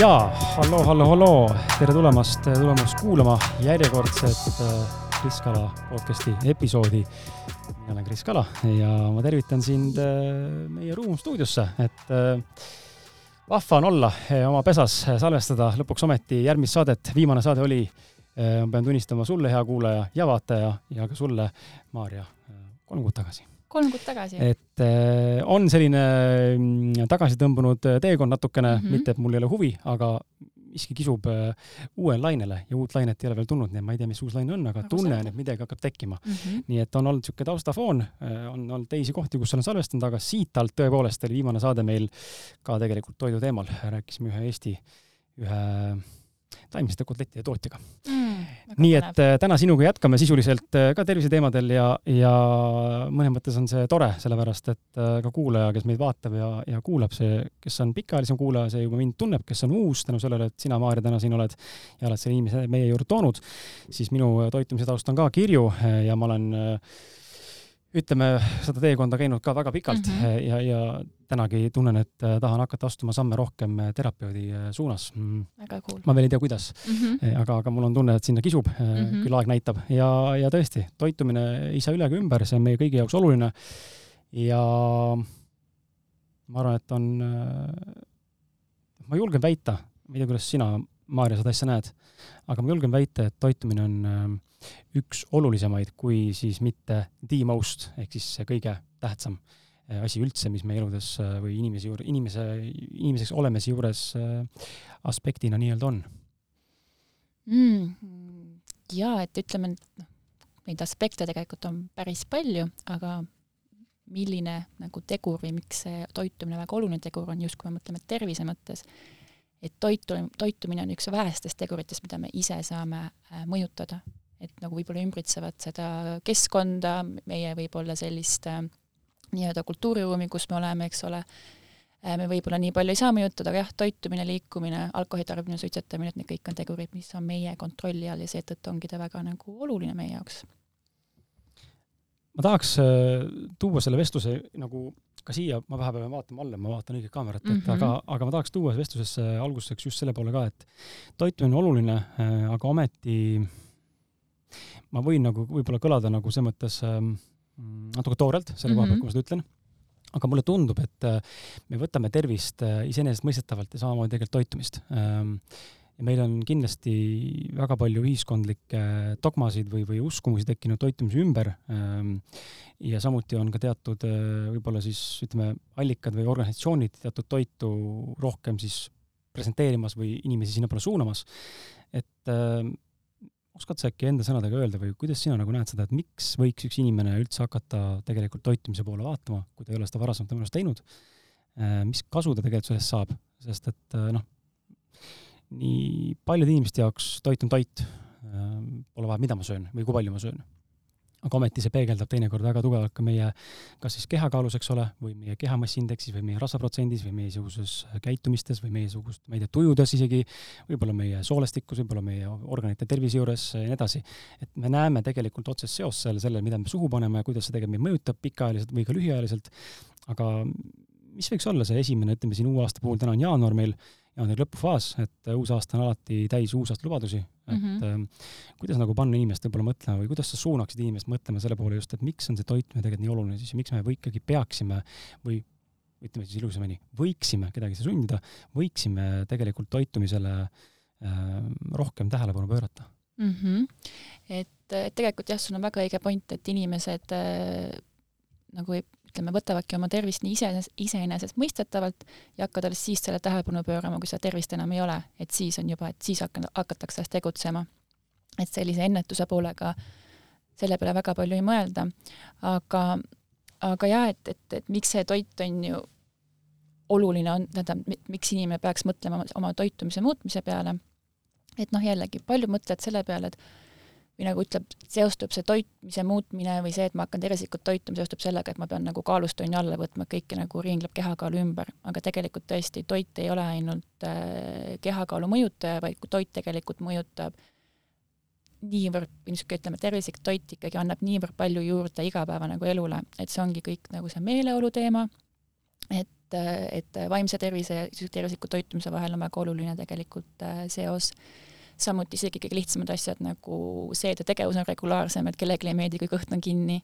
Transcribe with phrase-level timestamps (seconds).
[0.00, 1.40] jaa, halloo, halloo, halloo,
[1.78, 7.02] tere tulemast, tulemast kuulama järjekordset äh, Kris Kala podcasti episoodi.
[7.80, 8.44] mina olen Kris Kala
[8.78, 10.08] ja ma tervitan sind äh,
[10.68, 12.40] meie Ruum stuudiosse, et äh,
[13.50, 14.12] vahva on olla,
[14.48, 17.12] oma pesas salvestada lõpuks ometi järgmist saadet.
[17.14, 17.84] viimane saade oli,
[18.40, 21.50] ma pean tunnistama sulle, hea kuulaja ja vaataja ja ka sulle,
[21.92, 22.24] Maarja,
[22.86, 24.38] kolm kuud tagasi kolm kuud tagasi.
[24.42, 26.04] et äh, on selline
[26.58, 28.96] mm, tagasi tõmbunud äh, teekond natukene mm, -hmm.
[28.96, 30.16] mitte et mul ei ole huvi, aga
[30.70, 31.54] miski kisub äh,
[31.96, 34.22] uuele lainele ja uut lainet ei ole veel tulnud, nii et ma ei tea, mis
[34.22, 36.32] uus laine on, aga tunnen, et midagi hakkab tekkima mm.
[36.32, 36.62] -hmm.
[36.68, 38.04] nii et on olnud niisugune taustafoon,
[38.52, 42.08] on olnud teisi kohti, kus olen salvestanud, aga siit alt tõepoolest oli viimane saade meil
[42.62, 44.78] ka tegelikult toidu teemal, rääkisime ühe Eesti,
[45.42, 45.60] ühe
[46.72, 48.46] taimsete kotlettide tootjaga mm,.
[48.78, 52.32] nii et äh, täna sinuga jätkame sisuliselt äh, ka terviseteemadel ja, ja
[53.10, 56.82] mõnes mõttes on see tore, sellepärast et äh, ka kuulaja, kes meid vaatab ja, ja
[56.86, 60.50] kuulab, see, kes on pikaajalisem kuulaja, see juba mind tunneb, kes on uus tänu sellele,
[60.50, 61.54] et sina, Maarja, täna siin oled
[62.00, 63.40] ja oled selle inimese meie juurde toonud,
[63.90, 65.66] siis minu toitumise taust on ka kirju
[66.06, 66.46] ja ma olen
[67.96, 68.26] ütleme,
[68.62, 70.42] seda teekonda käinud ka väga pikalt mm -hmm.
[70.50, 70.80] ja, ja
[71.28, 75.12] tänagi tunnen, et äh, tahan hakata astuma samme rohkem äh, terapeudi suunas.
[75.14, 75.46] Mm.
[75.58, 76.00] väga cool.
[76.06, 77.40] ma veel ei tea, kuidas mm, -hmm.
[77.40, 79.22] aga, aga mul on tunne, et sinna kisub mm, -hmm.
[79.24, 82.76] küll aeg näitab ja, ja tõesti, toitumine ei saa üle ega ümber, see on meie
[82.76, 83.52] kõigi jaoks oluline.
[84.32, 84.62] ja
[86.46, 87.18] ma arvan, et on,
[89.06, 89.72] ma julgen väita,
[90.08, 91.90] ma ei tea, kuidas sina, Maarja, seda asja näed,
[92.46, 94.40] aga ma julgen väita, et toitumine on
[94.98, 99.38] üks olulisemaid, kui siis mitte the most ehk siis kõige tähtsam
[99.88, 104.70] äh, asi üldse, mis meie eludes äh, või inimese juurde, inimese, inimeseks olemise juures äh,
[105.10, 106.00] aspektina nii-öelda on
[107.46, 108.56] mm,?
[108.92, 110.10] jaa, et ütleme, et noh,
[110.66, 113.20] neid aspekte tegelikult on päris palju, aga
[114.10, 118.02] milline nagu tegur või miks see toitumine väga oluline tegur on, just kui me mõtleme
[118.10, 118.82] tervise mõttes,
[119.62, 123.04] et toitu, toitumine on üks vähestest teguritest, mida me ise saame
[123.46, 124.00] mõjutada
[124.40, 125.86] et nagu võib-olla ümbritsevad seda
[126.26, 128.62] keskkonda, meie võib-olla sellist äh,
[129.34, 133.52] nii-öelda kultuuriruumi, kus me oleme, eks ole, äh, me võib-olla nii palju ei saa mõjutada,
[133.52, 137.52] aga jah, toitumine, liikumine, alkoholi tarbimine, suitsetamine, et need kõik on tegurid, mis on meie
[137.60, 140.42] kontrolli all ja seetõttu ongi ta väga nagu oluline meie jaoks.
[142.38, 143.28] ma tahaks äh,
[143.60, 144.90] tuua selle vestluse nagu
[145.20, 147.72] ka siia, ma vahepeal pean vaatama alla, ma vaatan õiget kaamerat, et mm -hmm.
[147.74, 150.66] aga, aga ma tahaks tuua vestlusesse alguseks just selle poole ka, et
[151.20, 151.96] toitumine on oluline,
[152.54, 153.18] aga ometi
[154.94, 157.14] ma võin nagu võib-olla kõlada nagu selles mõttes ähm,
[157.96, 159.02] natuke toorelt selle koha pealt, mhm.
[159.02, 159.44] kui ma seda ütlen,
[160.16, 161.20] aga mulle tundub, et äh,
[161.70, 165.36] me võtame tervist äh, iseenesestmõistetavalt ja samamoodi tegelikult toitumist ähm,
[166.00, 166.94] ja meil on kindlasti
[167.56, 168.80] väga palju ühiskondlikke
[169.22, 172.16] dogmasid või, või uskumusi tekkinud toitumise ümber ähm,.
[172.80, 177.70] ja samuti on ka teatud äh, võib-olla siis ütleme, allikad või organisatsioonid teatud toitu
[178.20, 178.86] rohkem siis
[179.36, 181.26] presenteerimas või inimesi sinnapoole suunamas.
[181.92, 182.64] et äh,
[183.60, 186.66] oskad sa äkki enda sõnadega öelda või kuidas sina nagu näed seda, et miks võiks
[186.68, 190.44] üks inimene üldse hakata tegelikult toitumise poole vaatama, kui ta ei ole seda varasemalt oma
[190.44, 190.84] elus teinud?
[191.60, 193.12] Äh, mis kasu ta tegelikult sellest saab,
[193.44, 194.24] sest et äh, noh,
[195.60, 198.48] nii paljude inimeste jaoks toit on toit, äh,
[198.94, 200.40] pole vahet, mida ma söön või kui palju ma söön
[201.20, 203.28] aga ometi see peegeldab teinekord väga tugevalt ka meie
[203.82, 208.72] kas siis kehakaalus, eks ole, või meie kehamassiindeksis või meie rasvaprotsendis või meiesuguses käitumistes või
[208.78, 210.22] meiesugust, ma ei tea, tujudes isegi,
[210.70, 214.02] võib-olla meie soolestikus, võib-olla meie organite tervise juures ja nii edasi.
[214.40, 217.56] et me näeme tegelikult otsest seost selle, sellele, mida me suhu paneme ja kuidas see
[217.56, 219.52] tegelikult meid mõjutab pikaajaliselt või ka lühiajaliselt,
[220.08, 220.30] aga
[221.16, 223.74] mis võiks olla see esimene, ütleme siin uue aasta puhul, täna on jaanuar meil,
[224.20, 228.04] jaanuari lõpufaas, et uus aasta on alati täis uusaasta lubadusi, et mm -hmm.
[228.60, 231.94] kuidas nagu panna inimest võib-olla mõtlema või kuidas sa suunaksid inimest mõtlema selle poole just,
[231.94, 234.82] et miks on see toitmine tegelikult nii oluline siis ja miks me või ikkagi peaksime
[235.24, 235.40] või
[236.00, 238.20] ütleme siis ilusamini, võiksime kedagi sundida,
[238.56, 241.18] võiksime tegelikult toitumisele äh,
[241.72, 242.84] rohkem tähelepanu pöörata
[243.18, 243.34] mm.
[243.42, 243.66] -hmm.
[244.28, 247.70] et, et tegelikult jah, sul on väga õige point, et inimesed äh,
[248.56, 252.06] nagu ei ütleme, võtavadki oma tervist nii ise, iseenesestmõistetavalt
[252.38, 255.58] ja hakkavad alles siis selle tähelepanu pöörama, kui seda tervist enam ei ole, et siis
[255.62, 257.64] on juba, et siis hakka-, hakatakse tegutsema.
[258.38, 259.74] et sellise ennetuse poolega
[260.56, 261.86] selle peale väga palju ei mõelda,
[262.46, 262.82] aga,
[263.66, 265.80] aga jah, et, et, et miks see toit on ju
[266.90, 270.76] oluline on, tähendab, miks inimene peaks mõtlema oma toitumise muutmise peale,
[271.58, 273.38] et noh, jällegi paljud mõtlevad selle peale, et
[274.20, 278.20] või nagu ütleb, seostub see toitmise muutmine või see, et ma hakkan tervislikult toituma, seostub
[278.20, 282.44] sellega, et ma pean nagu kaalustonni alla võtma, kõike nagu ringleb kehakaalu ümber, aga tegelikult
[282.52, 287.40] tõesti, toit ei ole ainult äh, kehakaalu mõjutaja, vaid toit tegelikult mõjutab
[288.60, 293.40] niivõrd, niisugune ütleme, tervislik toit ikkagi annab niivõrd palju juurde igapäeva nagu elule, et see
[293.40, 295.08] ongi kõik nagu see meeleolu teema,
[295.88, 301.08] et et vaimse tervise ja tervisliku toitumise vahel on väga oluline tegelikult seos
[301.82, 303.60] samuti isegi kõige lihtsamad asjad nagu
[303.96, 306.80] seedetegevus on regulaarsem, et kellelegi ei meeldi, kui kõht on kinni.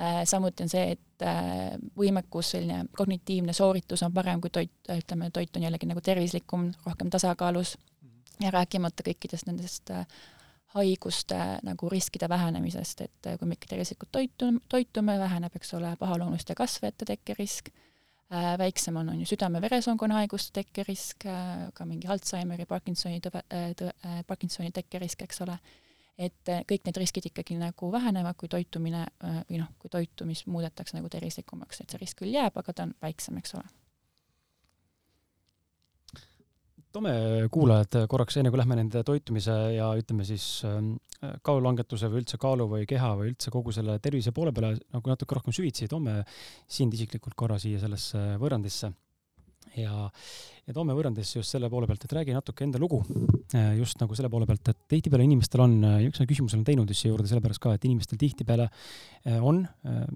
[0.00, 5.30] Äh, samuti on see, et äh, võimekus, selline kognitiivne sooritus on parem, kui toit, ütleme,
[5.34, 7.76] toit on jällegi nagu tervislikum, rohkem tasakaalus.
[8.40, 10.06] Ja rääkimata kõikidest nendest äh,
[10.72, 16.54] haiguste nagu riskide vähenemisest, et kui me ikka tervislikult toitu, toitume, väheneb, eks ole, pahaloomuliste
[16.56, 17.89] kasvajate tekkerisk Äh,
[18.30, 23.94] väiksem on, on ju südame-veresoonkonna haiguste tekkerisk, äh, ka mingi Alžeimeri, Parkinsoni tõve, äh, tõve,
[24.26, 25.58] Parkinsoni tekkerisk, eks ole,
[26.20, 29.06] et kõik need riskid ikkagi nagu vähenevad, kui toitumine
[29.48, 32.92] või noh, kui toitumist muudetakse nagu tervislikumaks, et see risk küll jääb, aga ta on
[33.02, 33.64] väiksem, eks ole
[36.94, 37.12] toome
[37.52, 40.94] kuulajad korraks, enne kui lähme nende toitumise ja ütleme siis ähm,
[41.46, 45.38] kaalulangetuse või üldse kaalu või keha või üldse kogu selle tervise poole peale nagu natuke
[45.38, 46.20] rohkem süvitsi, toome
[46.66, 48.92] sind isiklikult korra siia sellesse võrrandisse.
[49.78, 50.08] Ja,
[50.66, 53.00] ja toome võrrandisse just selle poole pealt, et räägi natuke enda lugu,
[53.56, 56.90] äh, just nagu selle poole pealt, et tihtipeale inimestel on, äh, üks küsimus olen teinud
[56.92, 59.62] just siia juurde sellepärast ka, et inimestel tihtipeale äh, on,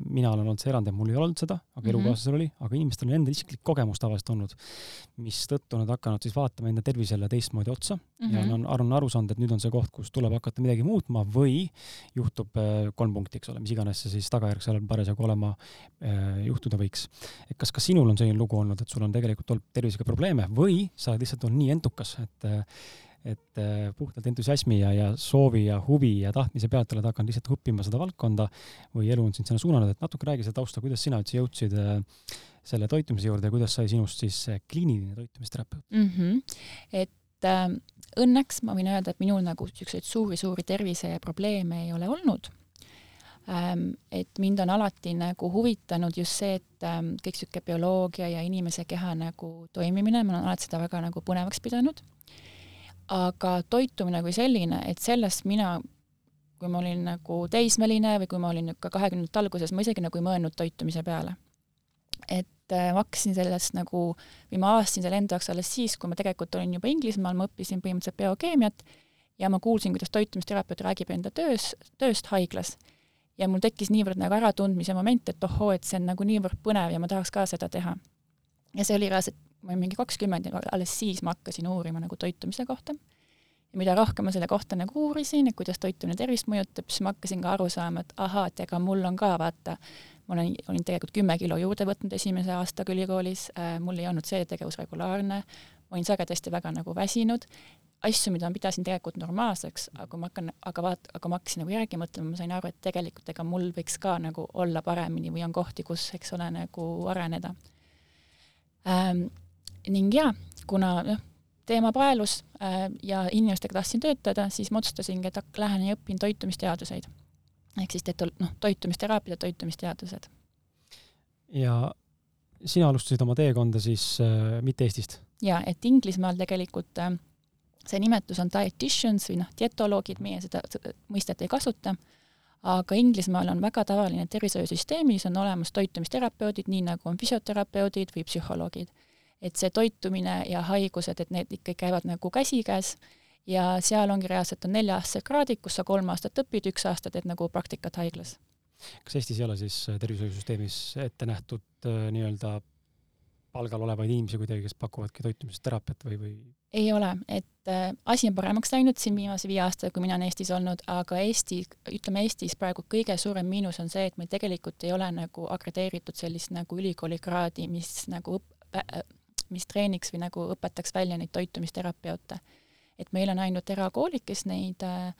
[0.05, 1.95] mina olen olnud see erand, et mul ei olnud seda, aga mm -hmm.
[1.95, 4.55] elukaaslasel oli, aga inimestel on enda isiklik kogemus tavaliselt olnud,
[5.25, 8.35] mistõttu nad hakanud siis vaatama enda tervisele teistmoodi otsa mm -hmm.
[8.35, 11.25] ja on, on aru saanud, et nüüd on see koht, kus tuleb hakata midagi muutma
[11.25, 11.69] või
[12.15, 12.49] juhtub
[12.95, 15.55] kolm punkti, eks ole, mis iganes see siis tagajärg seal parasjagu olema
[16.45, 17.09] juhtuda võiks.
[17.51, 20.44] et kas ka sinul on selline lugu olnud, et sul on tegelikult olnud tervisega probleeme
[20.51, 22.49] või sa lihtsalt olnud nii entukas, et
[23.25, 23.61] et
[23.97, 27.97] puhtalt entusiasmi ja, ja soovi ja huvi ja tahtmise pealt oled hakanud lihtsalt õppima seda
[27.97, 28.45] valdkonda
[28.93, 31.73] või elu on sind sinna suunanud, et natuke räägi seda tausta, kuidas sina üldse jõudsid
[32.69, 36.11] selle toitumise juurde ja kuidas sai sinust siis kliiniline toitumisterapeut mm?
[36.19, 36.59] -hmm.
[37.01, 37.65] et äh,
[38.21, 42.53] õnneks ma võin öelda, et minul nagu niisuguseid suuri-suuri terviseprobleeme ei ole olnud
[43.47, 48.87] et mind on alati nagu huvitanud just see, et ähm, kõik niisugune bioloogia ja inimese
[48.89, 52.01] keha nagu toimimine, ma olen alati seda väga nagu põnevaks pidanud.
[53.13, 55.75] aga toitumine kui selline, et sellest mina,
[56.57, 60.17] kui ma olin nagu teismeline või kui ma olin ka kahekümnendate alguses, ma isegi nagu
[60.17, 61.37] ei mõelnud toitumise peale.
[62.31, 64.17] et äh, ma hakkasin sellest nagu,
[64.49, 67.45] või ma avastasin selle enda jaoks alles siis, kui ma tegelikult olin juba Inglismaal, ma
[67.45, 68.89] õppisin põhimõtteliselt biokeemiat
[69.39, 72.79] ja ma kuulsin, kuidas toitumisterapeut räägib enda töös, tööst haiglas
[73.39, 76.95] ja mul tekkis niivõrd nagu äratundmise moment, et ohoo, et see on nagu niivõrd põnev
[76.95, 77.97] ja ma tahaks ka seda teha.
[78.75, 82.17] ja see oli reaalselt, ma olin mingi kakskümmend ja alles siis ma hakkasin uurima nagu
[82.17, 82.95] toitumise kohta.
[83.73, 87.15] ja mida rohkem ma selle kohta nagu uurisin, et kuidas toitumine tervist mõjutab, siis ma
[87.15, 89.77] hakkasin ka aru saama, et ahaa, et ega mul on ka vaata,
[90.27, 94.25] ma olen, olin tegelikult kümme kilo juurde võtnud esimese aastaga ülikoolis äh,, mul ei olnud
[94.25, 95.43] see tegevus regulaarne,
[95.95, 97.47] olin sagedasti väga nagu väsinud
[98.05, 101.65] asju, mida ma pidasin tegelikult normaalseks, aga kui ma hakkan, aga vaat-, aga ma hakkasin
[101.65, 105.33] nagu järgi mõtlema, ma sain aru, et tegelikult ega mul võiks ka nagu olla paremini
[105.35, 107.55] või on kohti, kus, eks ole, nagu areneda
[108.91, 109.27] ähm,.
[109.89, 110.31] ning jaa,
[110.67, 111.25] kuna noh,
[111.69, 117.09] teema paelus äh, ja inimestega tahtsin töötada, siis ma otsustasingi, et lähen ja õpin toitumisteaduseid.
[117.81, 120.29] ehk siis teed noh, toitumisteraapia toitumisteadused.
[121.49, 121.77] ja
[122.65, 125.21] sina alustasid oma teekonda siis äh, mitte Eestist?
[125.45, 127.13] Jaa, et Inglismaal tegelikult äh,
[127.89, 130.63] see nimetus on dietitians või noh, dietoloogid, meie seda
[131.13, 131.95] mõistet ei kasuta,
[132.75, 138.89] aga Inglismaal on väga tavaline tervishoiusüsteemis on olemas toitumisterapeudid, nii nagu on füsioterapeudid või psühholoogid.
[139.45, 142.95] et see toitumine ja haigused, et need ikka käivad nagu käsikäes
[143.47, 147.29] ja seal ongi reaalselt on nelja-aastased kraadid, kus sa kolm aastat õpid, üks aasta teed
[147.29, 148.39] nagu praktikat haiglas.
[149.05, 152.61] kas Eestis ei ole siis tervishoiusüsteemis ette nähtud äh, nii-öelda
[153.55, 156.35] palgal olevaid inimesi kuidagi, kes pakuvadki toitumisteraapiat või, või?
[156.75, 160.27] ei ole, et äh, asi on paremaks läinud siin viimase viie aastaga, kui mina olen
[160.27, 161.61] Eestis olnud, aga Eesti,
[161.95, 166.19] ütleme Eestis praegu kõige suurem miinus on see, et meil tegelikult ei ole nagu akrediteeritud
[166.19, 169.05] sellist nagu ülikooli kraadi, mis nagu õp- äh,,
[169.55, 172.41] mis treeniks või nagu õpetaks välja neid toitumisterapeute.
[172.99, 175.15] et meil on ainult erakoolid, kes neid äh,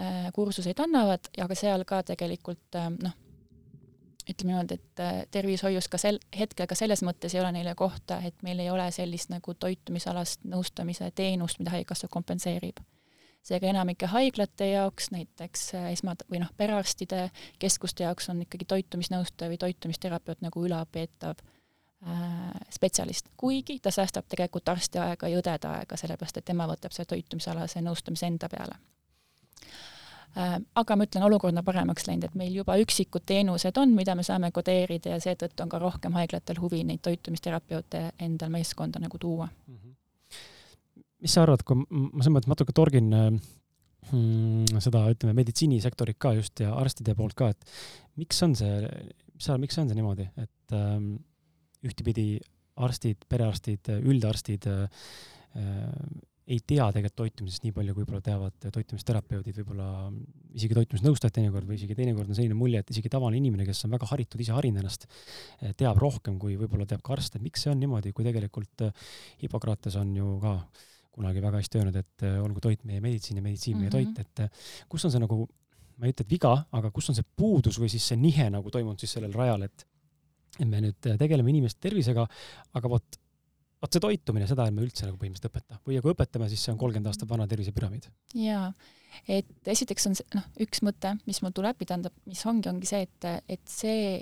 [0.00, 3.12] äh kursuseid annavad, aga seal ka tegelikult äh, noh,
[4.30, 8.18] ütleme niimoodi, et äh, tervishoius ka sel hetkel ka selles mõttes ei ole neile kohta,
[8.26, 12.82] et meil ei ole sellist nagu toitumisalast nõustamise teenust, mida Haigekassa kompenseerib.
[13.46, 19.50] seega enamike haiglate jaoks, näiteks äh, esma- või noh, perearstide keskuste jaoks on ikkagi toitumisnõustaja
[19.50, 25.96] või toitumisterapeut nagu ülalpeetav äh, spetsialist, kuigi ta säästab tegelikult arsti aega ja õdede aega,
[25.96, 28.82] sellepärast et tema võtab selle toitumisalase nõustamise enda peale
[30.36, 34.24] aga ma ütlen, olukord on paremaks läinud, et meil juba üksikud teenused on, mida me
[34.26, 39.46] saame kodeerida ja seetõttu on ka rohkem haiglatel huvi neid toitumisterapeute endal meeskonda nagu tuua
[39.48, 39.76] mm.
[39.76, 39.94] -hmm.
[41.24, 46.60] mis sa arvad, kui ma selles mõttes natuke torgin mm, seda, ütleme, meditsiinisektorit ka just
[46.60, 47.64] ja arstide poolt ka, et
[48.20, 48.84] miks on see,
[49.32, 51.14] mis sa miks on see niimoodi, et ähm,
[51.86, 52.40] ühtepidi
[52.76, 54.66] arstid, perearstid, üldarstid
[56.46, 59.86] ei tea tegelikult toitumisest nii palju, kui võib-olla teavad toitumisterapeudid, võib-olla
[60.54, 63.96] isegi toitumisnõustajad teinekord või isegi teinekord on selline mulje, et isegi tavaline inimene, kes on
[63.96, 65.08] väga haritud, ise harinud ennast,
[65.80, 68.86] teab rohkem, kui võib-olla teab ka arst, et miks see on niimoodi, kui tegelikult
[69.42, 70.54] Hippokrates on ju ka
[71.16, 74.14] kunagi väga hästi öelnud, et olgu toit meie meditsiin ja meditsiin meie mm -hmm.
[74.14, 75.48] toit, et kus on see nagu,
[75.96, 78.70] ma ei ütle, et viga, aga kus on see puudus või siis see nihe nagu
[78.70, 79.86] toimunud siis sellel rajal, et
[80.60, 82.26] et me nüüd tegeleme inimeste tervisega,
[82.72, 83.18] aga vot
[83.82, 86.78] vot see toitumine, seda ärme üldse nagu põhimõtteliselt õpeta või kui õpetame, siis see on
[86.80, 88.08] kolmkümmend aastat vana tervisepüramiid.
[88.40, 88.70] jaa,
[89.28, 93.04] et esiteks on see, noh, üks mõte, mis mul tuleb, tähendab, mis ongi, ongi see,
[93.08, 93.28] et,
[93.58, 94.16] et see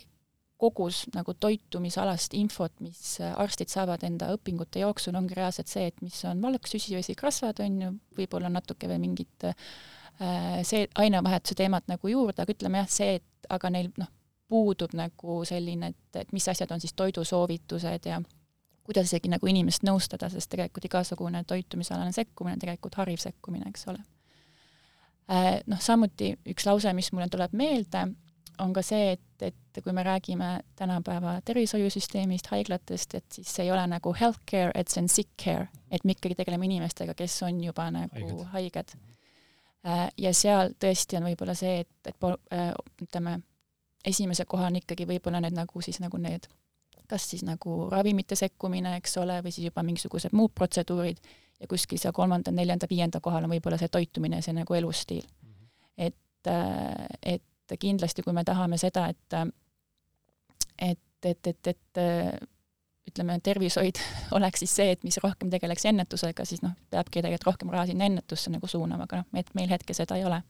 [0.61, 6.17] kogus nagu toitumisalast infot, mis arstid saavad enda õpingute jooksul, ongi reaalselt see, et mis
[6.31, 12.43] on valk, süsivesirasvad, on ju, võib-olla natuke veel mingit äh, see ainevahetuse teemat nagu juurde,
[12.43, 14.11] aga ütleme jah, see, et aga neil noh,
[14.49, 18.21] puudub nagu selline, et, et mis asjad on siis toidusoovitused ja
[18.85, 23.89] kuidas isegi nagu inimest nõustada, sest tegelikult igasugune toitumisalane sekkumine on tegelikult hariv sekkumine, eks
[23.93, 24.03] ole.
[25.33, 28.05] Äh, noh, samuti üks lause, mis mulle tuleb meelde,
[28.61, 33.73] on ka see, et, et kui me räägime tänapäeva tervishoiusüsteemist, haiglatest, et siis see ei
[33.75, 37.65] ole nagu healthcare, et see on sick care, et me ikkagi tegeleme inimestega, kes on
[37.65, 38.95] juba nagu haiged, haiged.
[39.89, 42.71] Äh, ja seal tõesti on võib-olla see, et, et äh,
[43.03, 43.39] ütleme,
[44.05, 46.47] esimese koha on ikkagi võib-olla need nagu siis nagu need
[47.09, 51.21] kas siis nagu ravimite sekkumine, eks ole, või siis juba mingisugused muud protseduurid
[51.61, 55.51] ja kuskil seal kolmanda, neljanda, viienda kohal on võib-olla see toitumine, see nagu elustiil mm.
[55.51, 55.69] -hmm.
[56.09, 59.39] et, äh, et kindlasti, kui me tahame seda, et
[60.79, 62.01] et, et, et, et
[63.09, 64.01] ütleme, tervishoid
[64.37, 68.05] oleks siis see, et mis rohkem tegeleks ennetusega, siis noh, peabki tegelikult rohkem raha sinna
[68.05, 70.43] ennetusse nagu suunama, aga noh, et meil hetkel seda ei ole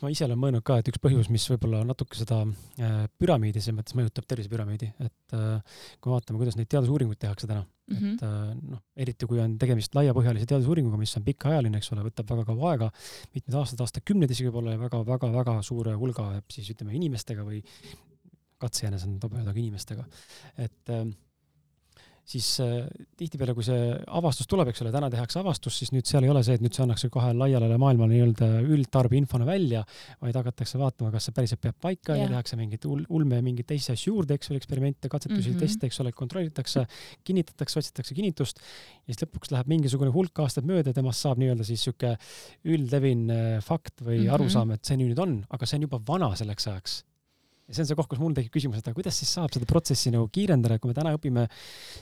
[0.00, 3.78] ma ise olen mõelnud ka, et üks põhjus, mis võib-olla natuke seda äh, püramiidi selles
[3.78, 8.14] mõttes mõjutab, tervisepüramiidi, et äh, kui me vaatame, kuidas neid teadusuuringuid tehakse täna mm, -hmm.
[8.14, 12.30] et äh, noh, eriti kui on tegemist laiapõhjalise teadusuuringuga, mis on pikaajaline, eks ole, võtab
[12.34, 12.90] väga kaua aega,
[13.34, 17.60] mitmed aastad, aastakümneid isegi võib-olla ja väga-väga-väga suure hulga siis ütleme inimestega või
[18.62, 20.06] katsejänes on tobe ka inimestega,
[20.56, 21.06] et äh,
[22.28, 22.86] siis äh,
[23.18, 26.42] tihtipeale, kui see avastus tuleb, eks ole, täna tehakse avastus, siis nüüd seal ei ole
[26.46, 29.82] see, et nüüd see annakse kohe laiale maailmale nii-öelda üldtarbeinfona välja,
[30.22, 32.24] vaid hakatakse vaatama, kas see päriselt peab paika yeah.
[32.24, 35.66] ja tehakse mingeid ulme ja mingeid teisi asju juurde, eks ole, eksperimente, katsetusi mm, -hmm.
[35.66, 36.86] teste, eks ole, kontrollitakse,
[37.24, 41.66] kinnitatakse, otsitakse kinnitust ja siis lõpuks läheb mingisugune hulk aastaid mööda ja temast saab nii-öelda
[41.66, 42.16] siis niisugune
[42.68, 43.24] üldlevin
[43.64, 44.34] fakt või mm -hmm.
[44.36, 47.02] arusaam, et see nüüd on, aga see on juba vana selleks ajaks
[47.72, 49.68] ja see on see koht, kus mul tekib küsimus, et aga kuidas siis saab seda
[49.68, 51.46] protsessi nagu kiirendada, kui me täna õpime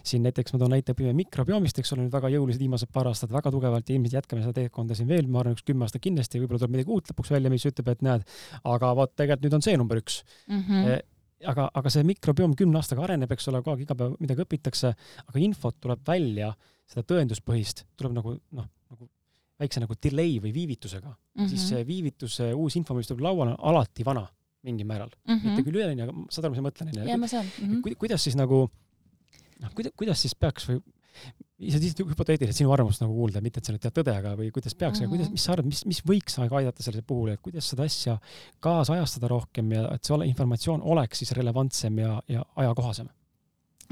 [0.02, 3.30] siin näiteks, ma toon näite, õpime mikrobiomist, eks ole, nüüd väga jõuliselt viimased paar aastat
[3.34, 6.42] väga tugevalt ja ilmselt jätkame seda teekonda siin veel, ma arvan, üks kümme aastat kindlasti,
[6.42, 8.26] võib-olla tuleb midagi uut lõpuks välja, mis ütleb, et näed,
[8.74, 10.66] aga vot tegelikult nüüd on see number üks mm.
[10.66, 11.00] -hmm
[11.48, 14.90] aga, aga see mikrobiom kümne aastaga areneb, eks ole, kogu aeg iga päev midagi õpitakse,
[15.24, 16.50] aga infot tuleb välja,
[16.90, 19.08] seda tõenduspõhist tuleb nagu noh, nagu
[19.60, 21.48] väikse nagu delay või viivitusega mm, -hmm.
[21.48, 24.26] siis see viivitus, uus info, mis tuleb lauale, on alati vana
[24.66, 25.34] mingil määral mm.
[25.34, 25.50] -hmm.
[25.50, 27.08] mitte küll üleni, aga saad aru, mis ma mõtlen, onju.
[27.08, 27.74] jaa, ma saan mm.
[27.74, 28.00] -hmm.
[28.00, 28.64] kuidas siis nagu,
[29.60, 30.80] noh, kuidas, kuidas siis peaks või
[31.60, 34.74] lihtsalt hüpoteetiliselt sinu arvamust nagu kuulda, mitte et sa nüüd tead tõde, aga või kuidas
[34.74, 35.12] peaks mm, -hmm.
[35.12, 38.16] kuidas, mis sa arvad, mis, mis võiks aidata selle puhul, et kuidas seda asja
[38.64, 43.10] kaasajastada rohkem ja et see ole, informatsioon oleks siis relevantsem ja, ja ajakohasem?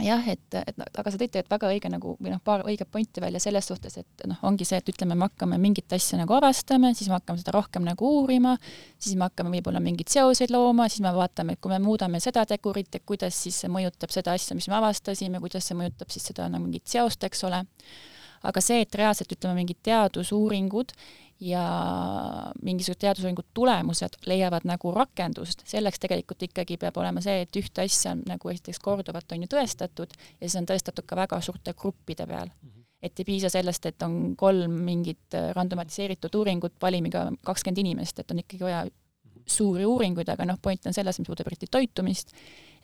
[0.04, 3.22] Jah, et, et aga sa tõid tegelikult väga õige nagu või noh, paar õiget pointi
[3.22, 6.92] välja selles suhtes, et noh, ongi see, et ütleme, me hakkame mingit asja nagu avastama,
[6.96, 8.56] siis me hakkame seda rohkem nagu uurima,
[8.98, 12.46] siis me hakkame võib-olla mingeid seoseid looma, siis me vaatame, et kui me muudame seda
[12.48, 16.30] tegurit, et kuidas siis see mõjutab seda asja, mis me avastasime, kuidas see mõjutab siis
[16.30, 17.64] seda nagu mingit seost, eks ole.
[18.42, 20.94] Aga see, et reaalselt ütleme, mingid teadusuuringud
[21.40, 21.64] ja
[22.62, 28.16] mingisugused teadusuuringud tulemused leiavad nagu rakendust, selleks tegelikult ikkagi peab olema see, et ühte asja
[28.16, 32.26] on nagu esiteks korduvalt on ju tõestatud ja see on tõestatud ka väga suurte gruppide
[32.26, 32.68] peal mm.
[32.68, 32.86] -hmm.
[33.02, 38.38] et ei piisa sellest, et on kolm mingit randomatiseeritud uuringut valimiga kakskümmend inimest, et on
[38.38, 38.86] ikkagi vaja
[39.46, 42.32] suuri uuringuid, aga noh, point on selles, mis puudutab eriti toitumist,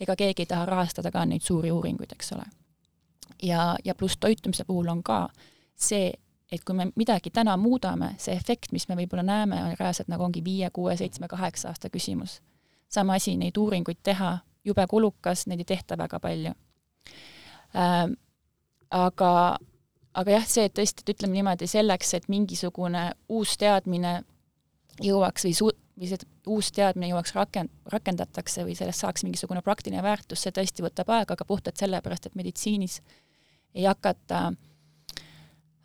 [0.01, 2.47] ega keegi ei taha rahastada ka neid suuri uuringuid, eks ole.
[3.43, 5.29] Ja, ja pluss toitumise puhul on ka
[5.77, 6.13] see,
[6.53, 10.25] et kui me midagi täna muudame, see efekt, mis me võib-olla näeme, on reaalselt nagu
[10.25, 12.41] ongi viie, kuue, seitsme, kaheksa aasta küsimus.
[12.89, 16.53] sama asi, neid uuringuid teha, jube kulukas, neid ei tehta väga palju
[17.75, 18.13] ähm,.
[18.91, 19.59] aga,
[20.15, 24.23] aga jah, see, et tõesti, et ütleme niimoodi, selleks, et mingisugune uus teadmine
[25.03, 30.03] jõuaks või su-, või see uus teadmine jõuaks rakend-, rakendatakse või sellest saaks mingisugune praktiline
[30.03, 33.01] väärtus, see tõesti võtab aega, aga puhtalt sellepärast, et meditsiinis
[33.75, 34.59] ei hakata äh,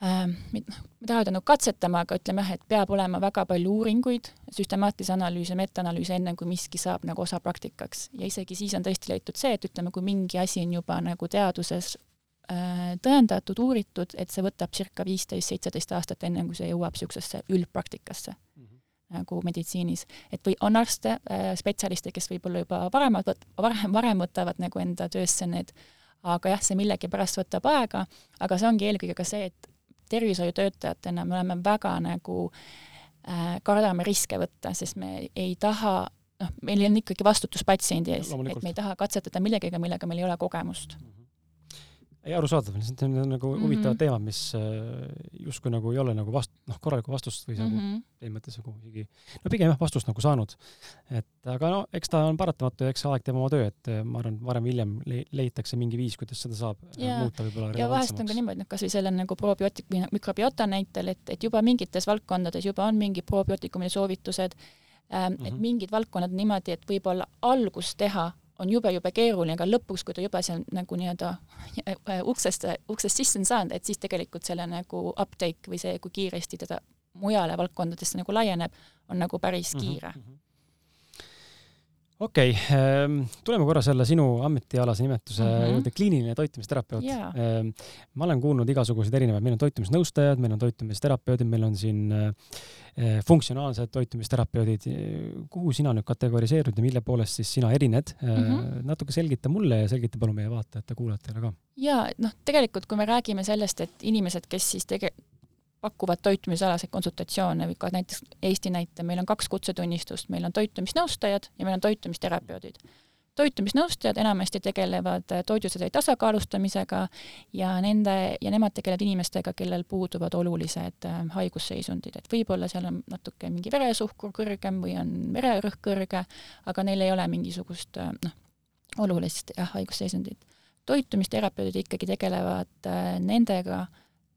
[0.01, 3.77] äh, ma ei taha öelda nagu katsetama, aga ütleme jah, et peab olema väga palju
[3.79, 8.09] uuringuid, süstemaatilisi analüüse, metaanalüüse, enne kui miski saab nagu osa praktikaks.
[8.19, 11.27] ja isegi siis on tõesti leitud see, et ütleme, kui mingi asi on juba nagu
[11.27, 11.95] teaduses
[12.51, 17.43] äh, tõendatud, uuritud, et see võtab circa viisteist, seitseteist aastat, enne kui see jõuab niisugusesse
[17.49, 18.35] üldpraktikasse
[19.13, 24.61] nagu meditsiinis, et või on arste äh,, spetsialiste, kes võib-olla juba varemad varem, varem võtavad
[24.61, 25.73] nagu enda töösse need,
[26.23, 28.05] aga jah, see millegipärast võtab aega,
[28.39, 29.71] aga see ongi eelkõige ka see, et
[30.09, 35.95] tervishoiutöötajatena me oleme väga nagu äh, kardame riske võtta, sest me ei taha
[36.43, 40.23] noh, meil on ikkagi vastutus patsiendi ees, et me ei taha katsetada millegagi, millega meil
[40.23, 40.97] ei ole kogemust.
[40.97, 41.07] Mm.
[41.07, 41.28] -hmm
[42.25, 43.63] ei, arusaadav, need on nagu mm -hmm.
[43.63, 44.61] huvitavad teemad, mis äh,
[45.45, 48.01] justkui nagu ei ole nagu vast-, noh, korralikku vastust või nagu mm -hmm.
[48.19, 49.05] selles mõttes nagu isegi,
[49.43, 50.55] no pigem jah, vastust nagu saanud.
[51.11, 54.03] et aga no eks ta on paratamatu ja eks aeg teeb oma töö, et äh,
[54.03, 57.19] ma arvan, varem või hiljem le leitakse mingi viis, kuidas seda saab äh, ja.
[57.19, 60.67] muuta võib-olla ja vahest on ka niimoodi, noh, kas või selle nagu probiootik- või mikrobiota
[60.67, 65.47] näitel, et, et juba mingites valdkondades juba on mingid probiootikumide soovitused mm -hmm.
[65.47, 65.61] et mhm.
[65.61, 70.41] mingid valdkonnad niimoodi, et võib-olla algust teha on jube-jube keeruline, aga lõpuks, kui ta juba
[70.45, 71.31] seal nagu nii-öelda
[71.87, 76.11] äh, uksest, uksest sisse on saanud, et siis tegelikult selle nagu uptake või see, kui
[76.19, 76.81] kiiresti teda
[77.19, 78.75] mujale valdkondadesse nagu laieneb,
[79.09, 80.21] on nagu päris mhm, kiire mm.
[80.21, 80.45] -hmm
[82.19, 85.71] okei okay,, ähm, tuleme korra selle sinu ametialase nimetuse mm -hmm.
[85.73, 87.31] juurde, kliiniline toitumisterapeut yeah..
[88.13, 92.27] Ma olen kuulnud igasuguseid erinevaid, meil on toitumisnõustajad, meil on toitumisterapeudid, meil on siin äh,
[92.27, 94.89] äh, funktsionaalsed toitumisterapeudid.
[95.49, 98.35] kuhu sina nüüd kategoriseerud ja mille poolest siis sina erined mm?
[98.35, 98.83] -hmm.
[98.83, 101.53] natuke selgita mulle ja selgita palun meie vaatajate-kuulajatele ka.
[101.77, 105.15] ja noh, tegelikult kui me räägime sellest, et inimesed, kes siis tege-,
[105.81, 111.51] pakuvad toitumisalaseid konsultatsioone või ka näiteks Eesti näite, meil on kaks kutsetunnistust, meil on toitumisnõustajad
[111.59, 112.75] ja meil on toitumisterapeudid.
[113.35, 117.07] toitumisnõustajad enamasti tegelevad toidusedeli tasakaalustamisega
[117.53, 122.99] ja nende, ja nemad tegelevad inimestega, kellel puuduvad olulised äh, haigusseisundid, et võib-olla seal on
[123.07, 126.25] natuke mingi veresuhkur kõrgem või on vererõhk kõrge,
[126.65, 128.35] aga neil ei ole mingisugust äh, noh,
[128.97, 130.37] olulist jah, haigusseisundit.
[130.85, 133.85] toitumisterapeudid ikkagi tegelevad äh, nendega,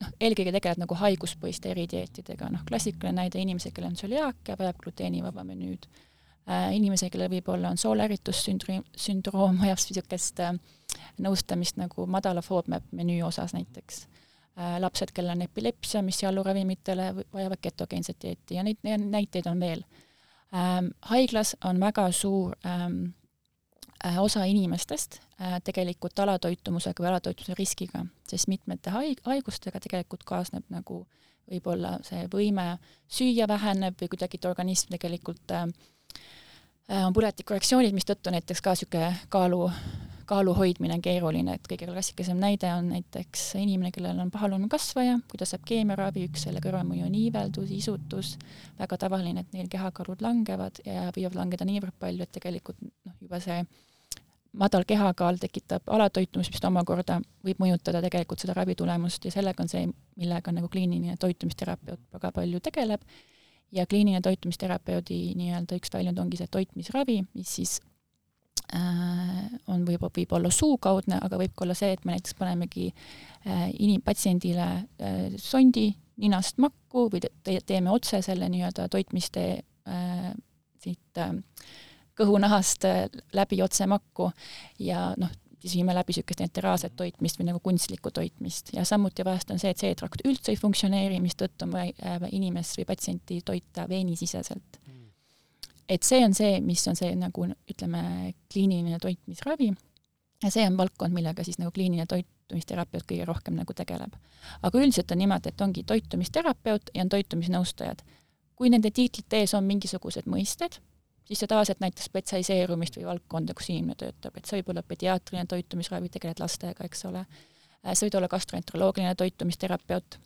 [0.02, 5.44] noh, eelkõige tegeled nagu haiguspõhiste eridieetidega, noh klassikaline näide inimesed, kellel on tsöliaakia, vajab gluteenivaba
[5.48, 6.72] menüüd äh,.
[6.76, 10.52] inimese, kellel võib-olla on soolääritussündroom, sündroom, vajab niisugust äh,
[11.22, 14.04] nõustamist nagu madala FODMAP menüü osas näiteks
[14.58, 14.78] äh,.
[14.82, 19.84] lapsed, kellel on epilepsia, mis jalluravimitele vajavad ketogeenset dieeti ja neid, neid näiteid on veel
[20.54, 20.94] ähm,.
[21.14, 23.21] haiglas on väga suur ähm, Äh,
[24.18, 31.04] osa inimestest äh, tegelikult alatoitumusega või alatoitumuse riskiga, sest mitmete haig-, haigustega tegelikult kaasneb nagu
[31.50, 32.76] võib-olla see võime
[33.10, 35.68] süüa väheneb või kuidagi, organism tegelikult äh,
[37.02, 39.60] on põletikureaktsioonid, mistõttu näiteks ka niisugune kaalu,
[40.28, 45.40] kaalu hoidmine on keeruline, et kõige klassikalisem näide on näiteks inimene, kellel on pahaloomunkasvaja, kui
[45.40, 48.34] ta saab keemiaravi, üks selle kõrvalmõju on iiveldus, isutus,
[48.80, 53.40] väga tavaline, et neil kehakaalud langevad ja võivad langeda niivõrd palju, et tegelikult noh, juba
[53.42, 53.62] see
[54.58, 59.86] madal kehakaal tekitab alatoitumist, mis omakorda võib mõjutada tegelikult seda ravitulemust ja sellega on see,
[60.20, 63.00] millega nagu kliiniline toitumisterapeut väga palju tegeleb.
[63.72, 67.78] ja kliiniline toitumisterapeudi nii-öelda üks väljund ongi see toitmisravi, mis siis
[68.76, 72.90] äh, on võib, võib olla suukaudne, aga võib ka olla see, et me näiteks panemegi
[72.92, 74.68] äh, inim-, patsiendile
[75.00, 80.28] äh, sondi ninast makku või te teeme otse selle nii-öelda toitmistee äh,
[80.82, 81.32] siit äh,
[82.18, 84.30] kõhunahast äh, läbi otse makku
[84.78, 85.30] ja noh,
[85.62, 89.70] siis viime läbi niisugust enteraalset toitmist või nagu kunstlikku toitmist ja samuti vahest on see,
[89.70, 94.80] et C-trakt üldse ei funktsioneeri, mistõttu on vaja äh, inimest või patsienti toita veenisiseselt.
[95.88, 99.72] et see on see, mis on see nagu ütleme, kliiniline toitmisravi
[100.42, 104.16] ja see on valdkond, millega siis nagu kliiniline toitumisterapeut kõige rohkem nagu tegeleb.
[104.62, 108.02] aga üldiselt on niimoodi, et ongi toitumisterapeut ja on toitumisnõustajad.
[108.56, 110.78] kui nende tiitlite ees on mingisugused mõisted,
[111.32, 115.48] siis see tavaliselt näitab spetsialiseerumist või valdkonda, kus inimene töötab, et see võib olla pediaatriline
[115.48, 120.18] toitumisravi, tegeled lastega, eks ole, äh, see võib olla gastroenteroloogiline toitumisterapeut,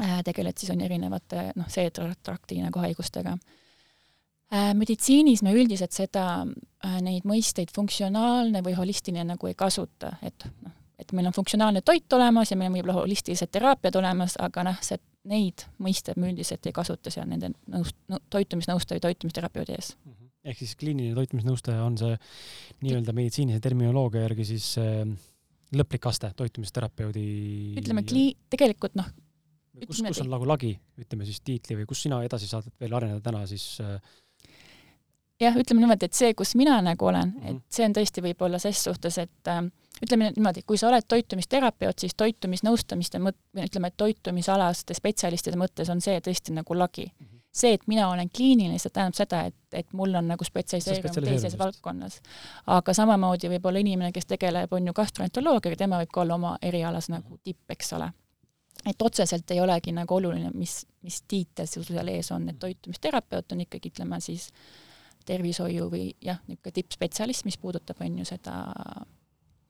[0.00, 3.36] äh, tegeled siis on erinevate noh, seedratrakti nagu haigustega.
[4.52, 6.46] Äh, meditsiinis me üldiselt seda,
[7.04, 12.12] neid mõisteid funktsionaalne või holistiline nagu ei kasuta, et noh, et meil on funktsionaalne toit
[12.12, 16.66] olemas ja meil on võib-olla holistilised teraapiad olemas, aga noh, see neid mõisteid me üldiselt
[16.66, 17.98] ei kasuta seal nende nõust-,
[18.32, 20.12] toitumisnõustaja toitumisterapeudi ees mm.
[20.12, 20.21] -hmm.
[20.44, 22.16] Ehk siis kliiniline toitumisnõustaja on see
[22.82, 25.04] nii-öelda meditsiinilise terminoloogia järgi siis äh,
[25.76, 27.26] lõplik aste toitumisterapeudi
[27.80, 29.08] ütleme, klii-, tegelikult noh,
[29.86, 33.22] kus, kus on nagu lagi, ütleme siis tiitli või kus sina edasi saad veel areneda
[33.24, 33.96] täna siis äh,
[35.42, 37.48] jah, ütleme niimoodi, et see, kus mina nagu olen mm, -hmm.
[37.48, 37.62] et Mhm.
[37.68, 39.62] see on tõesti võib-olla ses suhtes, et äh,
[40.02, 45.90] ütleme niimoodi, kui sa oled toitumisterapeut, siis toitumisnõustamiste mõt-, või ütleme, et toitumisalaste spetsialistide mõttes
[45.90, 47.26] on see tõesti nagu lagi mm.
[47.26, 47.31] -hmm.
[47.52, 51.58] See, et mina olen kliiniline, see tähendab seda, et, et mul on nagu spetsialiseerumine teises
[51.60, 52.18] valdkonnas.
[52.72, 57.10] aga samamoodi võib-olla inimene, kes tegeleb, on ju gastroenteroloogiaga, tema võib ka olla oma erialas
[57.12, 58.08] nagu tipp, eks ole.
[58.88, 63.52] Et otseselt ei olegi nagu oluline, mis, mis tiitel sul seal ees on, et toitumisterapeut
[63.52, 64.48] on ikkagi, ütleme siis
[65.28, 68.56] tervishoiu või jah, niisugune tippspetsialist, mis puudutab, on ju seda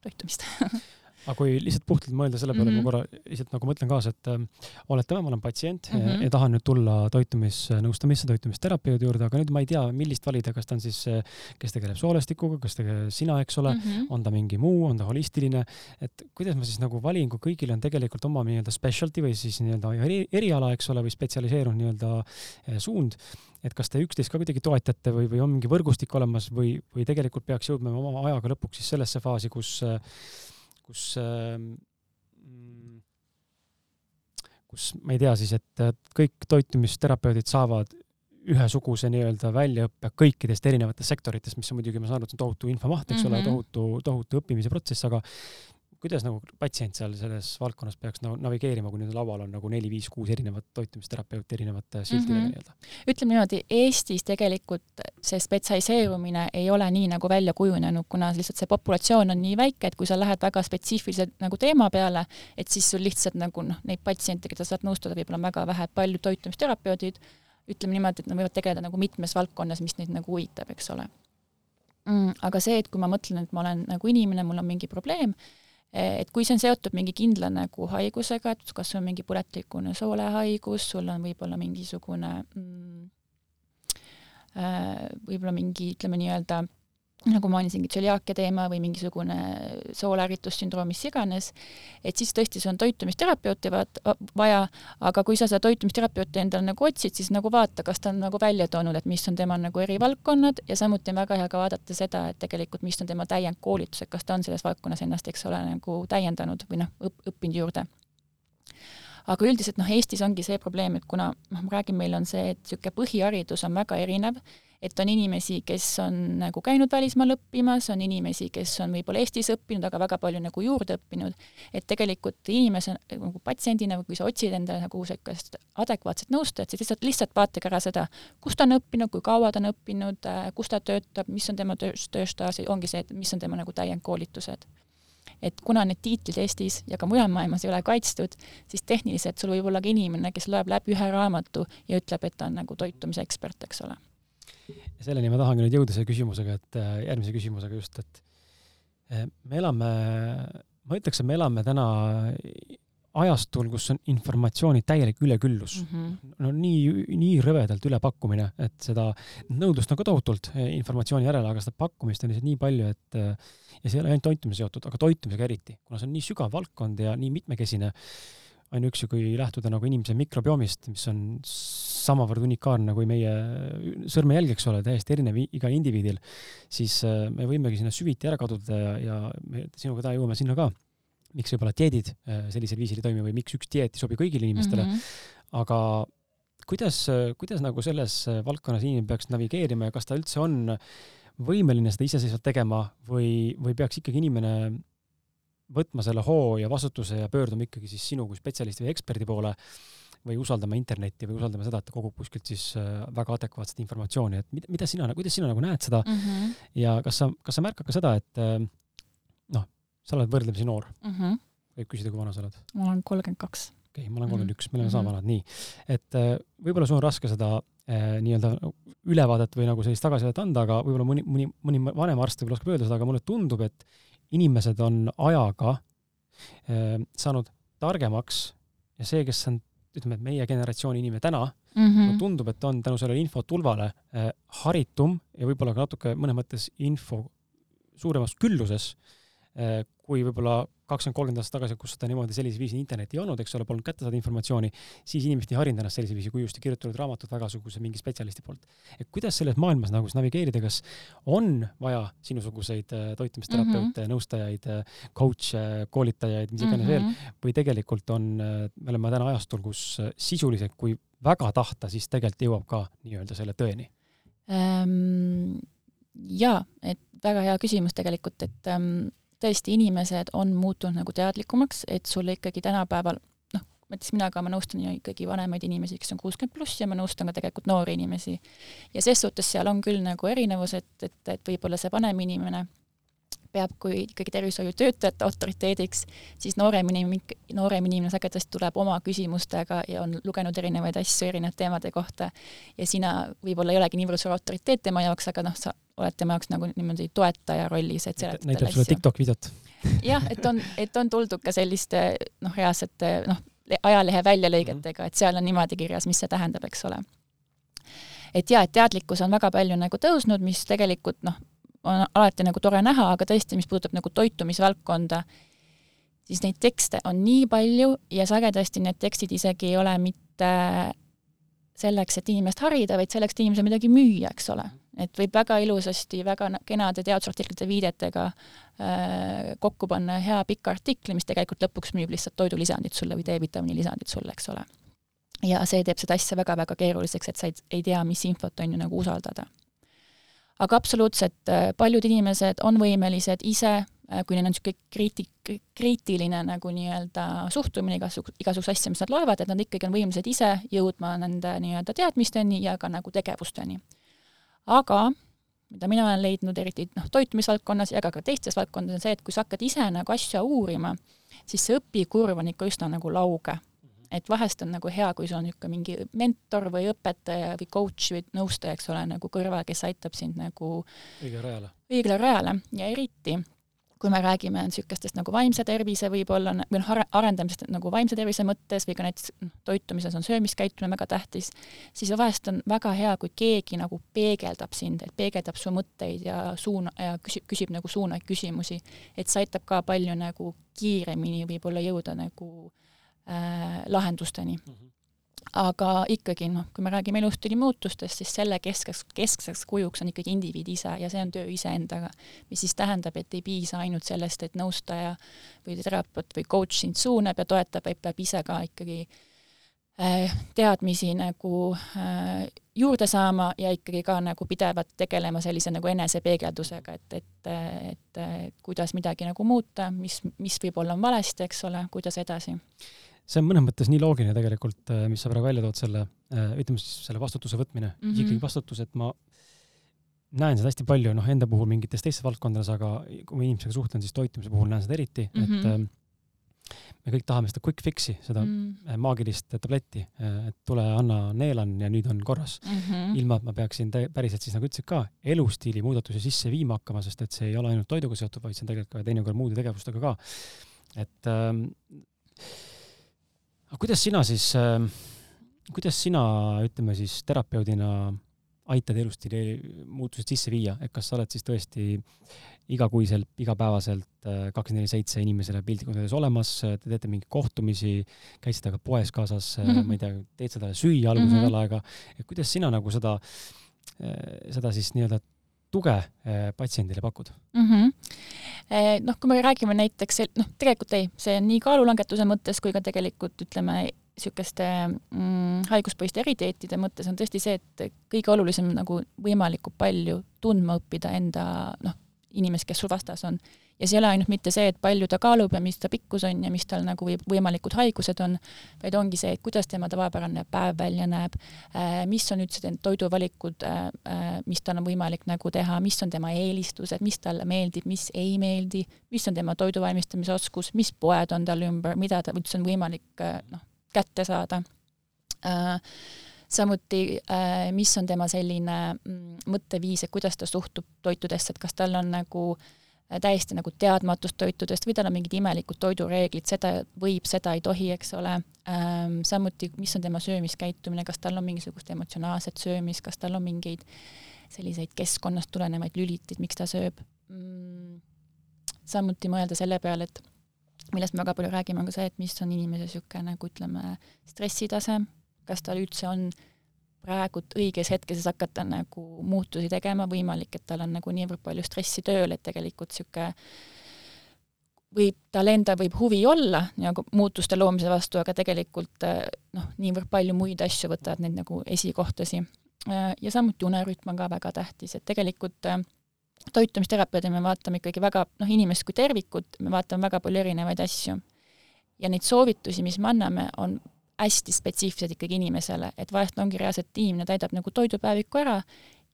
[0.02, 0.46] toitumist
[1.26, 2.82] aga kui lihtsalt puhtalt mõelda selle peale mm, -hmm.
[2.82, 2.84] Mhm.
[2.84, 6.08] ma korra lihtsalt nagu mõtlen kaasa, et äh, oletame, ma olen patsient mm Mhm.
[6.08, 6.22] -hmm.
[6.22, 10.66] ja tahan nüüd tulla toitumisnõustamisse, toitumisterapeudi juurde, aga nüüd ma ei tea, millist valida, kas
[10.66, 11.22] ta on siis, äh,
[11.58, 13.88] kes tegeleb soolestikuga, kas tegeleb sina, eks ole mm, Mhm.
[14.00, 14.06] -hmm.
[14.10, 15.64] on ta mingi muu, on ta holistiline,
[16.00, 19.60] et kuidas ma siis nagu valin, kui kõigil on tegelikult oma nii-öelda specialty või siis
[19.60, 22.24] nii-öelda eri, eriala, eks ole, või spetsialiseerunud nii-öelda
[22.68, 23.14] eh, suund,
[23.62, 27.04] et kas te üksteist ka kuidagi toetate või, või on mingi võrgustik olemas või, või
[27.06, 30.00] tegelikult peaks jõudma oma ajaga lõpuks siis sellesse faasi, kus äh,
[30.92, 31.72] kus ähm,
[34.72, 37.92] kus ma ei tea siis, et et kõik toitumisterapeudid saavad
[38.52, 42.42] ühesuguse nii-öelda väljaõppe kõikidest erinevatest sektoritest, mis on muidugi, ma saan aru, et see on
[42.42, 43.34] tohutu infomaht, eks mm -hmm.
[43.34, 43.50] ole, Mhm.
[43.50, 45.20] tohutu, tohutu õppimise protsess, aga
[46.02, 49.86] kuidas nagu patsient seal selles valdkonnas peaks nagu navigeerima, kui nüüd laual on nagu neli,
[49.90, 52.48] viis, kuus erinevat toitumisterapeuti erinevate siltidega Mhm.
[52.50, 52.72] nii-öelda?
[53.12, 58.66] ütleme niimoodi, Eestis tegelikult see spetsialiseerumine ei ole nii nagu välja kujunenud, kuna lihtsalt see
[58.66, 62.26] populatsioon on nii väike, et kui sa lähed väga spetsiifilise nagu teema peale,
[62.58, 65.86] et siis sul lihtsalt nagu noh, neid patsiente, keda saad nõustada, võib-olla on väga vähe,
[65.94, 67.22] paljud toitumisterapeudid,
[67.70, 71.06] ütleme niimoodi, et nad võivad tegeleda nagu mitmes valdkonnas, mis neid nagu huvitab, eks ole
[72.06, 72.32] mm,.
[72.42, 75.34] aga see, et kui ma mõtlen, et ma olen nagu inimene, mul on mingi probleem,
[75.92, 80.86] et kui see on seotud mingi kindla nagu haigusega, et kas on mingi põletikune soolehaigus,
[80.94, 83.02] sul on võib-olla mingisugune mm,
[84.56, 86.62] äh, võib-olla mingi, ütleme nii-öelda
[87.30, 89.36] nagu ma mainisingi, tsöliaakia teema või mingisugune
[89.96, 91.52] soolärritussündroom, mis iganes,
[92.04, 93.70] et siis tõesti, see on toitumisterapeuti
[94.38, 94.64] vaja,
[95.00, 98.40] aga kui sa seda toitumisterapeuti endale nagu otsid, siis nagu vaata, kas ta on nagu
[98.42, 101.96] välja toonud, et mis on tema nagu erivaldkonnad ja samuti on väga hea ka vaadata
[101.96, 105.62] seda, et tegelikult mis on tema täiendkoolitused, kas ta on selles valdkonnas ennast, eks ole,
[105.74, 107.86] nagu täiendanud või noh, õpp-, õppinud juurde
[109.30, 112.52] aga üldiselt noh, Eestis ongi see probleem, et kuna noh, ma räägin, meil on see,
[112.54, 114.40] et niisugune põhiharidus on väga erinev,
[114.82, 119.52] et on inimesi, kes on nagu käinud välismaal õppimas, on inimesi, kes on võib-olla Eestis
[119.54, 124.26] õppinud, aga väga palju nagu juurde õppinud, et tegelikult inimese nagu patsiendina või kui sa
[124.26, 128.08] otsid endale nagu niisugust adekvaatset nõustajat, siis lihtsalt, lihtsalt vaatage ära seda,
[128.42, 131.78] kus ta on õppinud, kui kaua ta on õppinud, kus ta töötab, mis on tema
[131.78, 134.66] töö, tööstaaž, ongi see, et mis on tema nagu täiendkoolitused
[135.42, 138.36] et kuna need tiitlid Eestis ja ka mujal maailmas ei ole kaitstud,
[138.70, 142.36] siis tehniliselt sul võib olla ka inimene, kes loeb läbi ühe raamatu ja ütleb, et
[142.38, 143.98] ta on nagu toitumise ekspert, eks ole.
[145.02, 148.22] selleni ma tahangi nüüd jõuda selle küsimusega, et äh, järgmise küsimusega just, et
[149.10, 149.90] äh, me elame,
[150.86, 151.86] ma ütleks, et me elame täna
[153.20, 155.88] ajastul, kus on informatsiooni täielik üleküllus mm.
[155.92, 156.34] -hmm.
[156.44, 159.10] no nii, nii rõvedalt ülepakkumine, et seda
[159.50, 163.18] nõudlust on ka tohutult eh, informatsiooni järele, aga seda pakkumist on lihtsalt nii palju, et
[163.20, 163.50] eh,
[163.82, 166.54] ja see ei ole ainult toitumisega seotud, aga toitumisega eriti, kuna see on nii sügav
[166.54, 167.92] valdkond ja nii mitmekesine.
[168.72, 173.34] ainuüksi, kui lähtuda nagu inimese mikrobiomist, mis on samavõrd unikaalne kui meie
[174.08, 176.16] sõrmejälg, eks ole, täiesti erinev igal indiviidil,
[176.72, 180.56] siis eh, me võimegi sinna süviti ära kaduda ja, ja me sinuga täna jõuame sinna
[180.56, 180.70] ka
[181.38, 182.12] miks võib-olla dieedid
[182.52, 184.92] sellisel viisil ei toimi või miks üks dieet ei sobi kõigile inimestele mm.
[184.92, 185.56] -hmm.
[185.62, 185.78] aga
[186.66, 186.98] kuidas,
[187.38, 190.76] kuidas nagu selles valdkonnas inimene peaks navigeerima ja kas ta üldse on
[191.42, 194.52] võimeline seda iseseisvalt tegema või, või peaks ikkagi inimene
[195.72, 199.52] võtma selle hoo ja vastutuse ja pöörduma ikkagi siis sinu kui spetsialisti või eksperdi poole
[200.28, 202.68] või usaldama internetti või usaldama seda, et ta kogub kuskilt siis
[203.16, 206.52] väga adekvaatset informatsiooni, et mida, mida sina, kuidas sina nagu näed seda mm -hmm.
[206.78, 208.42] ja kas sa, kas sa märkad ka seda, et
[209.56, 209.66] noh,
[210.02, 211.14] sa oled võrdlemisi noor mm.
[211.14, 211.38] -hmm.
[211.80, 212.58] võib küsida, kui vana sa oled?
[212.74, 213.68] ma olen kolmkümmend kaks.
[213.90, 214.96] okei okay,, ma olen kolmkümmend üks, me oleme mm -hmm.
[214.98, 215.42] sama vanad, nii.
[215.88, 216.32] et äh,
[216.64, 218.56] võib-olla sul on raske seda äh, nii-öelda
[219.12, 222.74] ülevaadet või nagu sellist tagasisidet anda, aga võib-olla mõni, mõni, mõni vanem arst võib-olla oskab
[222.74, 223.86] öelda seda, aga mulle tundub, et
[224.32, 227.50] inimesed on ajaga äh, saanud
[227.82, 228.52] targemaks
[228.98, 229.58] ja see, kes on,
[229.96, 232.18] ütleme, et meie generatsiooni inimene täna mm, -hmm.
[232.18, 234.30] tundub, et on tänu sellele infotulvale äh,
[234.62, 237.26] haritum ja võib-olla ka natuke mõnes mõttes info
[237.96, 238.94] suuremas külluses
[240.02, 243.54] kui võib-olla kakskümmend, kolmkümmend aastat tagasi, kus seda niimoodi sellisel viisil internetti ei olnud, eks
[243.56, 244.68] ole, polnud kätte saada informatsiooni,
[245.08, 248.66] siis inimesed ei harinud ennast sellisel viisil, kui just kirjutatud raamatut vägasuguse mingi spetsialisti poolt.
[248.98, 250.80] et kuidas selles maailmas nagu navigeerida, kas
[251.26, 254.12] on vaja sinusuguseid toitumisterapeute mm, -hmm.
[254.12, 254.68] nõustajaid,
[255.18, 257.14] coach'e, koolitajaid, mis iganes mm -hmm.
[257.16, 262.48] veel, või tegelikult on, me oleme täna ajastul, kus sisuliselt, kui väga tahta, siis tegelikult
[262.48, 263.88] jõuab ka nii-öelda selle tõeni
[264.50, 265.60] ähm,?
[266.12, 269.08] Jaa, et väga hea küsimus tegelikult, et ähm,
[269.42, 273.18] tõesti, inimesed on muutunud nagu teadlikumaks, et sulle ikkagi tänapäeval
[273.54, 276.88] noh, näiteks mina ka, ma nõustan ju ikkagi vanemaid inimesi, kes on kuuskümmend pluss ja
[276.90, 278.38] ma nõustan ka tegelikult noori inimesi.
[278.94, 282.66] ja ses suhtes seal on küll nagu erinevus, et, et, et võib-olla see vanem inimene
[283.52, 286.06] peab kui ikkagi tervishoiutöötajate autoriteediks,
[286.40, 291.64] siis noorem inimene, noorem inimene sagedasti tuleb oma küsimustega ja on lugenud erinevaid asju erinevate
[291.64, 292.30] teemade kohta
[292.78, 293.12] ja sina
[293.44, 296.68] võib-olla ei olegi niivõrd suur autoriteet tema jaoks, aga noh, sa oled tema jaoks nagu
[296.72, 298.66] niimoodi toetaja rollis, et seletada talle asju.
[298.66, 299.50] näitab sulle TikTok videot.
[300.02, 302.02] jah, et on, et on tuldud ka selliste
[302.44, 303.40] noh, reaalsete noh,
[303.82, 307.00] ajalehe väljalõigetega, et seal on niimoodi kirjas, mis see tähendab, eks ole.
[308.34, 311.38] et jaa, et teadlikkus on väga palju nagu tõusnud, mis tegelikult noh,
[311.84, 315.22] on alati nagu tore näha, aga tõesti, mis puudutab nagu toitumisvaldkonda,
[316.28, 320.50] siis neid tekste on nii palju ja sagedasti need tekstid isegi ei ole mitte
[321.78, 324.66] selleks, et inimest harida, vaid selleks, et inimesele midagi müüa, eks ole.
[324.98, 331.28] Et võib väga ilusasti, väga kenade teadusartiklite viidetega äh, kokku panna hea pika artikli, mis
[331.28, 334.66] tegelikult lõpuks müüb lihtsalt toidulisandit sulle või D-vitamiini lisandit sulle, eks ole.
[335.48, 338.76] ja see teeb seda asja väga-väga keeruliseks, et sa ei, ei tea, mis infot on
[338.76, 339.48] ju nagu usaldada
[340.62, 346.42] aga absoluutselt äh, paljud inimesed on võimelised ise, äh, kui neil on niisugune kriiti-, kriitiline
[346.46, 350.52] nagu nii-öelda suhtumine igasugu, igasuguse asja, mis nad loevad, et nad ikkagi on võimelised ise
[350.72, 353.80] jõudma nende nii-öelda teadmisteni ja ka nagu tegevusteni.
[354.66, 355.10] Aga
[355.72, 359.22] mida mina olen leidnud, eriti noh, toitumisvaldkonnas ja ka, ka teistes valdkondades, on see, et
[359.24, 360.92] kui sa hakkad ise nagu asja uurima,
[361.48, 363.56] siis see õpikurv on ikka üsna nagu lauge
[364.12, 368.12] et vahest on nagu hea, kui sul on niisugune mingi mentor või õpetaja või coach
[368.12, 370.72] või nõustaja, eks ole, nagu kõrval, kes aitab sind nagu
[371.22, 371.72] õigele rajale.
[371.92, 373.38] õigele rajale ja eriti
[374.02, 378.86] kui me räägime niisugustest nagu vaimse tervise võib-olla või noh, arendamisest nagu vaimse tervise mõttes
[378.88, 381.52] või ka näiteks noh, toitumises on söömiskäitumine väga tähtis,
[381.94, 386.40] siis vahest on väga hea, kui keegi nagu peegeldab sind, et peegeldab su mõtteid ja
[386.58, 388.80] suuna ja küsib, küsib nagu suunaid küsimusi,
[389.16, 392.48] et see aitab ka palju nagu kiiremini võib-olla jõuda nagu
[393.28, 394.72] äh, lahendusteni mm.
[394.72, 394.92] -hmm
[395.52, 400.32] aga ikkagi noh, kui me räägime elustiili muutustest, siis selle keskseks, keskseks kujuks on ikkagi
[400.32, 402.08] indiviid ise ja see on töö iseendaga,
[402.50, 405.14] mis siis tähendab, et ei piisa ainult sellest, et nõustaja
[405.66, 408.98] või terapeut või coach sind suunab ja toetab, vaid peab ise ka ikkagi
[410.00, 416.96] äh, teadmisi nagu äh, juurde saama ja ikkagi ka nagu pidevalt tegelema sellise nagu enesepeegeldusega,
[416.96, 417.52] et, et,
[417.92, 422.56] et, et kuidas midagi nagu muuta, mis, mis võib-olla on valesti, eks ole, kuidas edasi
[423.28, 426.04] see on mõnes mõttes nii loogiline tegelikult, äh, mis sa praegu välja tood, selle,
[426.34, 428.20] äh, ütleme siis selle vastutuse võtmine mm, -hmm.
[428.24, 429.12] ikkagi vastutus, et ma
[430.42, 432.94] näen seda hästi palju, noh, enda puhul mingites teistes valdkondades, aga
[433.28, 435.58] kui ma inimesega suhtlen, siis toitumise puhul näen seda eriti mm, -hmm.
[435.58, 435.82] et mhm.
[435.82, 435.98] äh,
[437.02, 438.58] me kõik tahame seda quick fix'i, seda mm.
[438.86, 439.00] -hmm.
[439.04, 440.04] maagilist tabletti,
[440.48, 442.78] et tule, anna, neelan ja nüüd on korras mm.
[442.78, 443.16] -hmm.
[443.18, 447.22] ilma, et ma peaksin päriselt siis nagu ütlesid ka, elustiili muudatusi sisse viima hakkama, sest
[447.22, 450.00] et see ei ole ainult toiduga seotud, vaid see on tegelikult ka teinekord muude tegevustega
[450.00, 450.16] ka.
[450.96, 451.66] et ähm,
[453.72, 454.84] aga kuidas sina siis äh,,
[455.72, 456.22] kuidas sina,
[456.66, 458.12] ütleme siis terapeudina
[458.72, 459.56] aitad elustiili
[459.90, 461.96] muutused sisse viia, et kas sa oled siis tõesti
[462.72, 467.96] igakuiselt, igapäevaselt äh, kakskümmend neli seitse inimesele piltlikult öeldes olemas, te teete mingeid kohtumisi,
[468.44, 469.88] käid seda ka poes kaasas mm, -hmm.
[469.88, 471.42] ma ei tea, teed seda süüa alguse mm -hmm.
[471.42, 471.82] nädal aega,
[472.18, 473.18] et kuidas sina nagu seda,
[473.98, 475.18] äh, seda siis nii-öelda
[475.72, 475.94] tuge
[476.56, 477.66] patsiendile pakud mm?
[477.68, 479.00] -hmm.
[479.04, 482.80] Noh, kui me räägime näiteks, noh, tegelikult ei, see on nii kaalulangetuse mõttes kui ka
[482.84, 489.76] tegelikult ütleme, niisuguste mm, haiguspõhiste eriteetide mõttes on tõesti see, et kõige olulisem nagu võimalikult
[489.78, 491.44] palju tundma õppida enda
[491.84, 491.96] noh,
[492.32, 493.38] inimest, kes sul vastas on
[493.80, 496.24] ja see ei ole ainult mitte see, et palju ta kaalub ja mis ta pikkus
[496.28, 498.36] on ja mis tal nagu võimalikud haigused on,
[498.82, 501.36] vaid ongi see, et kuidas tema tavapärane päev välja näeb,
[501.74, 505.98] äh, mis on üldse need toiduvalikud, äh, äh, mis tal on võimalik nagu teha, mis
[506.04, 510.72] on tema eelistused, mis talle meeldib, mis ei meeldi, mis on tema toidu valmistamise oskus,
[510.78, 514.62] mis poed on tal ümber, mida ta üldse on võimalik noh, kätte saada.
[516.52, 517.00] Samuti,
[517.74, 522.12] mis on tema selline mm, mõtteviis, et kuidas ta suhtub toitudesse, et kas tal on
[522.12, 522.81] nagu Äh,
[523.20, 527.90] täiesti nagu teadmatust toitudest või tal on mingid imelikud toidureeglid, seda võib, seda ei tohi,
[527.96, 528.36] eks ole
[528.68, 529.20] ähm,.
[529.28, 533.84] samuti, mis on tema söömiskäitumine, kas tal on mingisugust emotsionaalset söömist, kas tal on mingeid
[534.52, 537.98] selliseid keskkonnast tulenevaid lüliteid, miks ta sööb mm,.
[538.84, 540.22] samuti mõelda selle peale, et
[540.92, 543.96] millest me väga palju räägime, on ka see, et mis on inimese niisugune nagu ütleme,
[544.28, 545.00] stressitase,
[545.48, 546.51] kas tal üldse on äh,
[547.02, 552.04] praegu õiges hetkes hakata nagu muutusi tegema, võimalik, et tal on nagu niivõrd palju stressi
[552.06, 553.30] tööl, et tegelikult niisugune
[554.96, 559.06] võib, tal endal võib huvi olla nagu muutuste loomise vastu, aga tegelikult
[559.56, 562.42] noh, niivõrd palju muid asju võtavad neid nagu esikohtasi.
[563.20, 565.68] ja samuti unerütm on ka väga tähtis, et tegelikult
[566.52, 571.16] toitumisterapeudil me vaatame ikkagi väga, noh, inimest kui tervikut, me vaatame väga palju erinevaid asju.
[571.98, 573.80] ja neid soovitusi, mis me anname, on
[574.22, 578.60] hästi spetsiifilised ikkagi inimesele, et vahest ongi reaalselt, inimene täidab nagu toidupäeviku ära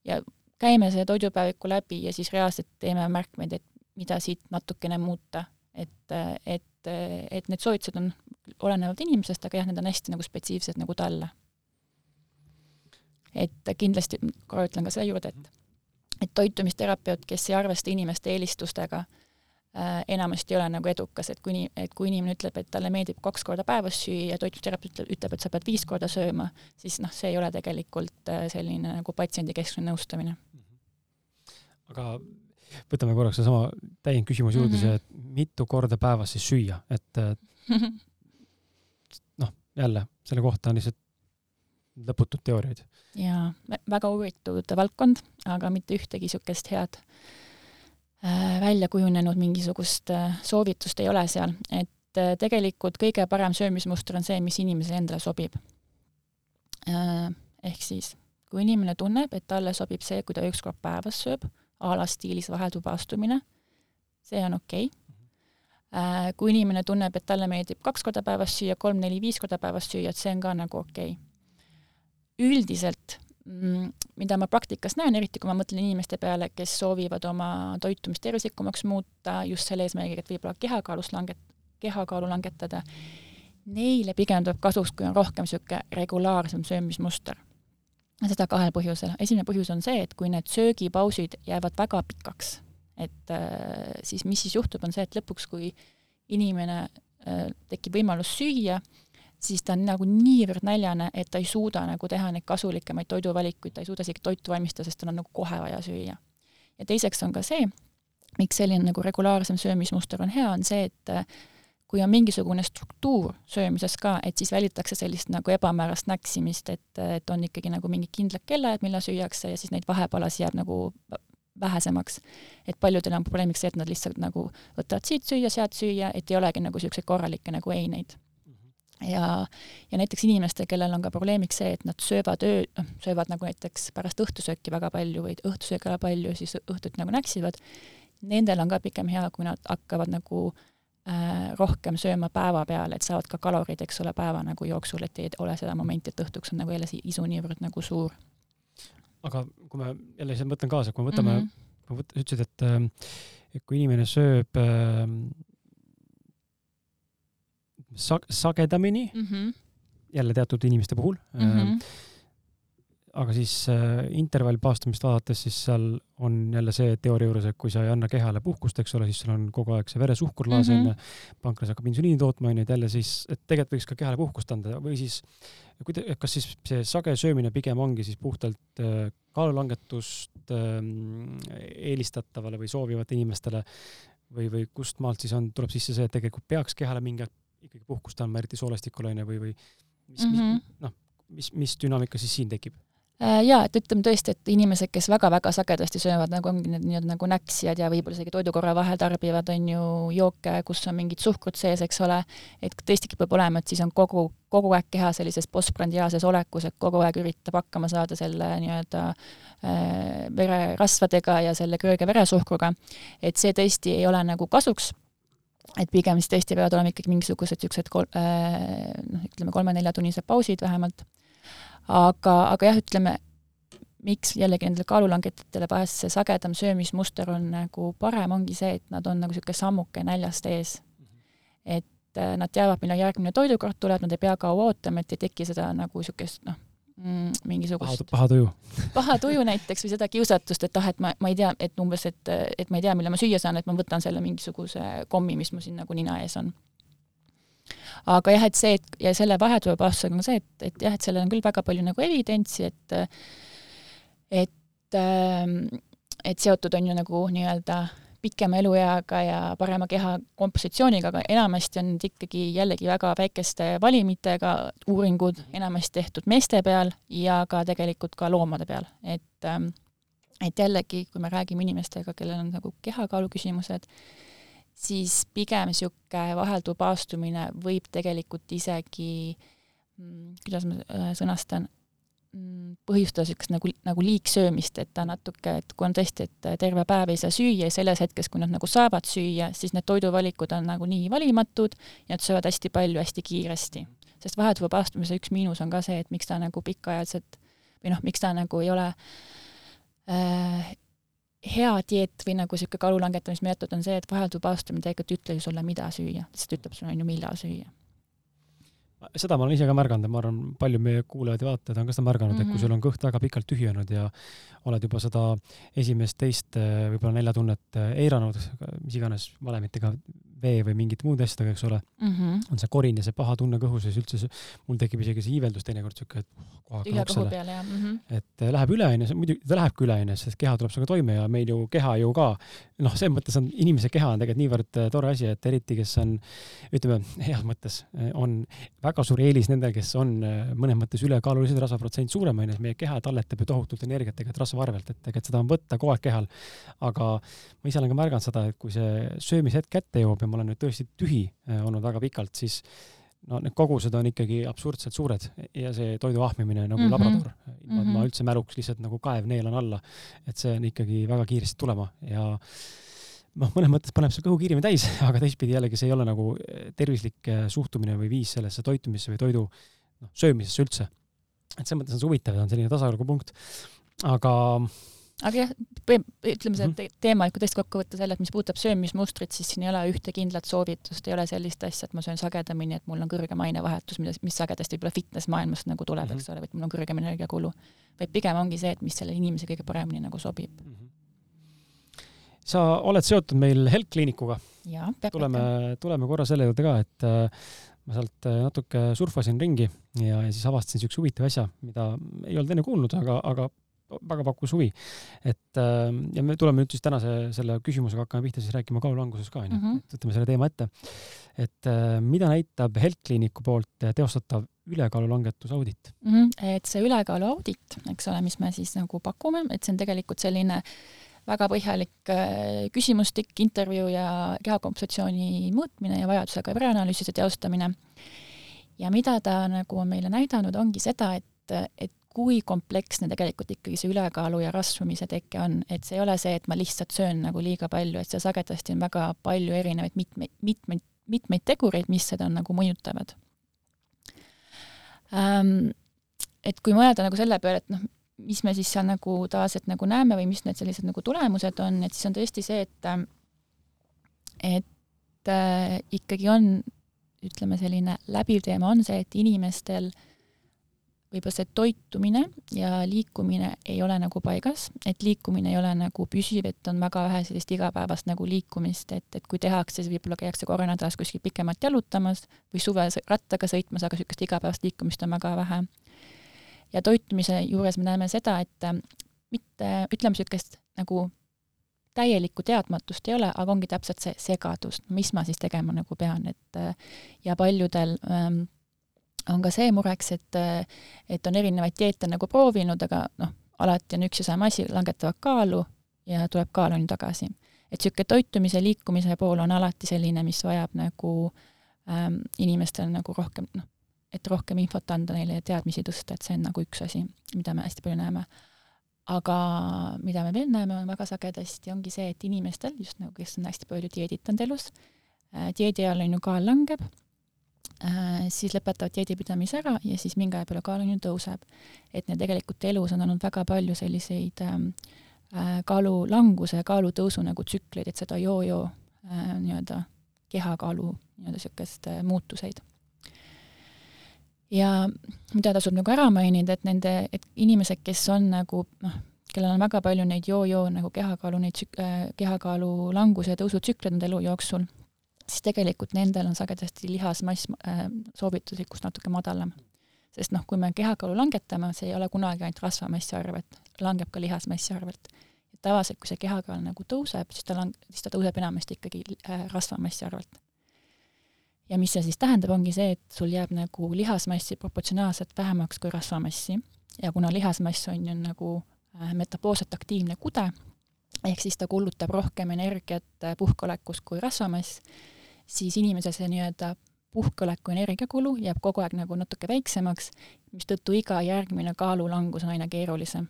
[0.05, 0.21] ja
[0.59, 3.65] käime selle toidupäeviku läbi ja siis reaalselt teeme märkmeid, et
[3.99, 5.45] mida siit natukene muuta.
[5.75, 6.13] et,
[6.47, 6.89] et,
[7.31, 8.13] et need soovitused on,
[8.63, 11.29] olenevad inimesest, aga jah, need on hästi nagu spetsiifsed nagu talle.
[13.35, 15.59] et kindlasti, korra ütlen ka selle juurde, et
[16.23, 19.05] et toitumisterapeut, kes ei arvesta inimeste eelistustega
[20.09, 23.45] enamasti ei ole nagu edukas, et kui et kui inimene ütleb, et talle meeldib kaks
[23.47, 26.49] korda päevas süüa ja toitumisterapeut ütleb, et sa pead viis korda sööma,
[26.81, 30.37] siis noh, see ei ole tegelikult äh, selline nagu patsiendikeskne nõustamine.
[31.89, 32.19] aga
[32.93, 33.71] võtame korraks seesama
[34.05, 34.87] täiendküsimuse juurde mm, -hmm.
[34.87, 37.23] see, et mitu korda päevas siis süüa, et
[39.43, 40.99] noh, jälle selle kohta on lihtsalt
[42.09, 42.85] lõputud teooriaid.
[43.15, 43.53] jaa,
[43.91, 47.03] väga huvitav valdkond, aga mitte ühtegi niisugust head äh,
[48.61, 54.27] välja kujunenud mingisugust äh, soovitust ei ole seal, et äh, tegelikult kõige parem söömismuster on
[54.27, 55.55] see, mis inimesele endale sobib.
[56.89, 58.15] Ehk siis,
[58.51, 61.45] kui inimene tunneb, et talle sobib see, kui ta üks kord päevas sööb,
[61.79, 63.41] a la stiilis vahetubaastumine,
[64.25, 65.05] see on okei okay.
[66.37, 69.87] Kui inimene tunneb, et talle meeldib kaks korda päevas süüa, kolm, neli, viis korda päevas
[69.89, 71.29] süüa, et see on ka nagu okei okay
[72.39, 78.23] üldiselt mida ma praktikas näen, eriti kui ma mõtlen inimeste peale, kes soovivad oma toitumist
[78.25, 81.41] tervislikumaks muuta just selle eesmärgiga, et võib-olla kehakaalust langet-,
[81.81, 82.83] kehakaalu langetada,
[83.73, 87.37] neile pigem tuleb kasuks, kui on rohkem niisugune regulaarsem söömismuster.
[88.27, 89.15] seda kahel põhjusel.
[89.21, 92.61] esimene põhjus on see, et kui need söögipausid jäävad väga pikaks,
[92.99, 95.73] et äh, siis mis siis juhtub, on see, et lõpuks, kui
[96.29, 98.81] inimene äh, tekib võimalus süüa,
[99.41, 103.75] siis ta on nagu niivõrd näljane, et ta ei suuda nagu teha neid kasulikumaid toiduvalikuid,
[103.75, 106.17] ta ei suuda isegi toitu valmistada, sest tal on nagu kohe vaja süüa.
[106.79, 107.69] ja teiseks on ka see,
[108.39, 111.25] miks selline nagu regulaarsem söömismuster on hea, on see, et äh,
[111.89, 117.31] kui on mingisugune struktuur söömises ka, et siis välitakse sellist nagu ebamäärast näksimist, et, et
[117.31, 120.79] on ikkagi nagu mingid kindlad kellaajad, millal süüakse ja siis neid vahepalasid jääb nagu
[121.61, 122.21] vähesemaks.
[122.67, 126.31] et paljudel on probleemiks see, et nad lihtsalt nagu võtavad siit süüa, sealt süüa, et
[126.31, 128.15] ei olegi nagu niisuguseid korralikke nagu eineid
[129.07, 129.47] ja,
[129.91, 133.47] ja näiteks inimestel, kellel on ka probleemiks see, et nad söövad öö, noh, söövad nagu
[133.47, 137.61] näiteks pärast õhtusööki väga palju või õhtusöögi ajal palju, siis õhtuti nagu näksivad,
[138.29, 143.07] nendel on ka pigem hea, kui nad hakkavad nagu äh, rohkem sööma päeva peale, et
[143.07, 146.55] saavad ka kalorid, eks ole, päeva nagu jooksul, et ei ole seda momenti, et õhtuks
[146.55, 148.13] on nagu jälle see isu niivõrd nagu suur.
[149.23, 152.05] aga kui me jälle lihtsalt mõtlen kaasa, kui me võtame mm, -hmm.
[152.15, 153.15] sa ütlesid, et, äh,
[153.55, 155.07] et kui inimene sööb äh,
[157.99, 159.55] sag-, sagedamini mm, -hmm.
[160.15, 161.41] jälle teatud inimeste puhul mm.
[161.41, 161.85] -hmm.
[163.13, 167.83] aga siis äh, intervallpaastumist vaadates, siis seal on jälle see teooria juures, et kui sa
[167.85, 170.83] ei anna kehale puhkust, eks ole, siis sul on kogu aeg see veresuhkur laas onju
[170.83, 174.17] mm -hmm., pankras hakkab insuliini tootma onju, et jälle siis, et tegelikult võiks ka kehale
[174.17, 175.23] puhkust anda või siis
[175.85, 180.83] kuida-, kas siis see sage söömine pigem ongi siis puhtalt äh, kaalulangetust äh,
[181.91, 183.65] eelistatavale või soovivatele inimestele
[184.35, 187.27] või, või kust maalt siis on, tuleb sisse see, et tegelikult peaks kehale mingi
[187.63, 189.55] ikkagi puhkust andma, eriti soolestikule onju, või, või
[190.09, 190.53] mis mm -hmm.
[190.55, 190.95] mis, noh,
[191.29, 192.77] mis, mis dünaamika siis siin tekib?
[193.19, 197.17] Äh, jaa, et ütleme tõesti, et inimesed, kes väga-väga sagedasti söövad, nagu ongi need nii-öelda
[197.17, 201.59] nagu näksijad ja võib-olla isegi toidukorra vahel tarbivad, on ju, jooke, kus on mingid suhkrut
[201.59, 202.21] sees, eks ole,
[202.63, 206.79] et tõesti kipub olema, et siis on kogu, kogu aeg keha sellises postprandiaalses olekus, et
[206.79, 212.71] kogu aeg üritab hakkama saada selle nii-öelda äh, vererasvadega ja selle kõrge veresuhkruga,
[213.19, 214.93] et see tõesti ei ole nagu kasuks
[215.77, 220.63] et pigem siis tõesti peavad olema ikkagi mingisugused niisugused kol-, äh, noh, ütleme kolme-neljatunnised pausid
[220.65, 221.05] vähemalt,
[221.89, 223.17] aga, aga jah, ütleme,
[224.09, 229.07] miks jällegi nendele kaalulangetajatele vahest see sagedam söömismuster on nagu parem, ongi see, et nad
[229.11, 230.79] on nagu niisugune sammuke näljast ees.
[231.65, 235.27] et äh, nad teavad, millal järgmine toidukord tuleb, nad ei pea kaua ootama, et ei
[235.29, 236.57] teki seda nagu niisugust noh,
[236.99, 238.49] mm, mingisugust paha tuju
[238.95, 242.07] paha tuju näiteks või seda kiusatust, et ah, et ma, ma ei tea, et umbes,
[242.11, 245.37] et, et ma ei tea, millal ma süüa saan, et ma võtan selle mingisuguse kommi,
[245.39, 246.51] mis mul siin nagu nina ees on.
[248.19, 251.27] aga jah, et see, et ja selle vahetulevastusega on see, et, et jah, et sellel
[251.27, 252.99] on küll väga palju nagu evidentsi, et
[254.43, 255.01] et
[256.25, 257.83] et seotud on ju nagu nii-öelda
[258.23, 264.55] pikema elueaga ja parema keha kompositsiooniga, aga enamasti on ikkagi jällegi väga väikeste valimitega
[264.91, 269.71] uuringud, enamasti tehtud meeste peal ja ka tegelikult ka loomade peal, et ähm,
[270.41, 273.87] et jällegi, kui me räägime inimestega, kellel on nagu kehakaalu küsimused,
[274.79, 279.35] siis pigem niisugune vahelduv paastumine võib tegelikult isegi,
[279.99, 281.67] mm, kuidas ma äh, sõnastan,
[282.89, 287.13] põhjustada niisugust nagu, nagu liigsöömist, et ta natuke, et kui on tõesti, et terve päev
[287.13, 290.69] ei saa süüa ja selles hetkes, kui nad nagu saavad süüa, siis need toiduvalikud on
[290.69, 291.77] nagu nii valimatud
[292.09, 293.87] ja nad söövad hästi palju hästi kiiresti.
[294.19, 297.39] sest vahetuse paastumise üks miinus on ka see, et miks ta nagu pikaajaliselt
[297.85, 298.89] või noh, miks ta nagu ei ole
[300.11, 300.77] äh,
[301.55, 305.39] hea dieet või nagu niisugune kalu langetamismeetod on see, et vahelduv paastumine tegelikult ei ütle
[305.39, 307.78] ju sulle, mida süüa, lihtsalt ütleb sulle, on ju, millal süüa
[309.15, 311.89] seda ma olen ise ka märganud ja ma arvan, palju meie kuulajad ja vaatajad on
[311.89, 312.43] ka seda märganud mm, -hmm.
[312.43, 312.63] et kui mhm.
[312.65, 314.09] sul on kõht väga pikalt tühjenud ja
[314.69, 315.25] oled juba seda
[315.77, 318.39] esimest, teist, võib-olla neljatunnet eiranud,
[318.85, 319.95] mis iganes valemitega
[320.43, 322.53] vee või mingite muude asjadega, eks ole mm, -hmm.
[322.53, 324.31] on see korin ja see paha tunne kõhus ja siis üldse see,
[324.69, 327.43] mul tekib isegi see iiveldus teinekord siuke, et kohe hakkab oksele.
[327.63, 327.99] Mm -hmm.
[328.17, 331.15] et äh, läheb üle, onju, muidugi ta lähebki üle, onju, sest keha tuleb sinuga toime
[331.15, 332.29] ja meil ju keha ju ka,
[332.79, 335.97] noh, selles mõttes on, inimese keha on tegelikult niivõrd äh, tore asi, et eriti, kes
[336.03, 336.15] on,
[336.73, 338.45] ütleme, heas mõttes äh, on
[338.85, 340.19] väga suur eelis nendel, kes on
[340.55, 344.91] mõnes mõttes ülekaalulised, rasvaprotsent suurem, onju, meie keha talletab ju tohutult energiat tegelikult rasva arvelt,
[344.91, 346.29] et tegelikult seda on võtta kogu aeg kehal.
[346.81, 347.07] aga
[347.63, 350.53] ma ise olen ka märganud seda, et kui see söömishetk kätte jõuab ja ma olen
[350.53, 352.61] nüüd tõesti tühi äh, olnud väga pikalt, siis
[353.29, 355.25] no need kogused on ikkagi absurdselt suured
[355.57, 356.93] ja see toidu ahmimine nagu mm -hmm.
[356.95, 357.33] labrador,
[357.67, 359.81] ilma et ma üldse mäluks, lihtsalt nagu kaev neelan alla.
[360.27, 362.25] et see on ikkagi väga kiiresti tulema ja
[363.35, 366.35] noh, mõnes mõttes paneb see kõhu kiiremini täis, aga teistpidi jällegi see ei ole nagu
[366.37, 370.89] äh, tervislik äh, suhtumine või viis sellesse toitumisse või toidu noh, söömisesse üldse.
[371.59, 373.35] et selles mõttes on see huvitav ja on selline tasakaalupunkt.
[374.05, 374.35] aga
[375.27, 375.53] aga jah,
[375.89, 376.93] ütleme see -hmm.
[377.03, 380.13] teema, kui tõesti kokku võtta selle, et mis puudutab söömismustrit, siis siin ei ole ühte
[380.15, 383.99] kindlat soovitust, ei ole sellist asja, et ma söön sagedamini, et mul on kõrgem ainevahetus,
[383.99, 386.21] mida, mis sagedasti võib-olla fitness-maailmast nagu tuleb mm, -hmm.
[386.23, 387.53] eks ole, või et mul on kõrgem energiakulu.
[387.99, 390.75] vaid pigem ongi see, et mis selle inimese kõige paremini nagu sobib mm.
[390.75, 392.05] -hmm.
[392.45, 394.39] sa oled seotud meil Health Clinicuga.
[395.13, 397.31] tuleme, tuleme korra selle juurde ka, et äh,
[397.87, 402.37] ma sealt äh, natuke surfasin ringi ja, ja siis avastasin niisuguse huvitava asja, mida ei
[402.37, 403.49] olnud enne kuulnud, aga, aga
[403.89, 404.69] väga pakkus huvi.
[405.25, 409.33] et äh, ja me tuleme nüüd siis tänase selle küsimusega hakkame pihta siis rääkima kaalulangusest
[409.33, 409.81] ka onju -hmm.
[409.85, 410.69] et võtame selle teema ette.
[411.39, 416.15] et äh, mida näitab Health Clinicu poolt teostatav ülekaalulangetusaudit mm?
[416.15, 416.55] -hmm.
[416.57, 420.63] et see ülekaaluaudit, eks ole, mis me siis nagu pakume, et see on tegelikult selline
[421.29, 427.75] väga põhjalik äh, küsimustik, intervjuu ja kehakompositsiooni mõõtmine ja vajadusega vereanalüüside teostamine.
[428.79, 433.77] ja mida ta nagu on meile näidanud, ongi seda, et, et kui kompleksne tegelikult ikkagi
[433.79, 437.21] see ülekaalu ja rasvumise teke on, et see ei ole see, et ma lihtsalt söön
[437.27, 442.09] nagu liiga palju, et seal sagedasti on väga palju erinevaid mitmeid, mitmeid, mitmeid tegureid, mis
[442.15, 443.15] seda nagu mõjutavad
[445.13, 445.71] ähm,.
[446.45, 447.85] et kui mõelda nagu selle peale, et noh,
[448.25, 451.83] mis me siis seal nagu tavaliselt nagu näeme või mis need sellised nagu tulemused on,
[451.87, 452.93] et siis on tõesti see, et
[454.49, 456.51] et äh, ikkagi on,
[457.27, 460.08] ütleme, selline läbiv teema on see, et inimestel äh,
[461.09, 466.47] võib-olla see toitumine ja liikumine ei ole nagu paigas, et liikumine ei ole nagu püsiv,
[466.51, 470.49] et on väga vähe sellist igapäevast nagu liikumist, et, et kui tehakse, siis võib-olla käiakse
[470.49, 475.37] korra nädalas kuskil pikemalt jalutamas või suvel rattaga sõitmas, aga niisugust igapäevast liikumist on väga
[475.43, 475.63] vähe.
[476.73, 478.77] ja toitumise juures me näeme seda, et äh,
[479.33, 481.09] mitte, ütleme niisugust nagu
[481.97, 486.29] täielikku teadmatust ei ole, aga ongi täpselt see segadus, mis ma siis tegema nagu pean,
[486.29, 486.77] et äh,
[487.25, 488.45] ja paljudel ähm,
[489.31, 490.39] on ka see mureks, et,
[491.09, 495.19] et on erinevaid dieete nagu proovinud, aga noh, alati on üks ja sama asi, langetavad
[495.21, 495.63] kaalu
[496.09, 497.29] ja tuleb kaal on ju tagasi.
[497.73, 501.33] et niisugune toitumise, liikumise pool on alati selline, mis vajab nagu
[501.91, 503.67] ähm, inimestele nagu rohkem noh,
[504.13, 507.03] et rohkem infot anda neile ja teadmisi tõsta, et see on nagu üks asi,
[507.35, 508.25] mida me hästi palju näeme.
[509.09, 509.35] aga
[510.05, 513.47] mida me veel näeme, on väga sagedasti, ongi see, et inimestel, just nagu kes on
[513.49, 514.71] hästi palju dieeditanud elus
[515.35, 516.85] äh,, dieedi ajal on ju kaal langeb
[518.29, 521.45] siis lõpetavad dieedipidamise ära ja siis mingi aja peale kaal on ju tõuseb.
[521.95, 524.71] et neil tegelikult elus on olnud väga palju selliseid ähm,
[525.35, 529.83] äh, kaalu languse ja kaalu tõusu nagu tsükleid, et seda joo-joo äh, nii-öelda
[530.29, 532.61] kehakaalu nii-öelda niisugust äh, muutuseid.
[534.51, 534.89] ja
[535.35, 538.99] mida tasub nagu ära mainida, et nende, et inimesed, kes on nagu noh,
[539.35, 543.61] kellel on väga palju neid joo-joo nagu kehakaalu, neid tsük- äh,, kehakaalu languse ja tõusu
[543.61, 544.67] tsükleid enda elu jooksul
[545.29, 549.53] siis tegelikult nendel on sagedasti lihasmass äh, soovituslikust natuke madalam.
[550.19, 554.21] sest noh, kui me kehakaalu langetame, see ei ole kunagi ainult rasvamassi arvelt, langeb ka
[554.21, 555.09] lihasmassi arvelt.
[555.63, 559.47] tavaliselt, kui see kehakaal nagu tõuseb, siis ta lang-, siis ta tõuseb enamasti ikkagi äh,
[559.53, 560.41] rasvamassi arvelt.
[561.69, 565.91] ja mis see siis tähendab, ongi see, et sul jääb nagu lihasmassi proportsionaalselt vähemaks kui
[565.91, 566.59] rasvamassi
[567.03, 568.63] ja kuna lihasmass on ju nagu
[569.03, 570.49] äh, metaboolselt aktiivne kude,
[571.25, 573.05] ehk siis ta kulutab rohkem energiat
[573.39, 574.81] puhkeolekust kui rasvamass,
[575.49, 576.75] siis inimese see nii-öelda
[577.13, 580.11] puhkeoleku energiakulu jääb kogu aeg nagu natuke väiksemaks,
[580.53, 583.27] mistõttu iga järgmine kaalulangus on aina keerulisem.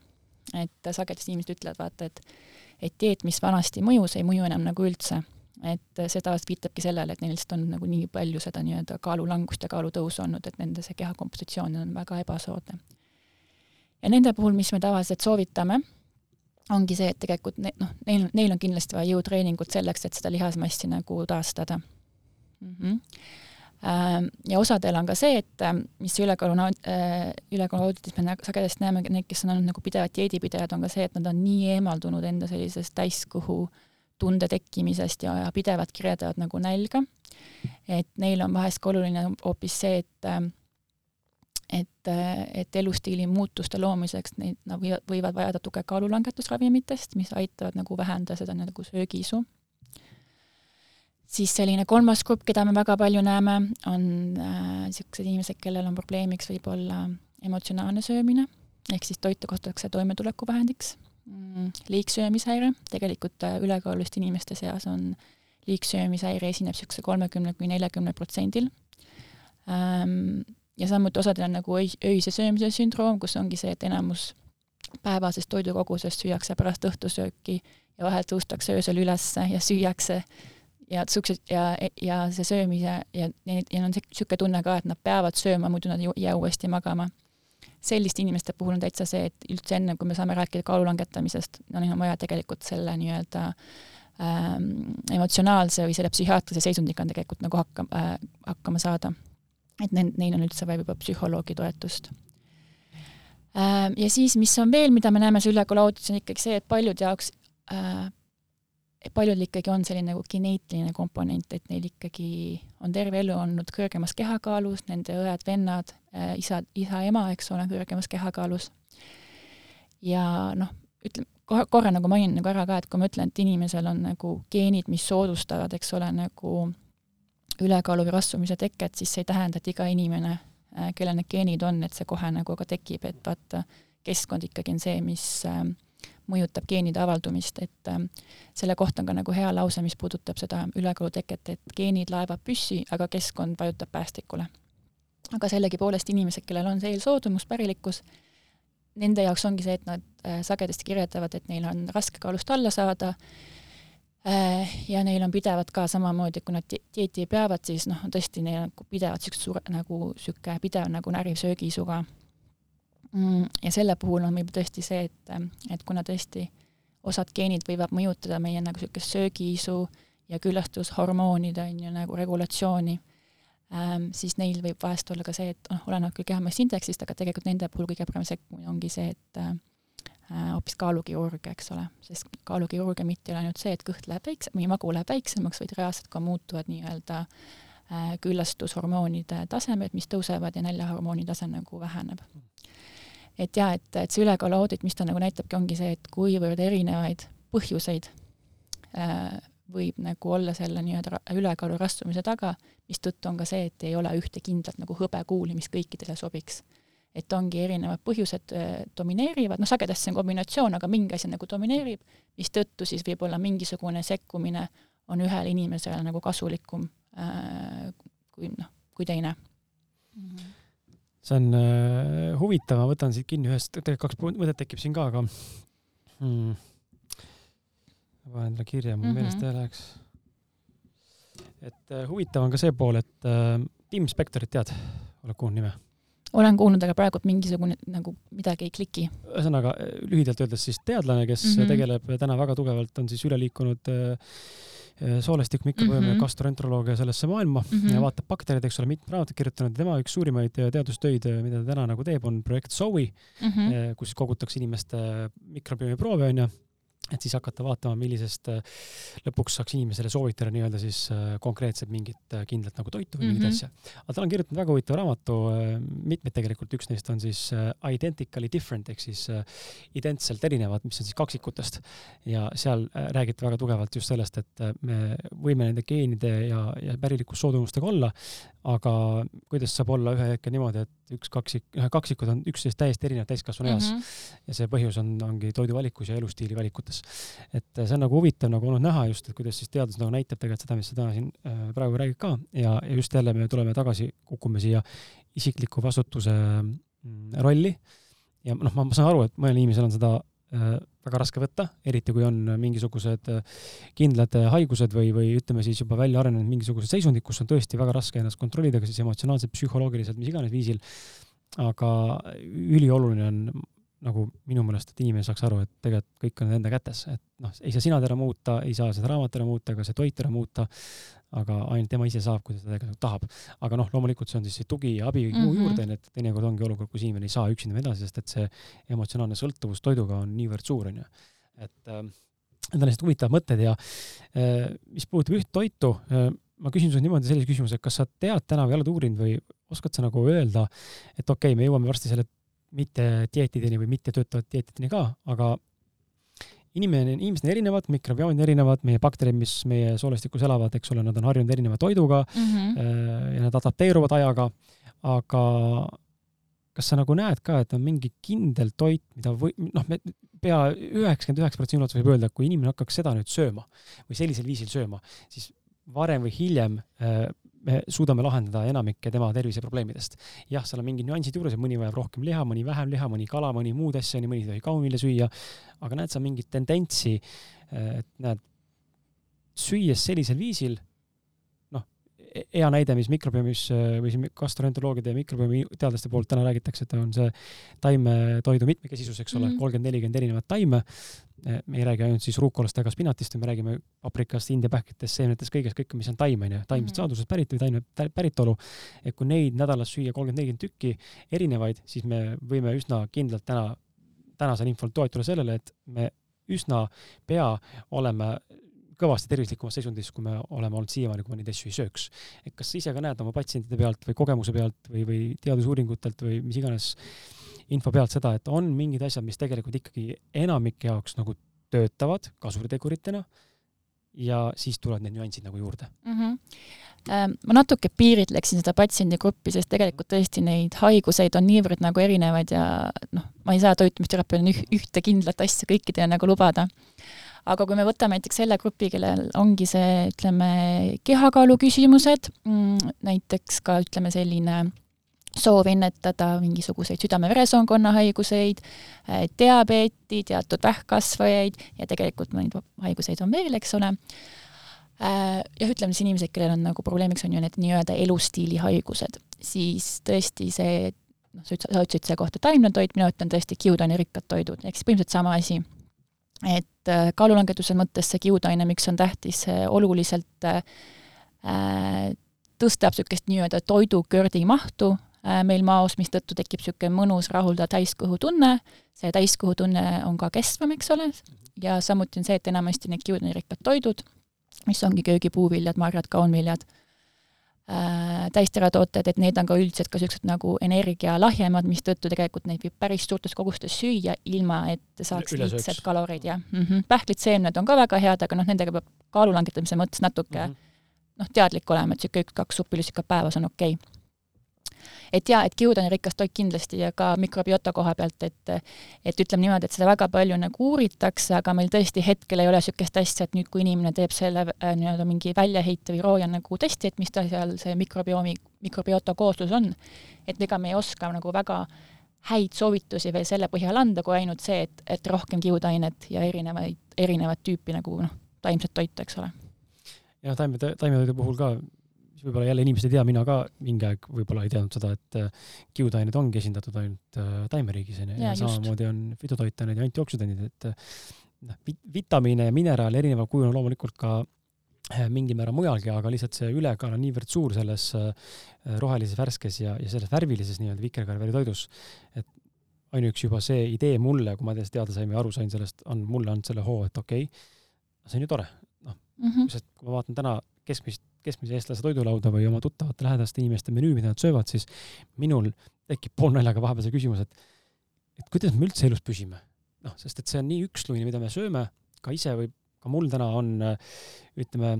[0.54, 2.20] et sagedasti inimesed ütlevad, vaata, et
[2.82, 5.22] et dieet, mis vanasti mõjus, ei mõju enam nagu üldse.
[5.62, 9.68] et seda viitabki sellele, et neil lihtsalt on nagu nii palju seda nii-öelda kaalulangust ja
[9.68, 12.78] kaalutõusu olnud, et nende see keha kompositsioon on väga ebasoodne.
[14.02, 15.80] ja nende puhul, mis me tavaliselt soovitame,
[16.70, 20.30] ongi see, et tegelikult ne-, noh, neil, neil on kindlasti vaja jõutreeningut selleks, et seda
[20.30, 21.80] lihasmassi nagu taastada
[22.60, 22.74] mm.
[22.80, 23.00] -hmm
[24.50, 26.56] ja osadel on ka see, et ähm, mis ülekaalu,
[26.90, 30.88] äh, ülekaalu auditis me sagedasti näeme, neid, kes on olnud nagu pidevad dieedipidajad, on ka
[30.90, 33.68] see, et nad on nii eemaldunud enda sellisest täiskõhu
[34.18, 37.04] tunde tekkimisest ja, ja pidevalt kirjeldavad nagu nälga,
[37.86, 40.50] et neil on vahest ka oluline hoopis see, et ähm,
[41.72, 42.08] et,
[42.54, 48.38] et elustiili muutuste loomiseks neid nad võivad, võivad vajada tuge kaalulangetusravimitest, mis aitavad nagu vähendada
[48.40, 49.42] seda nagu söögiisu.
[51.28, 53.56] Siis selline kolmas grupp, keda me väga palju näeme,
[53.90, 54.04] on
[54.34, 57.04] niisugused äh, inimesed, kellel on probleemiks võib-olla
[57.44, 58.46] emotsionaalne söömine,
[58.92, 60.96] ehk siis toitu kasutatakse toimetulekuvahendiks
[61.28, 61.72] mm,.
[61.92, 65.12] liigsöömishäire, tegelikult äh, ülekaaluliste inimeste seas on
[65.68, 68.70] liigsöömishäire esineb niisuguse kolmekümne kuni neljakümne protsendil
[69.68, 70.40] ähm,
[70.80, 74.32] ja samuti osadel on nagu öis, öise söömise sündroom, kus ongi see, et enamus
[75.04, 80.22] päevasest toidukogusest süüakse pärast õhtusööki ja vahel tõustakse öösel ülesse ja süüakse
[80.90, 81.70] ja siuksed ja,
[82.02, 85.90] ja see söömise ja, ja, ja on niisugune tunne ka, et nad peavad sööma, muidu
[85.92, 87.08] nad ei jää uuesti magama.
[87.80, 91.60] selliste inimeste puhul on täitsa see, et üldse enne, kui me saame rääkida kaalu langetamisest,
[91.72, 93.44] no neil on vaja tegelikult selle nii-öelda
[94.20, 94.68] ähm,
[95.14, 98.14] emotsionaalse või selle psühhiaatrilise seisundiga on tegelikult nagu hakkama äh,,
[98.46, 99.12] hakkama saada
[99.84, 102.10] et neil, neil on üldse vaja juba psühholoogi toetust.
[103.58, 106.66] Ähm, ja siis, mis on veel, mida me näeme selle ülekaaluauditis, on ikkagi see, et
[106.68, 107.32] paljude jaoks
[107.72, 108.08] äh,
[109.14, 114.14] paljudel ikkagi on selline nagu geneetiline komponent, et neil ikkagi on terve elu olnud kõrgemas
[114.18, 118.70] kehakaalus, nende õed-vennad äh,, isa, isa-ema, eks ole, kõrgemas kehakaalus.
[120.02, 120.24] ja
[120.58, 120.74] noh,
[121.06, 124.02] ütleme, korra, korra nagu mainin nagu ära ka, et kui ma ütlen, et inimesel on
[124.10, 126.54] nagu geenid, mis soodustavad, eks ole, nagu
[127.62, 130.38] ülekaalu või rasvumise teket, siis see ei tähenda, et iga inimene,
[130.76, 133.64] äh, kellel need geenid on, et see kohe nagu ka tekib, et vaata,
[134.06, 135.62] keskkond ikkagi on see, mis äh,
[136.28, 137.98] mõjutab geenide avaldumist, et äh,
[138.54, 142.42] selle kohta on ka nagu hea lause, mis puudutab seda ülekaalu teket, et geenid laevad
[142.44, 144.46] püssi, aga keskkond vajutab päästikule.
[145.36, 148.02] aga sellegipoolest inimesed, kellel on see eelsoodumus, pärilikkus,
[148.96, 150.02] nende jaoks ongi see, et nad
[150.42, 153.12] sagedasti kirjeldavad, et neil on raske kaalust alla saada,
[154.26, 156.64] Äh, ja neil on pidevalt ka samamoodi, kui nad
[156.96, 161.38] dieeti peavad, siis noh, tõesti neil on pidevalt siukest suure, nagu sihuke pidev nagu näriv
[161.38, 162.02] söögisuga.
[162.02, 162.27] Mm,
[163.62, 165.36] ja selle puhul on võib-olla tõesti see, et,
[165.70, 166.48] et kuna tõesti
[167.08, 169.78] osad geenid võivad mõjutada meie nagu siukest söögiisu
[170.28, 172.98] ja küllastushormoonide on ju nagu regulatsiooni
[173.72, 177.48] ähm,, siis neil võib vahest olla ka see, et noh, oleneb küll kehamassiindeksist, aga tegelikult
[177.48, 179.54] nende puhul kõige parem sekkumine ongi see, et äh,
[180.52, 184.52] hoopis kaalukirurgia, eks ole, sest kaalukirurgia mitte ei ole ainult see, et kõht läheb väikse-
[184.54, 190.66] või magu läheb väiksemaks, vaid reaalselt ka muutuvad nii-öelda äh, küllastushormoonide tasemed, mis tõusevad ja
[190.68, 192.20] näljahormooni tase nagu väheneb.
[193.38, 196.60] Et jaa, et, et see ülekaalu audit, mis ta nagu näitabki, ongi see, et kuivõrd
[196.60, 198.10] erinevaid põhjuseid
[198.98, 199.38] äh,
[199.72, 202.54] võib nagu olla selle nii-öelda ülekaalu rasvumise taga,
[202.88, 206.62] mistõttu on ka see, et ei ole ühte kindlat nagu hõbekuuli, mis kõikidele sobiks
[207.18, 211.48] et ongi erinevad põhjused äh, domineerivad, noh sagedasti see on kombinatsioon, aga mingi asi nagu
[211.50, 212.02] domineerib,
[212.38, 214.66] mistõttu siis võib-olla mingisugune sekkumine
[215.08, 216.84] on ühele inimesele nagu kasulikum
[217.18, 217.88] äh,
[218.34, 220.28] kui noh, kui teine mm.
[220.28, 220.54] -hmm.
[221.28, 225.08] See on äh, huvitav, ma võtan siit kinni ühest, tegelikult kaks mõtet tekib siin ka,
[225.10, 225.24] aga
[226.18, 226.54] hmm.
[228.24, 229.20] ma panen endale kirja, mul mm -hmm.
[229.20, 229.82] meelest ei läheks.
[231.62, 233.58] et äh, huvitav on ka see pool, et äh,
[233.90, 234.72] Tim Spectorit tead,
[235.24, 235.87] oled kuulnud nime?
[236.32, 239.08] Olen kuulnud, aga praegu mingisugune nagu midagi ei kliki.
[239.32, 239.74] ühesõnaga
[240.08, 241.68] lühidalt öeldes siis teadlane, kes mm -hmm.
[241.68, 244.34] tegeleb täna väga tugevalt, on siis üle liikunud äh,
[245.22, 246.20] soolestik, mikrobioom ja mm -hmm.
[246.20, 247.94] gastroenteroloogia sellesse maailma mm -hmm.
[247.94, 249.76] ja vaatab baktereid, eks ole, mitmed raamatud kirjutanud.
[249.76, 253.94] tema üks suurimaid teadustöid, mida ta täna nagu teeb, on projekt Zoe mm, -hmm.
[253.96, 254.96] kus kogutakse inimeste
[255.46, 256.48] mikrobiomi proove onju
[257.14, 258.74] et siis hakata vaatama, millisest äh,
[259.26, 263.46] lõpuks saaks inimesele soovitada nii-öelda siis äh, konkreetselt mingit äh, kindlat nagu toitu või mingit
[263.46, 263.56] mm -hmm.
[263.56, 264.02] asja.
[264.04, 265.38] aga tal on kirjutanud väga huvitava raamatu,
[266.12, 267.40] mitmeid tegelikult, üks neist on siis
[267.92, 269.26] Identically Different ehk siis
[269.94, 271.80] identselt erinevad, mis on siis kaksikutest.
[272.26, 277.86] ja seal räägiti väga tugevalt just sellest, et me võime nende geenide ja, ja pärilikkussoodumustega
[277.86, 278.12] olla,
[278.64, 283.30] aga kuidas saab olla ühe hetke niimoodi, et üks kaksik, kaksikud on üksteist täiesti erinevad
[283.30, 284.46] täiskasvanueas mm -hmm.
[284.48, 287.02] ja see põhjus on, ongi toiduvalikus ja elustiili valikutes.
[287.52, 290.38] et see on nagu huvitav nagu olnud näha just, et kuidas siis teadus nagu näitab
[290.38, 293.48] tegelikult seda, mis sa täna siin äh, praegu räägid ka ja, ja just jälle me
[293.48, 294.82] tuleme tagasi, kukume siia
[295.36, 297.76] isikliku vastutuse mm, rolli
[298.44, 302.14] ja noh, ma saan aru, et mõnel inimesel on seda Äh, väga raske võtta, eriti
[302.16, 303.56] kui on mingisugused äh,
[303.98, 307.80] kindlad äh, haigused või, või ütleme siis juba välja arenenud mingisugused seisundid, kus on tõesti
[307.80, 310.80] väga raske ennast kontrollida, kas siis emotsionaalselt, psühholoogiliselt, mis iganes viisil.
[311.58, 311.90] aga
[312.44, 313.38] ülioluline on
[314.04, 317.54] nagu minu meelest, et inimene saaks aru, et tegelikult kõik on enda kätes, et noh,
[317.64, 320.30] ei saa sina teda muuta, ei saa seda raamatut ära muuta ega see toit ära
[320.30, 320.68] muuta,
[321.36, 323.26] aga ainult tema ise saab, kui ta seda tahab.
[323.60, 325.58] aga noh, loomulikult see on siis see tugi ja abi mm -hmm.
[325.60, 328.48] juurde, nii et teinekord ongi olukord, kus inimene ei saa üksinda edasi, sest et see
[328.88, 331.04] emotsionaalne sõltuvus toiduga on niivõrd suur, onju.
[331.58, 332.02] et äh,
[332.72, 333.76] need on lihtsalt huvitavad mõtted ja
[334.36, 338.06] äh, mis puudutab üht toitu äh,, ma küsin sinult niimoodi sellise küsimuse, et kas sa
[338.06, 339.38] tead täna või oled uurinud või
[339.70, 340.66] oskad sa nagu öelda,
[341.16, 342.24] et okei okay,, me jõuame varsti selle
[342.76, 345.56] mitte dieetideni või mitte töötavate dieetideni ka, aga
[346.78, 351.04] inimene, inimesed on erinevad, mikrobioomid on erinevad, meie bakterid, mis meie soolestikus elavad, eks ole,
[351.06, 353.32] nad on harjunud erineva toiduga mm -hmm.
[353.36, 354.50] ja nad adapteeruvad ajaga,
[355.02, 355.42] aga
[356.78, 359.98] kas sa nagu näed ka, et on mingi kindel toit, mida või noh, me
[360.42, 363.64] pea üheksakümmend üheksa protsenti ulatuses võib öelda, et kui inimene hakkaks seda nüüd sööma
[364.06, 365.00] või sellisel viisil sööma,
[365.32, 365.50] siis
[365.94, 367.26] varem või hiljem äh,
[367.68, 370.18] me suudame lahendada enamikke tema terviseprobleemidest.
[370.52, 373.28] jah, seal on mingid nüansid juures, et mõni vajab rohkem liha, mõni vähem liha, mõni
[373.28, 375.30] kala, mõni muud asja, mõni ei tohi kaumivilja süüa,
[375.84, 377.18] aga näed sa mingit tendentsi,
[377.72, 378.44] et näed,
[379.58, 380.78] süües sellisel viisil
[382.34, 383.68] hea näide, mis mikrobiomis
[384.02, 387.30] või siin gastroenteroloogide ja mikrobiomi teadlaste poolt täna räägitakse, et on see
[387.84, 389.56] taimetoidu mitmekesisus, eks ole, mhm.
[389.60, 390.82] kolmkümmend, nelikümmend erinevat taime.
[391.66, 395.76] me ei räägi ainult siis ruukolast ega spinatist, me räägime paprikast, India pähklitest, seemnetest, kõigest,
[395.78, 397.02] kõik, mis on taim, on ju, taimsest mhm.
[397.02, 398.56] saadusest pärit või taime päritolu.
[399.04, 400.96] et kui neid nädalas süüa kolmkümmend, nelikümmend tükki
[401.32, 403.76] erinevaid, siis me võime üsna kindlalt täna,
[404.36, 406.10] tänasel infol toetuda sellele, et me
[406.48, 406.88] üsna
[407.26, 407.52] pea
[407.90, 408.32] oleme
[408.98, 412.08] kõvasti tervislikumas seisundis, kui me oleme olnud siiamaani, kui me neid asju ei sööks.
[412.46, 416.24] et kas sa ise ka näed oma patsientide pealt või kogemuse pealt või, või teadusuuringutelt
[416.26, 416.94] või mis iganes
[417.74, 421.36] info pealt seda, et on mingid asjad, mis tegelikult ikkagi enamike jaoks nagu
[421.70, 423.22] töötavad kasuriteguritena
[424.18, 426.14] ja siis tulevad need nüansid nagu juurde mm.
[426.18, 427.36] -hmm.
[427.46, 432.64] ma natuke piiritleksin seda patsiendigruppi, sest tegelikult tõesti neid haiguseid on niivõrd nagu erinevaid ja
[433.12, 436.66] noh, ma ei saa toitumisterapeudina ühte kindlat asja kõikidele nagu lubada
[437.48, 440.50] aga kui me võtame näiteks selle grupi, kellel ongi see, ütleme,
[441.06, 444.66] kehakaalu küsimused, mm, näiteks ka ütleme selline
[445.38, 448.60] soov ennetada mingisuguseid südame-veresoonkonna haiguseid,
[449.08, 453.94] äh, diabeeti, teatud vähkkasvajaid ja tegelikult neid haiguseid on veel, eks ole.
[454.98, 460.00] Äh, jah, ütleme siis inimesed, kellel on nagu probleemiks on ju need nii-öelda elustiilihaigused, siis
[460.06, 464.74] tõesti see noh, sa ütlesid selle kohta taimne toit, mina ütlen tõesti kiudainerikkad toidud, ehk
[464.74, 465.60] siis põhimõtteliselt sama asi
[466.46, 470.62] et äh, kaalulangetuse mõttes see kiudaine, miks on tähtis, oluliselt äh,
[472.58, 478.58] tõstab niisugust nii-öelda toidukördi mahtu äh, meil maos, mistõttu tekib niisugune mõnus rahuldav täiskõhutunne,
[478.98, 481.10] see täiskõhutunne on ka kestvam, eks ole,
[481.62, 484.04] ja samuti on see, et enamasti need kiudainerikkad toidud,
[484.66, 486.77] mis ongi köögipuuviljad, marjad, kaunviljad, äh,
[488.32, 493.04] täisteratooted, et need on ka üldiselt ka niisugused nagu energialahjemad, mistõttu tegelikult neid võib päris
[493.04, 496.86] suurtes kogustes süüa, ilma et saaks liigselt kaloreid ja mm -hmm.
[496.88, 500.54] pähklid, seemned on ka väga head, aga noh, nendega peab kaalu langetamise mõttes natuke mm
[500.54, 500.56] -hmm.
[501.18, 503.97] noh, teadlik olema, et niisugune üks-kaks suppilussikad päevas on okei okay
[505.12, 508.54] et jaa, et kiud on rikas toit kindlasti ja ka mikrobiota koha pealt, et
[509.04, 512.60] et ütleme niimoodi, et seda väga palju nagu uuritakse, aga meil tõesti hetkel ei ole
[512.60, 516.58] niisugust asja, et nüüd, kui inimene teeb selle äh, nii-öelda mingi väljaheite või rooja nagu
[516.60, 519.70] testi, et mis ta seal see mikrobiomi, mikrobiota kooslus on,
[520.28, 521.64] et ega me ei oska nagu väga
[522.30, 526.78] häid soovitusi veel selle põhjal anda, kui ainult see, et, et rohkem kiudainet ja erinevaid,
[526.98, 529.30] erinevat tüüpi nagu noh, taimset toitu, eks ole.
[530.26, 531.52] jah, taimede, taimetoidu puhul ka
[532.18, 535.18] mis võib-olla jälle inimesed ei tea, mina ka mingi aeg võib-olla ei teadnud seda, et
[535.20, 540.48] äh, kiudained ongi esindatud ainult äh, taimeriigis onju ja, ja samamoodi on fütotoitained ja antioksüdandid,
[540.48, 540.88] et äh,
[541.48, 541.60] noh,
[541.94, 544.18] vitamiine ja mineraale erineval kujul on loomulikult ka
[545.12, 547.90] mingil määral mujalgi, aga lihtsalt see ülekaal on niivõrd suur selles
[548.80, 551.66] rohelises värskes ja, ja selles värvilises nii-öelda vikerkaareväritoidus,
[552.16, 552.24] et
[552.96, 556.06] ainuüksi juba see idee mulle, kui ma sellest teada sain või aru sain sellest, on
[556.08, 557.44] mulle andnud selle hoo, et okei okay,,
[558.08, 558.48] see on ju tore,
[558.88, 563.06] noh mm -hmm., sest kui ma vaatan täna keskmist keskmise eestlase toidulauda või oma tuttavate
[563.06, 564.66] lähedaste inimeste menüü, mida nad söövad, siis
[565.20, 565.52] minul
[565.88, 567.48] tekib poolnaljaga vahepeal see küsimus, et
[568.18, 569.38] et kuidas me üldse elus püsime.
[569.86, 571.68] noh, sest et see on nii üksluine, mida me sööme,
[572.02, 572.48] ka ise või
[572.82, 573.50] ka mul täna on,
[574.38, 574.72] ütleme,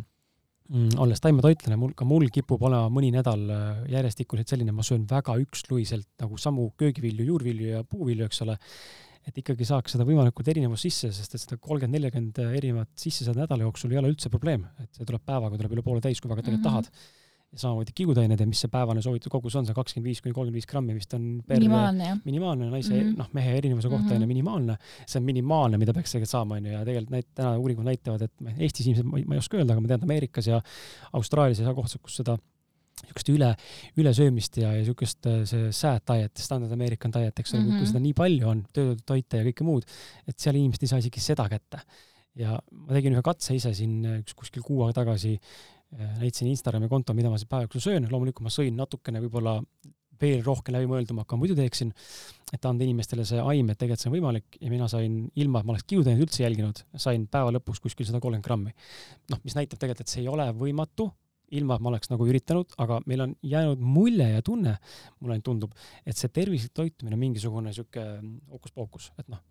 [0.69, 5.07] mm, olles taimetoitlane, mul, ka mul kipub olema mõni nädal äh, järjestikuselt selline, ma söön
[5.11, 8.59] väga üksluiselt nagu samu köögivilju, juurvilju ja puuvilju, eks ole,
[9.27, 13.45] et ikkagi saaks seda võimalikult erinevust sisse, sest et seda kolmkümmend, nelikümmend erinevat sisse saada
[13.45, 16.31] nädala jooksul ei ole üldse probleem, et see tuleb päevaga, tuleb üle poole täis, kui
[16.31, 16.91] väga tegelikult mm -hmm.
[16.91, 17.17] tahad
[17.53, 20.59] ja samamoodi kiudained ja mis see päevane soovitud kogus on, see kakskümmend viis kuni kolmkümmend
[20.59, 22.19] viis grammi vist on minimaalne, jah.
[22.25, 23.23] minimaalne naise mm, -hmm.
[23.23, 24.23] noh, mehe erinevuse kohta on mm -hmm.
[24.23, 27.57] ju minimaalne, see on minimaalne, mida peaks tegelikult saama, on ju, ja tegelikult näit-, täna
[27.59, 30.61] uuringud näitavad, et Eestis ilmselt, ma ei oska öelda, aga ma tean, et Ameerikas ja
[31.13, 32.37] Austraalias ja kohtades, kus seda
[33.05, 33.53] niisugust üle,
[34.01, 37.93] ülesöömist ja, ja niisugust see sad diet, standard American diet, eks ole mm -hmm., kui
[37.93, 39.89] seda nii palju on, töötoite ja kõike muud,
[40.27, 41.83] et seal inimesed ei saa isegi seda kätte.
[42.39, 45.39] ja ma tegin ühe katse ise siin üks kuskil kuu aega tagasi
[45.97, 49.55] Äh, näitasin Instagrami konto, mida ma siis päeva jooksul söön, loomulikult ma sõin natukene võib-olla
[50.21, 51.95] veel rohkem läbimõelduma, kui ma muidu teeksin,
[52.53, 55.69] et anda inimestele see aim, et tegelikult see on võimalik ja mina sain, ilma et
[55.69, 58.75] ma oleks kiudaineid üldse jälginud, sain päeva lõpuks kuskil sada kolmkümmend grammi.
[59.33, 61.09] noh, mis näitab tegelikult, et see ei ole võimatu,
[61.57, 64.77] ilma et ma oleks nagu üritanud, aga meil on jäänud mulje ja tunne,
[65.21, 65.77] mulle ainult tundub,
[66.07, 69.45] et see tervislik toitumine on mingisugune niisugune hookus-pookus, et noh,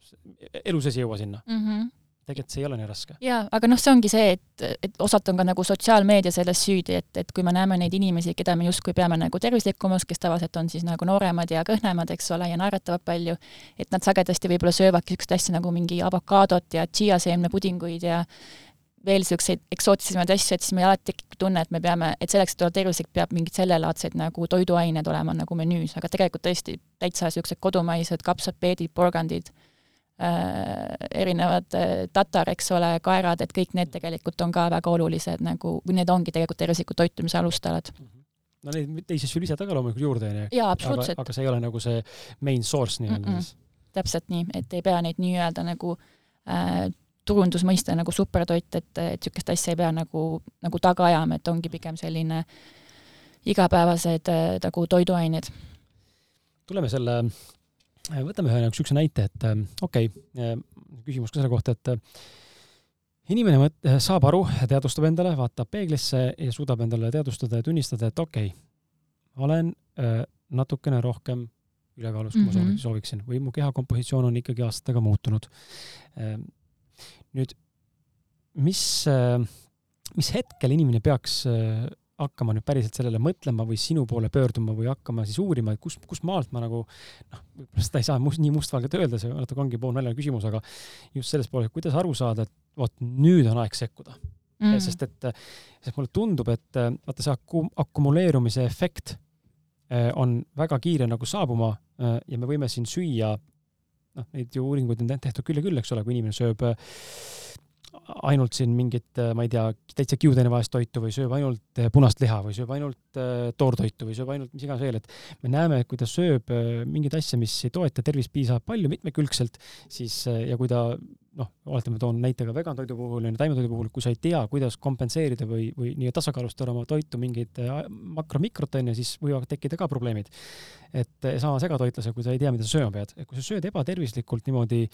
[0.63, 1.63] elu sees ei jõua sinna mm.
[1.63, 1.87] -hmm
[2.27, 3.15] tegelikult see ei ole nii raske.
[3.23, 6.97] jaa, aga noh, see ongi see, et, et osalt on ka nagu sotsiaalmeedia selles süüdi,
[6.99, 10.59] et, et kui me näeme neid inimesi, keda me justkui peame nagu tervislikumaks, kes tavaliselt
[10.59, 13.37] on siis nagu nooremad ja kõhnemad, eks ole, ja naeratavad palju,
[13.79, 18.25] et nad sagedasti võib-olla söövadki niisugust asja nagu mingi avokaadot ja tšiaseemnepudinguid ja
[19.05, 22.55] veel niisuguseid eksotilisemaid asju, et siis meil alati tekib tunne, et me peame, et selleks,
[22.55, 27.29] et olla tervislik, peab mingid sellelaadseid nagu toiduained olema nagu menüüs, aga tegelikult tõesti täitsa
[27.29, 29.53] niisugused kodumaised kapsad, peedid, porgandid
[30.19, 35.43] Äh, erinevad äh, tatar, eks ole, kaerad, et kõik need tegelikult on ka väga olulised
[35.45, 38.23] nagu, või need ongi tegelikult tervisliku toitumise alustalad mhm.
[38.65, 40.63] no neid teisi asju lisada ka loomulikult juurde, onju.
[40.65, 41.21] absoluutselt.
[41.21, 42.01] aga see ei ole nagu see
[42.49, 43.45] main source nii-öelda mm -mm.
[43.45, 43.91] siis?
[43.93, 45.93] täpselt nii, et ei pea neid nii-öelda nagu
[46.49, 46.89] äh,
[47.28, 50.23] turundusmõiste nagu supertoit, et, et niisugust asja ei pea nagu,
[50.63, 52.43] nagu taga ajama, et ongi pigem selline
[53.45, 55.51] igapäevased äh, nagu toiduained.
[56.67, 57.21] tuleme selle
[58.13, 60.55] Äh, võtame ühe niisuguse näite, et äh, okei okay,,
[61.07, 66.86] küsimus ka selle kohta, et inimene mõt-, saab aru, teadvustab endale, vaatab peeglisse ja suudab
[66.86, 68.63] endale teadvustada ja tunnistada, et okei okay,,
[69.43, 69.73] olen
[70.53, 71.43] natukene rohkem
[71.97, 72.63] ülekaalus, kui mm -hmm.
[72.63, 72.78] ma mhm.
[72.78, 75.47] sooviksin või mu keha kompositsioon on ikkagi aastatega muutunud.
[77.36, 77.53] Nüüd,
[78.63, 78.82] mis,
[80.15, 81.41] mis hetkel inimene peaks
[82.17, 85.99] hakkama nüüd päriselt sellele mõtlema või sinu poole pöörduma või hakkama siis uurima, et kus,
[86.09, 89.61] kus maalt ma nagu noh, võib-olla seda ei saa must, nii mustvalgelt öelda, see natuke
[89.61, 90.61] ongi poolnaljaline küsimus, aga
[91.17, 94.17] just sellest poolest, kuidas aru saada, et vot nüüd on aeg sekkuda.
[94.57, 94.80] Mm..
[94.82, 95.25] sest et,
[95.86, 99.13] sest mulle tundub, et vaata see akum-, akumuleerumise efekt
[100.17, 101.69] on väga kiire nagu saabuma
[102.01, 103.36] ja me võime siin süüa,
[104.18, 106.65] noh, neid ju uuringuid on tehtud küll ja küll, eks ole, kui inimene sööb
[108.28, 109.65] ainult siin mingit, äh, ma ei tea,
[109.95, 114.18] täitsa kiudainevaest toitu või sööb ainult äh, punast liha või sööb ainult äh, toortoitu või
[114.18, 116.51] sööb ainult mis iganes veel, et me näeme, et kui ta sööb
[116.88, 119.59] mingeid asju, mis ei toeta tervist piisavalt palju mitmekülgselt,
[119.91, 120.89] siis ja kui ta
[121.38, 124.77] noh, oletame, toon näite ka vegantoidu puhul ja taimetoidu puhul, kui sa ei tea, kuidas
[124.81, 127.83] kompenseerida või, või nii-öelda tasakaalustada oma toitu mingeid äh,
[128.17, 130.31] makromikrot, on ju, siis võivad tekkida ka probleemid.
[130.97, 133.65] et sama segatoitlasega, kui sa ei tea, mida sa sööma pead, et kui sa sööd
[133.67, 134.85] ebatervislikult niimoodi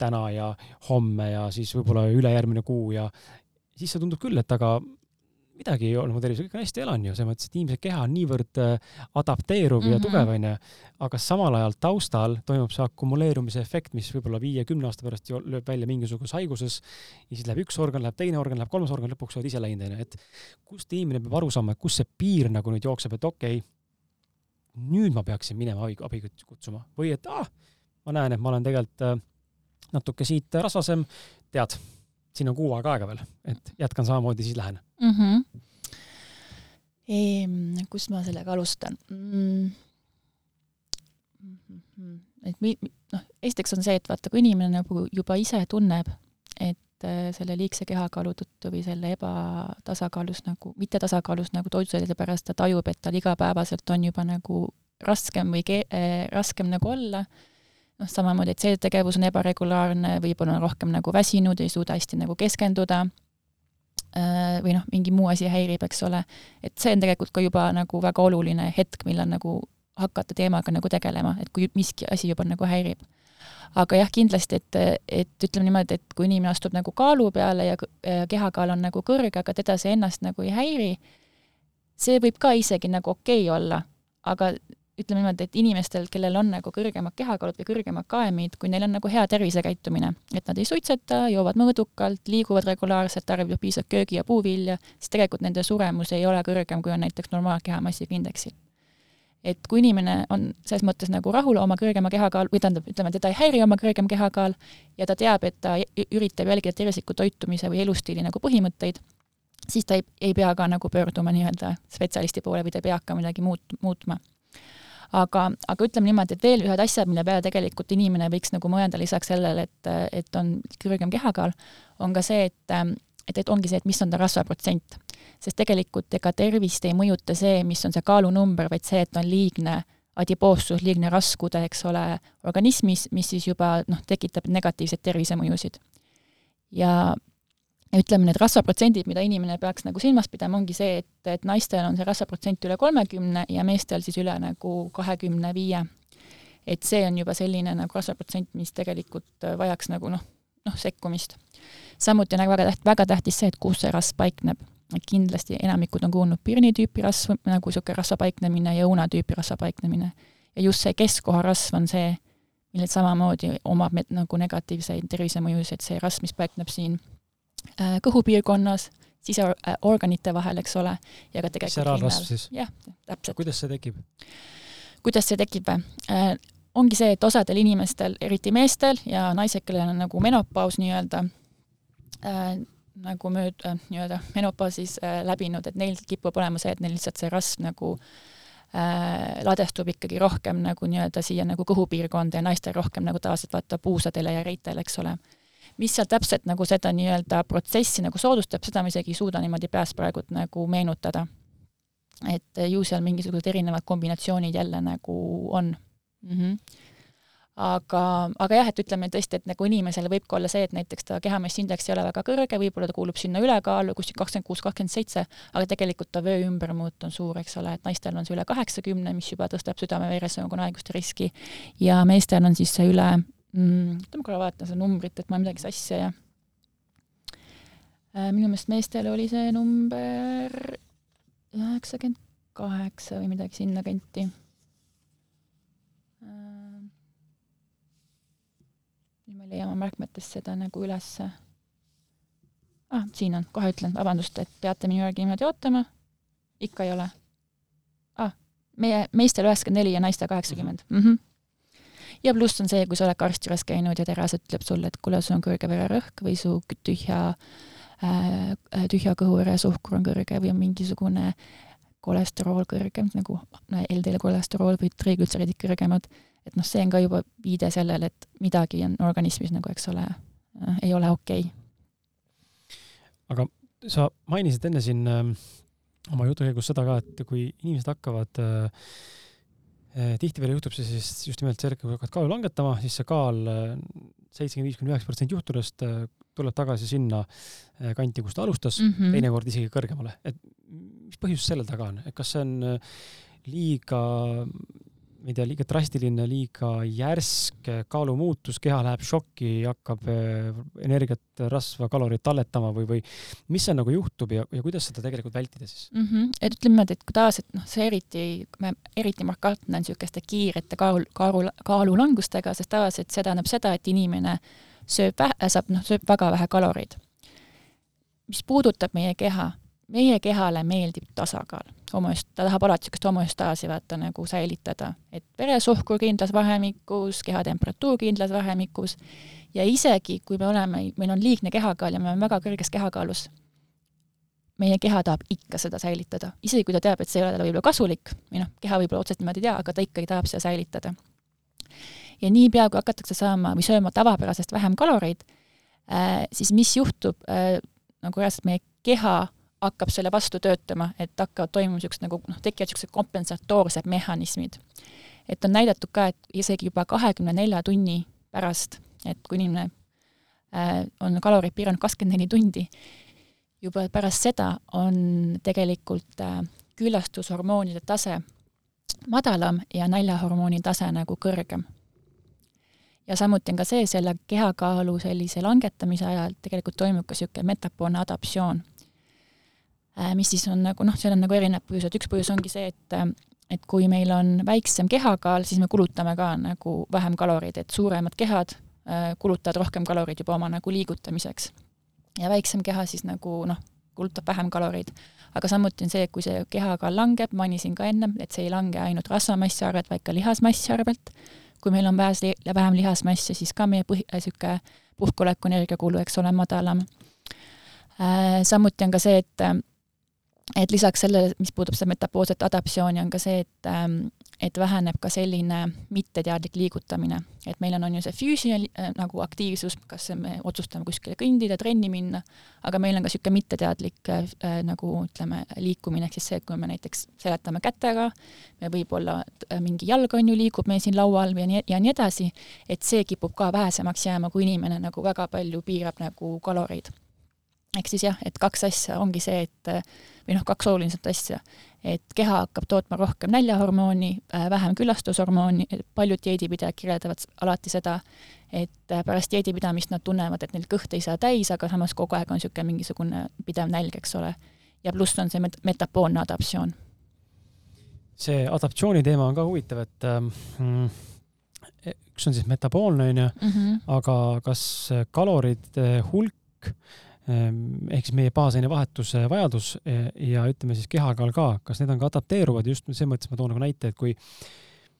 [0.00, 0.48] täna ja
[0.88, 3.08] homme ja siis võib-olla ülejärgmine kuu ja
[3.76, 4.76] siis see tundub küll, et aga
[5.62, 8.02] midagi ei olnud mu tervisega, kõik on hästi, elan ju, selles mõttes, et inimese keha
[8.04, 9.92] on niivõrd äh, adapteeruv mm -hmm.
[9.92, 10.06] ja mhm.
[10.06, 10.52] tugev, onju.
[11.06, 15.86] aga samal ajal taustal toimub see akumuleerumise efekt, mis võib-olla viie-kümne aasta pärast lööb välja
[15.86, 16.80] mingisuguses haiguses
[17.30, 19.86] ja siis läheb üks organ, läheb teine organ, läheb kolmas organ, lõpuks oled ise läinud,
[19.86, 20.16] onju, et
[20.64, 23.68] kust inimene peab aru saama, kus see piir nagu nüüd jookseb, et okei okay,,
[24.92, 27.46] nüüd ma peaksin minema abi, abi kutsuma või et ah,
[28.06, 29.18] ma näen, et ma olen tegelikult äh,
[29.92, 31.04] natuke siit rasvasem,
[31.52, 31.76] tead
[32.36, 35.14] siin on kuu aega aega veel, et jätkan samamoodi, siis lähen mm.
[35.18, 35.44] -hmm.
[37.90, 39.70] Kust ma sellega alustan mm.?
[42.46, 42.78] et mi-,
[43.12, 46.08] noh, esiteks on see, et vaata, kui inimene nagu juba ise tunneb,
[46.60, 52.56] et äh, selle liigse kehakaalu tõttu või selle ebatasakaalus nagu, mittetasakaalus nagu toiduainete pärast ta
[52.64, 54.66] tajub, et tal igapäevaselt on juba nagu
[55.02, 57.24] raskem või ke-, äh, raskem nagu olla
[58.00, 62.18] noh, samamoodi, et see tegevus on ebaregulaarne, võib-olla on rohkem nagu väsinud, ei suuda hästi
[62.22, 63.02] nagu keskenduda
[64.16, 66.24] äh, või noh, mingi muu asi häirib, eks ole,
[66.62, 69.60] et see on tegelikult ka juba nagu väga oluline hetk, millal nagu
[69.98, 73.00] hakata teemaga nagu tegelema, et kui miski asi juba nagu häirib.
[73.74, 74.76] aga jah, kindlasti, et,
[75.08, 79.00] et ütleme niimoodi, et kui inimene astub nagu kaalu peale ja, ja kehakaal on nagu
[79.02, 80.90] kõrge, aga teda see ennast nagu ei häiri,
[81.96, 83.80] see võib ka isegi nagu okei okay olla,
[84.28, 84.52] aga
[85.02, 88.94] ütleme niimoodi, et inimestel, kellel on nagu kõrgemad kehakaalud või kõrgemad kaemid, kui neil on
[88.96, 94.24] nagu hea tervisekäitumine, et nad ei suitseta, joovad mõõdukalt, liiguvad regulaarselt, tarbivad piisavalt köögi- ja
[94.24, 98.52] puuvilja, siis tegelikult nende suremus ei ole kõrgem, kui on näiteks normaalkehamassiga indeksil.
[99.44, 103.28] et kui inimene on selles mõttes nagu rahul oma kõrgema kehakaal, või tähendab, ütleme, teda
[103.28, 104.54] ei häiri oma kõrgem kehakaal
[104.98, 105.72] ja ta teab, et ta
[106.14, 109.00] üritab jälgida tervisliku toitumise või elustiili nagu põhimõtteid,
[109.68, 113.00] siis ta ei, ei pea ka nagu pöörduma nii-öelda spetsialisti poole või ta ei pea
[113.00, 114.16] hakka midagi muut-, muutma
[115.12, 119.00] aga, aga ütleme niimoodi, et veel ühed asjad, mille peale tegelikult inimene võiks nagu mõelda
[119.00, 121.54] lisaks sellele, et, et on kõrgem kehakaal,
[122.02, 122.76] on ka see, et
[123.28, 124.98] et, et ongi see, et mis on ta rasvaprotsent.
[125.42, 129.26] sest tegelikult ega tervist ei mõjuta see, mis on see kaalunumber, vaid see, et on
[129.26, 129.80] liigne
[130.22, 132.04] adipoossus, liigne raskude, eks ole,
[132.46, 135.78] organismis, mis siis juba noh, tekitab negatiivseid tervisemõjusid.
[136.72, 137.14] ja
[137.96, 141.96] ütleme, need rasvaprotsendid, mida inimene peaks nagu silmas pidama, ongi see, et, et naistel on
[141.98, 145.84] see rasvaprotsent üle kolmekümne ja meestel siis üle nagu kahekümne viie.
[146.66, 150.20] et see on juba selline nagu rasvaprotsent, mis tegelikult äh, vajaks nagu noh,
[150.66, 151.36] noh sekkumist.
[151.98, 154.58] samuti on nagu väga täht-, väga tähtis see, et kus see rasv paikneb.
[155.08, 159.56] kindlasti enamikud on kuulnud pirni tüüpi rasv, nagu niisugune rasva paiknemine ja õuna tüüpi rasva
[159.56, 160.12] paiknemine.
[160.56, 162.16] ja just see keskkoharasv on see,
[162.72, 167.00] millel samamoodi omab nagu negatiivseid tervisemõjusid, see rasv, mis paikneb siin
[168.02, 168.90] kõhupiirkonnas,
[169.22, 170.96] siseorganite vahel, eks ole,
[171.34, 172.48] ja ka tegelikult seraalrasv siis?
[172.54, 172.70] jah,
[173.06, 173.36] täpselt.
[173.38, 174.00] kuidas see tekib?
[175.02, 176.34] kuidas see tekib või äh,?
[176.74, 181.24] ongi see, et osadel inimestel, eriti meestel ja naised, kellel on nagu menopaus nii-öelda
[182.24, 182.52] äh,,
[183.06, 187.20] nagu mööd- äh,, nii-öelda menopausis äh, läbinud, et neil kipub olema see, et neil lihtsalt
[187.20, 193.04] see rasv nagu äh, ladestub ikkagi rohkem nagu nii-öelda siia nagu kõhupiirkonda ja naistel rohkem
[193.06, 195.16] nagu tavaliselt vaata puusadele ja reitele, eks ole
[195.78, 199.68] mis seal täpselt nagu seda nii-öelda protsessi nagu soodustab, seda ma isegi ei suuda niimoodi
[199.72, 201.26] peast praegult nagu meenutada.
[202.30, 205.14] et ju seal mingisugused erinevad kombinatsioonid jälle nagu
[205.52, 205.76] on
[206.22, 206.38] mm.
[206.38, 206.58] -hmm
[207.56, 208.02] aga,
[208.40, 211.18] aga jah, et ütleme tõesti, et nagu inimesel võib ka olla see, et näiteks ta
[211.22, 215.26] kehamassindeks ei ole väga kõrge, võib-olla ta kuulub sinna ülekaalu, kuskil kakskümmend kuus, kakskümmend seitse,
[215.52, 219.12] aga tegelikult ta vöö ümbermuut on suur, eks ole, et naistel on see üle kaheksakümne,
[219.16, 221.32] mis juba tõstab südame-veresoonkonna haiguste riski,
[221.80, 223.10] ja meestel on siis see üle
[223.52, 226.12] mm,, oota ma korra vaatan seda numbrit, et ma midagi sassi ei jää
[228.16, 228.32] äh,.
[228.32, 230.56] minu meelest meestel oli see number
[231.52, 232.20] üheksakümmend
[232.56, 234.26] kaheksa või midagi sinnakanti
[236.24, 236.82] äh,.
[239.26, 241.30] nüüd ma ei leia oma märkmetest seda nagu ülesse.
[242.92, 245.84] ah, siin on, kohe ütlen, vabandust, et peate minu järgi niimoodi ootama.
[246.60, 247.10] ikka ei ole.
[248.16, 248.32] ah,
[248.76, 250.98] meie, meestel üheksakümmend neli ja naistel kaheksakümmend mm.
[250.98, 251.31] -hmm
[252.24, 254.90] ja pluss on see, kui sa oled ka arsti juures käinud ja reaalselt ütleb sulle,
[254.90, 256.56] et kuule, sul on kõrge vererõhk või su
[256.86, 257.20] tühja
[258.02, 258.54] äh,,
[258.90, 261.32] tühja kõhuveresuhkur on kõrge või on mingisugune
[262.02, 263.38] kolesterool kõrgem, nagu
[263.70, 266.08] LDL kolesterool või triiglütseriidid kõrgemad,
[266.46, 270.06] et noh, see on ka juba viide sellele, et midagi on organismis nagu, eks ole
[270.06, 271.46] äh,, ei ole okei.
[271.46, 272.70] Okay..
[273.34, 273.46] aga
[273.90, 275.24] sa mainisid enne siin äh,
[276.12, 278.88] oma jutu käigus seda ka, et kui inimesed hakkavad äh,
[279.92, 283.74] tihtipeale juhtub see siis just nimelt sellega, kui hakkad kaalu langetama, siis see kaal eh,
[284.32, 285.98] seitsekümmend viis kuni üheksa protsenti juhtudest eh,
[286.32, 287.18] tuleb tagasi sinna
[287.98, 289.12] kanti, kus ta alustas mm, -hmm.
[289.12, 290.14] teinekord isegi kõrgemale.
[290.24, 290.38] et
[290.72, 292.78] mis põhjus selle taga on, et kas see on
[293.52, 294.00] liiga
[295.22, 300.48] ma ei tea, liiga drastiline, liiga järsk kaalumuutus, keha läheb šokki, hakkab äh,
[300.84, 303.00] energiat, rasva, kaloreid talletama või, või
[303.54, 306.08] mis seal nagu juhtub ja, ja kuidas seda tegelikult vältida siis mm?
[306.08, 306.34] -hmm.
[306.40, 308.24] et ütleme niimoodi, et kui tavaliselt noh, see eriti,
[308.96, 314.38] eriti markantne on niisuguste kiirete kaalu, kaalu, kaalulangustega, sest tavaliselt see tähendab seda, et inimene
[314.86, 316.98] sööb vähe, saab, noh, sööb väga vähe kaloreid.
[318.26, 319.50] mis puudutab meie keha,
[319.92, 326.00] meie kehale meeldib tasakaal, homoöst-, ta tahab alati niisugust homöostaasi vaata nagu säilitada, et veresuhkur
[326.00, 328.96] kindlas vahemikus, kehatemperatuur kindlas vahemikus
[329.54, 333.26] ja isegi, kui me oleme, meil on liigne kehakaal ja me oleme väga kõrges kehakaalus,
[334.62, 337.48] meie keha tahab ikka seda säilitada, isegi kui ta teab, et see ei ole talle
[337.48, 340.42] võib-olla kasulik või noh, keha võib-olla otseselt niimoodi ei tea, aga ta ikkagi tahab seda
[340.46, 340.94] säilitada.
[342.22, 345.24] ja niipea, kui hakatakse saama või sööma tavapärasest vähem kaloreid
[345.90, 347.58] äh,, siis mis juhtub äh,,
[348.02, 349.28] nagu reaalselt meie keha
[349.62, 354.58] hakkab selle vastu töötama, et hakkavad toimuma niisugused nagu noh, tekivad niisugused kompensatoorsed mehhanismid.
[355.28, 359.70] et on näidatud ka, et isegi juba kahekümne nelja tunni pärast, et kui inimene
[360.54, 362.66] äh, on kaloreid piiranud kakskümmend neli tundi,
[363.62, 366.42] juba pärast seda on tegelikult äh,
[366.76, 368.20] küllastushormoonide tase
[369.08, 371.62] madalam ja näljahormooni tase nagu kõrgem.
[373.06, 377.98] ja samuti on ka see, selle kehakaalu sellise langetamise ajal tegelikult toimub ka niisugune metapoolne
[377.98, 378.62] adaptsioon
[380.16, 382.96] mis siis on nagu noh, seal on nagu erinevad põhjused, üks põhjus ongi see, et
[382.96, 383.10] äh,
[383.52, 388.16] et kui meil on väiksem kehakaal, siis me kulutame ka nagu vähem kaloreid, et suuremad
[388.16, 391.52] kehad äh, kulutavad rohkem kaloreid juba oma nagu liigutamiseks.
[392.18, 393.60] ja väiksem keha siis nagu noh,
[393.94, 394.88] kulutab vähem kaloreid.
[395.34, 398.80] aga samuti on see, kui see kehakaal langeb, mainisin ka ennem, et see ei lange
[398.80, 401.12] ainult rasvamassi arvelt, vaid ka lihasmassi arvelt.
[401.60, 402.20] kui meil on vähes,
[402.54, 404.60] vähem lihasmassi, siis ka meie põhi, niisugune
[404.96, 406.80] puhkuoleku energiakulu, eks ole, madalam.
[408.00, 409.44] Äh, samuti on ka see, et
[410.56, 414.04] et lisaks sellele, mis puudutab seda metaboolset adaptatsiooni, on ka see, et ähm,
[414.42, 417.20] et väheneb ka selline mitteteadlik liigutamine.
[417.46, 421.56] et meil on, on ju see füüsiline äh, nagu aktiivsus, kas me otsustame kuskile kõndida,
[421.58, 422.20] trenni minna,
[422.62, 426.46] aga meil on ka niisugune mitteteadlik äh, äh, nagu ütleme, liikumine, ehk siis see, et
[426.46, 428.10] kui me näiteks seletame kätega,
[428.62, 432.30] võib-olla äh, mingi jalg on ju, liigub meil siin laual ja nii, ja nii edasi,
[432.70, 436.94] et see kipub ka vähesemaks jääma, kui inimene nagu väga palju piirab nagu kaloreid
[437.78, 439.72] ehk siis jah, et kaks asja ongi see, et
[440.26, 441.38] või noh, kaks olulisemat asja,
[441.84, 447.98] et keha hakkab tootma rohkem näljahormooni, äh, vähem külastushormooni, paljud dieedipidajad kirjeldavad alati seda,
[448.52, 452.16] et äh, pärast dieedipidamist nad tunnevad, et neil kõht ei saa täis, aga samas kogu
[452.18, 454.34] aeg on niisugune mingisugune pidev nälg, eks ole.
[454.84, 456.74] ja pluss on see met-, metaboolne adaptatsioon.
[458.16, 460.30] see adaptatsiooni teema on ka huvitav, et ähm,
[462.14, 463.82] üks on siis metaboolne, on ju, mhm.
[463.86, 464.62] aga kas
[465.10, 466.70] kalorite hulk
[467.28, 472.10] ehk siis meie baasainevahetuse vajadus e, ja ütleme siis kehakaal ka, kas need on ka
[472.10, 474.16] adapteeruvad, just selles mõttes ma toon nagu näite, et kui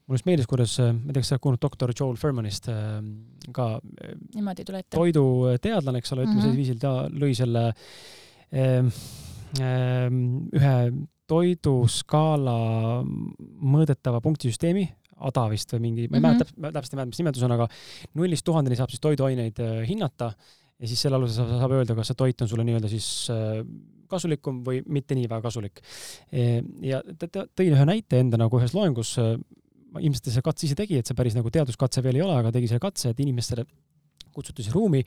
[0.07, 3.11] mulle just meeldis, kuidas, ma ei tea, kas sa oled kuulnud doktor Joel Furmanist ehm,
[3.55, 3.67] ka.
[4.37, 4.95] niimoodi tule ette.
[4.97, 6.47] toiduteadlane, eks ole, ütleme mm -hmm.
[6.47, 7.65] sellisel viisil, ta lõi selle
[8.53, 8.93] ähm,
[9.61, 10.23] ähm,
[10.55, 10.77] ühe
[11.31, 12.57] toiduskaala
[13.73, 14.89] mõõdetava punktisüsteemi,
[15.23, 16.59] ADA vist või mingi, ma ei mm -hmm.
[16.59, 17.69] mäleta täpselt ei mäleta, mis nimetus on, aga
[18.15, 20.33] nullist tuhandeni saab siis toiduaineid äh, hinnata
[20.83, 23.61] ja siis selle alusel saab, saab öelda, kas see toit on sulle nii-öelda siis äh,
[24.13, 25.81] kasulikum või mitte nii väga kasulik.
[26.85, 29.37] Ja ta tõi ühe näite enda nagu ühes loengus, äh,
[30.01, 32.53] ilmselt ta selle katse ise tegi, et see päris nagu teaduskatse veel ei ole, aga
[32.55, 33.65] tegi selle katse, et inimestele
[34.33, 35.03] kutsuti siis ruumi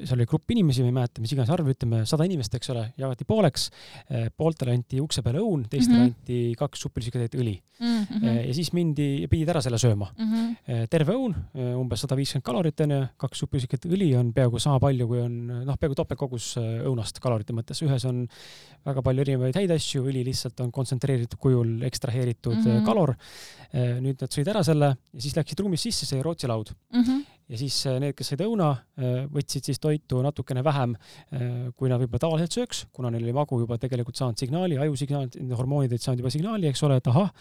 [0.00, 2.84] seal oli grupp inimesi, ma ei mäleta, mis iganes arv, ütleme sada inimest, eks ole,
[3.00, 3.68] jagati pooleks.
[4.08, 6.22] Eh, pooltele anti ukse peale õun, teistele mm -hmm.
[6.22, 8.02] anti kaks supilisikatäit õli mm.
[8.04, 8.38] -hmm.
[8.48, 10.32] ja siis mindi, pidid ära selle sööma mm.
[10.32, 10.86] -hmm.
[10.90, 11.34] terve õun,
[11.78, 15.36] umbes sada viiskümmend kalorit onju, kaks supilisikatäit õli on peaaegu sama palju, kui on
[15.66, 17.82] noh, peaaegu topeltkogus õunast kalorite mõttes.
[17.82, 18.26] ühes on
[18.84, 22.84] väga palju erinevaid häid asju, õli lihtsalt on kontsentreeritud kujul ekstraheeritud mm -hmm.
[22.84, 23.14] kalor.
[23.72, 27.02] nüüd nad sõid ära selle ja siis läksid ruumist sisse, see Rootsi laud mm.
[27.02, 31.44] -hmm ja siis äh, need, kes said õuna, äh, võtsid siis toitu natukene vähem, äh,
[31.76, 35.92] kui nad võib-olla tavaliselt sööks, kuna neil oli magu juba tegelikult saanud signaali, ajusignaal, hormoonid
[35.92, 37.32] olid saanud juba signaali, eks ole, et ahah,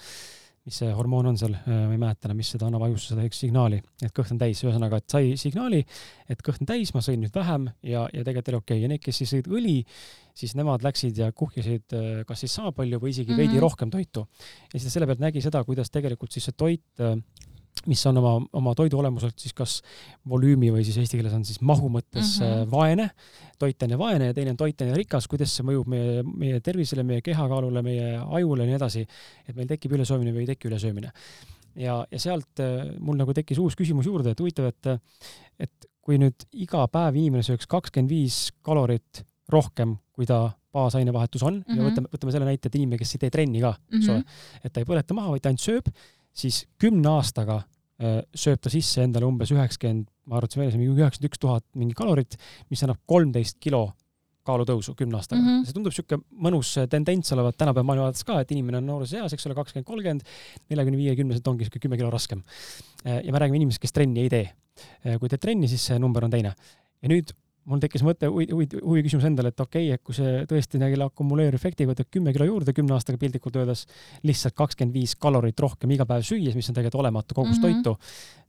[0.62, 3.80] mis see hormoon on seal, ma ei mäleta enam, mis seda annab ajusse seda signaali,
[4.06, 5.80] et kõht on täis, ühesõnaga, et sai signaali,
[6.30, 8.84] et kõht on täis, ma sõin nüüd vähem ja, ja tegelikult oli okei okay.
[8.84, 9.80] ja need, kes siis sõid õli,
[10.38, 11.98] siis nemad läksid ja kuhjasid
[12.30, 13.56] kas siis sama palju või isegi mm -hmm.
[13.56, 14.28] veidi rohkem toitu.
[14.70, 17.02] ja siis ta selle pealt nägi seda, kuidas tegelikult siis see toit
[17.90, 19.78] mis on oma, oma toidu olemuselt siis kas
[20.30, 22.72] volüümi või siis eesti keeles on siis mahu mõttes mm -hmm.
[22.72, 23.08] vaene,
[23.60, 27.82] toitaine vaene ja teine on toitaine rikas, kuidas see mõjub meie, meie tervisele, meie kehakaalule,
[27.82, 29.06] meie ajule ja nii edasi,
[29.48, 31.12] et meil tekib ülesöömine või ei teki ülesöömine.
[31.76, 35.02] ja, ja sealt äh, mul nagu tekkis uus küsimus juurde, et huvitav, et,
[35.60, 41.54] et kui nüüd iga päev inimene sööks kakskümmend viis kalorit rohkem, kui ta baasainevahetus on
[41.54, 41.76] mm -hmm.
[41.76, 41.92] ja mhm.
[41.92, 44.66] võtame, võtame selle näite, et inimene, kes ei tee trenni ka, eks ole, mhm.
[44.66, 45.88] et ta ei põleta maha, vaid ta ainult sööb
[46.34, 50.86] siis kümne aastaga äh, sööb ta sisse endale umbes üheksakümmend, ma arvutasin välja, see on
[50.86, 52.38] mingi üheksakümmend üks tuhat mingi kalorit,
[52.72, 53.90] mis annab kolmteist kilo
[54.48, 55.48] kaalutõusu kümne aastaga mm.
[55.48, 55.66] -hmm.
[55.68, 59.36] see tundub niisugune mõnus tendents olevat tänapäeva maailma vaadates ka, et inimene on noores eas,
[59.36, 60.26] eks ole, kakskümmend, kolmkümmend,
[60.74, 62.42] neljakümne, viiekümneselt ongi niisugune kümme kilo raskem.
[63.06, 64.48] Äh, ja me räägime inimesest, kes trenni ei tee.
[65.06, 66.56] Äh, kui teed trenni, siis see number on teine.
[67.02, 67.34] ja nüüd
[67.70, 71.94] mul tekkis mõte, huvi, küsimus endale, et okei okay,, et kui see tõesti selle akumuleerefektiga
[71.94, 73.86] võtab kümme kilo juurde kümne aastaga piltlikult öeldes,
[74.28, 77.84] lihtsalt kakskümmend viis kalorit rohkem iga päev süües, mis on tegelikult olematu kogus mm -hmm.
[77.84, 77.98] toitu.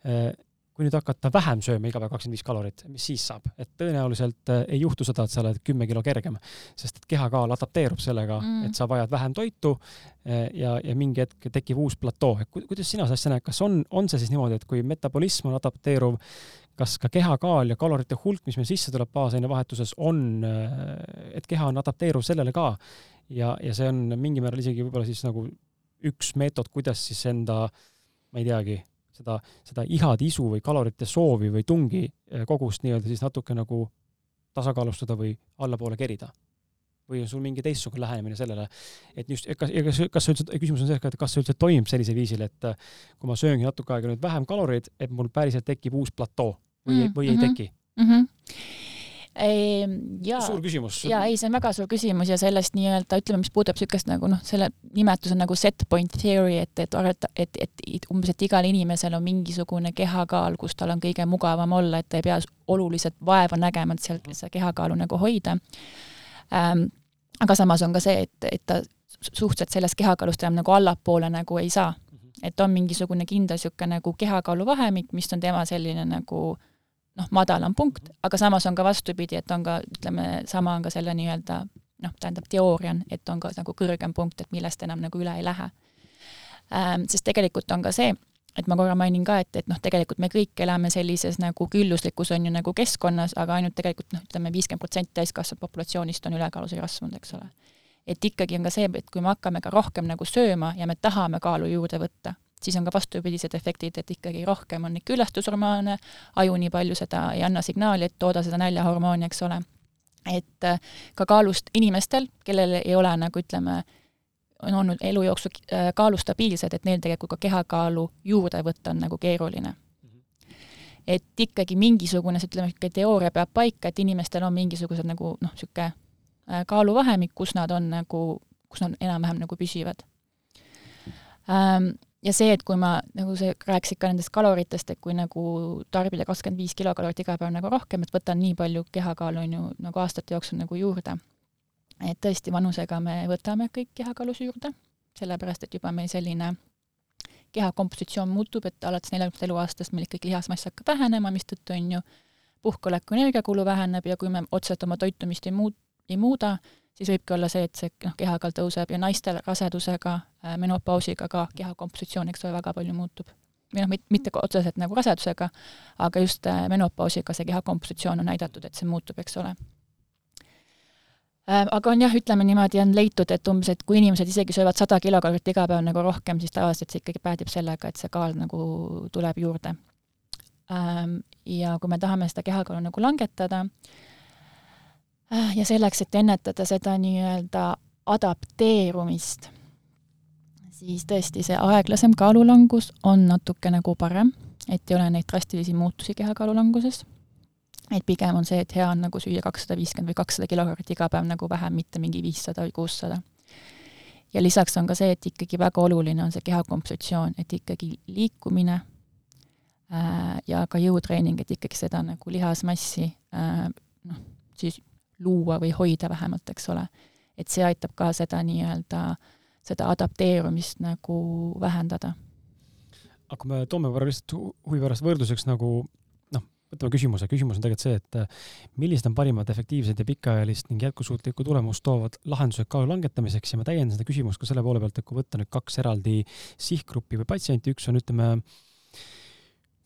[0.05, 0.33] Eh,
[0.73, 3.45] kui nüüd hakata vähem sööma iga päev kakskümmend viis kalorit, mis siis saab?
[3.59, 6.39] et tõenäoliselt eh, ei juhtu seda, et sa oled kümme kilo kergem,
[6.77, 8.67] sest et kehakaal adapteerub sellega mm, -hmm.
[8.67, 9.79] et sa vajad vähem toitu
[10.25, 12.39] eh, ja, ja mingi hetk tekib uus platoo.
[12.51, 15.55] kuidas sina seda asja näed, kas on, on see siis niimoodi, et kui metabolism on
[15.55, 16.17] adapteeruv
[16.83, 21.69] kas ka kehakaal ja kalorite hulk, mis meil sisse tuleb baasainevahetuses, on, äh, et keha
[21.71, 22.73] on adapteeruv sellele ka.
[23.33, 25.47] Ja, ja see on mingil määral isegi võib-olla siis nagu
[26.09, 27.65] üks meetod, kuidas siis enda,
[28.33, 28.79] ma ei teagi,
[29.15, 33.85] seda, seda ihade isu või kalorite soovi või tungi äh, kogust nii-öelda siis natuke nagu
[34.57, 36.33] tasakaalustada või allapoole kerida.
[37.09, 38.67] Või on sul mingi teistsugune lähenemine sellele,
[39.19, 41.89] et just, kas, kas, kas üldse, küsimus on selles ka, et kas see üldse toimib
[41.91, 45.67] sellisel viisil, et äh, kui ma sööngi natuke aega nüüd vähem kaloreid, et mul päriselt
[45.69, 46.57] tekib uus platoo
[46.87, 47.17] või mm, -hmm.
[47.17, 47.47] või ei mhm.
[47.47, 48.09] teki mm?
[48.09, 48.29] -hmm
[49.35, 50.99] jaa, suur küsimus.
[51.09, 54.29] jaa, ei, see on väga suur küsimus ja sellest nii-öelda, ütleme, mis puudutab niisugust nagu
[54.29, 58.45] noh, selle nimetus on nagu set point theory, et, et arvata, et, et, umbes, et
[58.45, 62.37] igal inimesel on mingisugune kehakaal, kus tal on kõige mugavam olla, et ta ei pea
[62.69, 65.57] oluliselt vaeva nägema, et seal seda kehakaalu nagu hoida
[66.53, 66.91] ähm,.
[67.41, 68.83] aga samas on ka see, et, et ta
[69.23, 71.95] suhteliselt sellest kehakaalust enam nagu allapoole nagu ei saa.
[72.43, 76.59] et on mingisugune kindel niisugune nagu kehakaalu vahemik, mis on tema selline nagu
[77.19, 80.91] noh, madalam punkt, aga samas on ka vastupidi, et on ka, ütleme, sama on ka
[80.91, 81.63] selle nii-öelda
[82.03, 85.37] noh, tähendab teooria on, et on ka nagu kõrgem punkt, et millest enam nagu üle
[85.39, 85.71] ei lähe
[86.73, 87.07] ähm,.
[87.09, 88.15] Sest tegelikult on ka see,
[88.59, 92.33] et ma korra mainin ka, et, et noh, tegelikult me kõik elame sellises nagu külluslikus
[92.37, 96.77] on ju nagu keskkonnas, aga ainult tegelikult noh, ütleme viiskümmend protsenti täiskasvanud populatsioonist on ülekaalus
[96.77, 97.51] ja rasvunud, eks ole.
[98.07, 100.97] et ikkagi on ka see, et kui me hakkame ka rohkem nagu sööma ja me
[100.99, 105.97] tahame kaalu juurde võtta, siis on ka vastupidised efektid, et ikkagi rohkem on neid küllastushormoone,
[106.37, 109.61] aju nii palju seda ei anna signaali, et tooda seda näljahormooni, eks ole.
[110.33, 110.81] et äh,
[111.15, 113.83] ka kaalust inimestel, kellel ei ole nagu ütleme,
[114.63, 119.03] on olnud elu jooksul äh, kaalu stabiilsed, et neil tegelikult ka kehakaalu juurde võtta on
[119.07, 119.75] nagu keeruline.
[121.07, 125.91] et ikkagi mingisugune, ütleme, niisugune teooria peab paika, et inimestel on mingisugused nagu noh, niisugune
[125.91, 130.07] äh, kaaluvahemik, kus nad on nagu, kus nad enam-vähem nagu püsivad
[131.51, 135.45] ähm, ja see, et kui ma, nagu sa rääkisid ka nendest kaloritest, et kui nagu
[135.95, 139.69] tarbida kakskümmend viis kilokalorit iga päev nagu rohkem, et võtan nii palju kehakaalu, on ju,
[139.87, 141.19] nagu aastate jooksul nagu juurde.
[142.03, 144.73] et tõesti, vanusega me võtame kõik kehakaalus juurde,
[145.19, 146.55] sellepärast et juba meil selline
[147.53, 152.01] keha kompositsioon muutub, et alates neljakümnendast eluaastast meil ikkagi lihasmass hakkab vähenema, mistõttu on ju
[152.63, 156.57] puhkeoleku energiakulu väheneb ja kui me otseselt oma toitumist ei muut-, ei muuda,
[156.95, 160.15] siis võibki olla see, et see noh, kehakaal tõuseb ja naistel rasedusega,
[160.45, 163.29] äh, menopausiga ka keha kompositsioon, eks ole, väga palju muutub.
[163.73, 165.49] või noh, mitte otseselt nagu rasedusega,
[166.05, 169.55] aga just äh, menopausiga see keha kompositsioon on näidatud, et see muutub, eks ole
[171.49, 174.77] äh, aga on jah, ütleme niimoodi, on leitud, et umbes, et kui inimesed isegi söövad
[174.77, 178.37] sada kilokalorit iga päev nagu rohkem, siis tavaliselt see ikkagi päädib sellega, et see kaal
[178.37, 179.75] nagu tuleb juurde.
[181.45, 183.65] Ja kui me tahame seda kehakaalu nagu langetada,
[185.57, 187.73] ja selleks, et ennetada seda nii-öelda
[188.07, 189.49] adapteerumist,
[190.83, 194.33] siis tõesti see aeglasem kaalulangus on natuke nagu parem,
[194.69, 197.05] et ei ole neid drastilisi muutusi kehakaalulanguses.
[197.93, 201.09] et pigem on see, et hea on nagu süüa kakssada viiskümmend või kakssada kilokalorit iga
[201.13, 203.23] päev nagu vähem, mitte mingi viissada või kuussada.
[204.35, 208.81] ja lisaks on ka see, et ikkagi väga oluline on see kehakompositsioon, et ikkagi liikumine
[209.93, 213.69] äh, ja ka jõutreening, et ikkagi seda nagu lihasmassi äh,
[214.05, 214.17] noh,
[214.57, 214.81] siis
[215.25, 216.87] luua või hoida vähemalt, eks ole.
[217.39, 219.15] et see aitab ka seda nii-öelda,
[219.65, 221.17] seda adapteerumist nagu
[221.61, 222.15] vähendada.
[223.29, 225.71] aga kui me toome korra lihtsalt huvi pärast võrdluseks nagu
[226.37, 226.45] noh,
[226.75, 228.43] võtame küsimuse, küsimus on tegelikult see, et äh,
[228.83, 233.67] millised on parimad efektiivsed ja pikaajalist ning jätkusuutlikku tulemust toovad lahendused kaalu langetamiseks ja ma
[233.69, 236.21] täiendan seda küsimust ka selle poole pealt, et kui võtta nüüd kaks eraldi
[236.61, 238.29] sihtgruppi või patsienti, üks on ütleme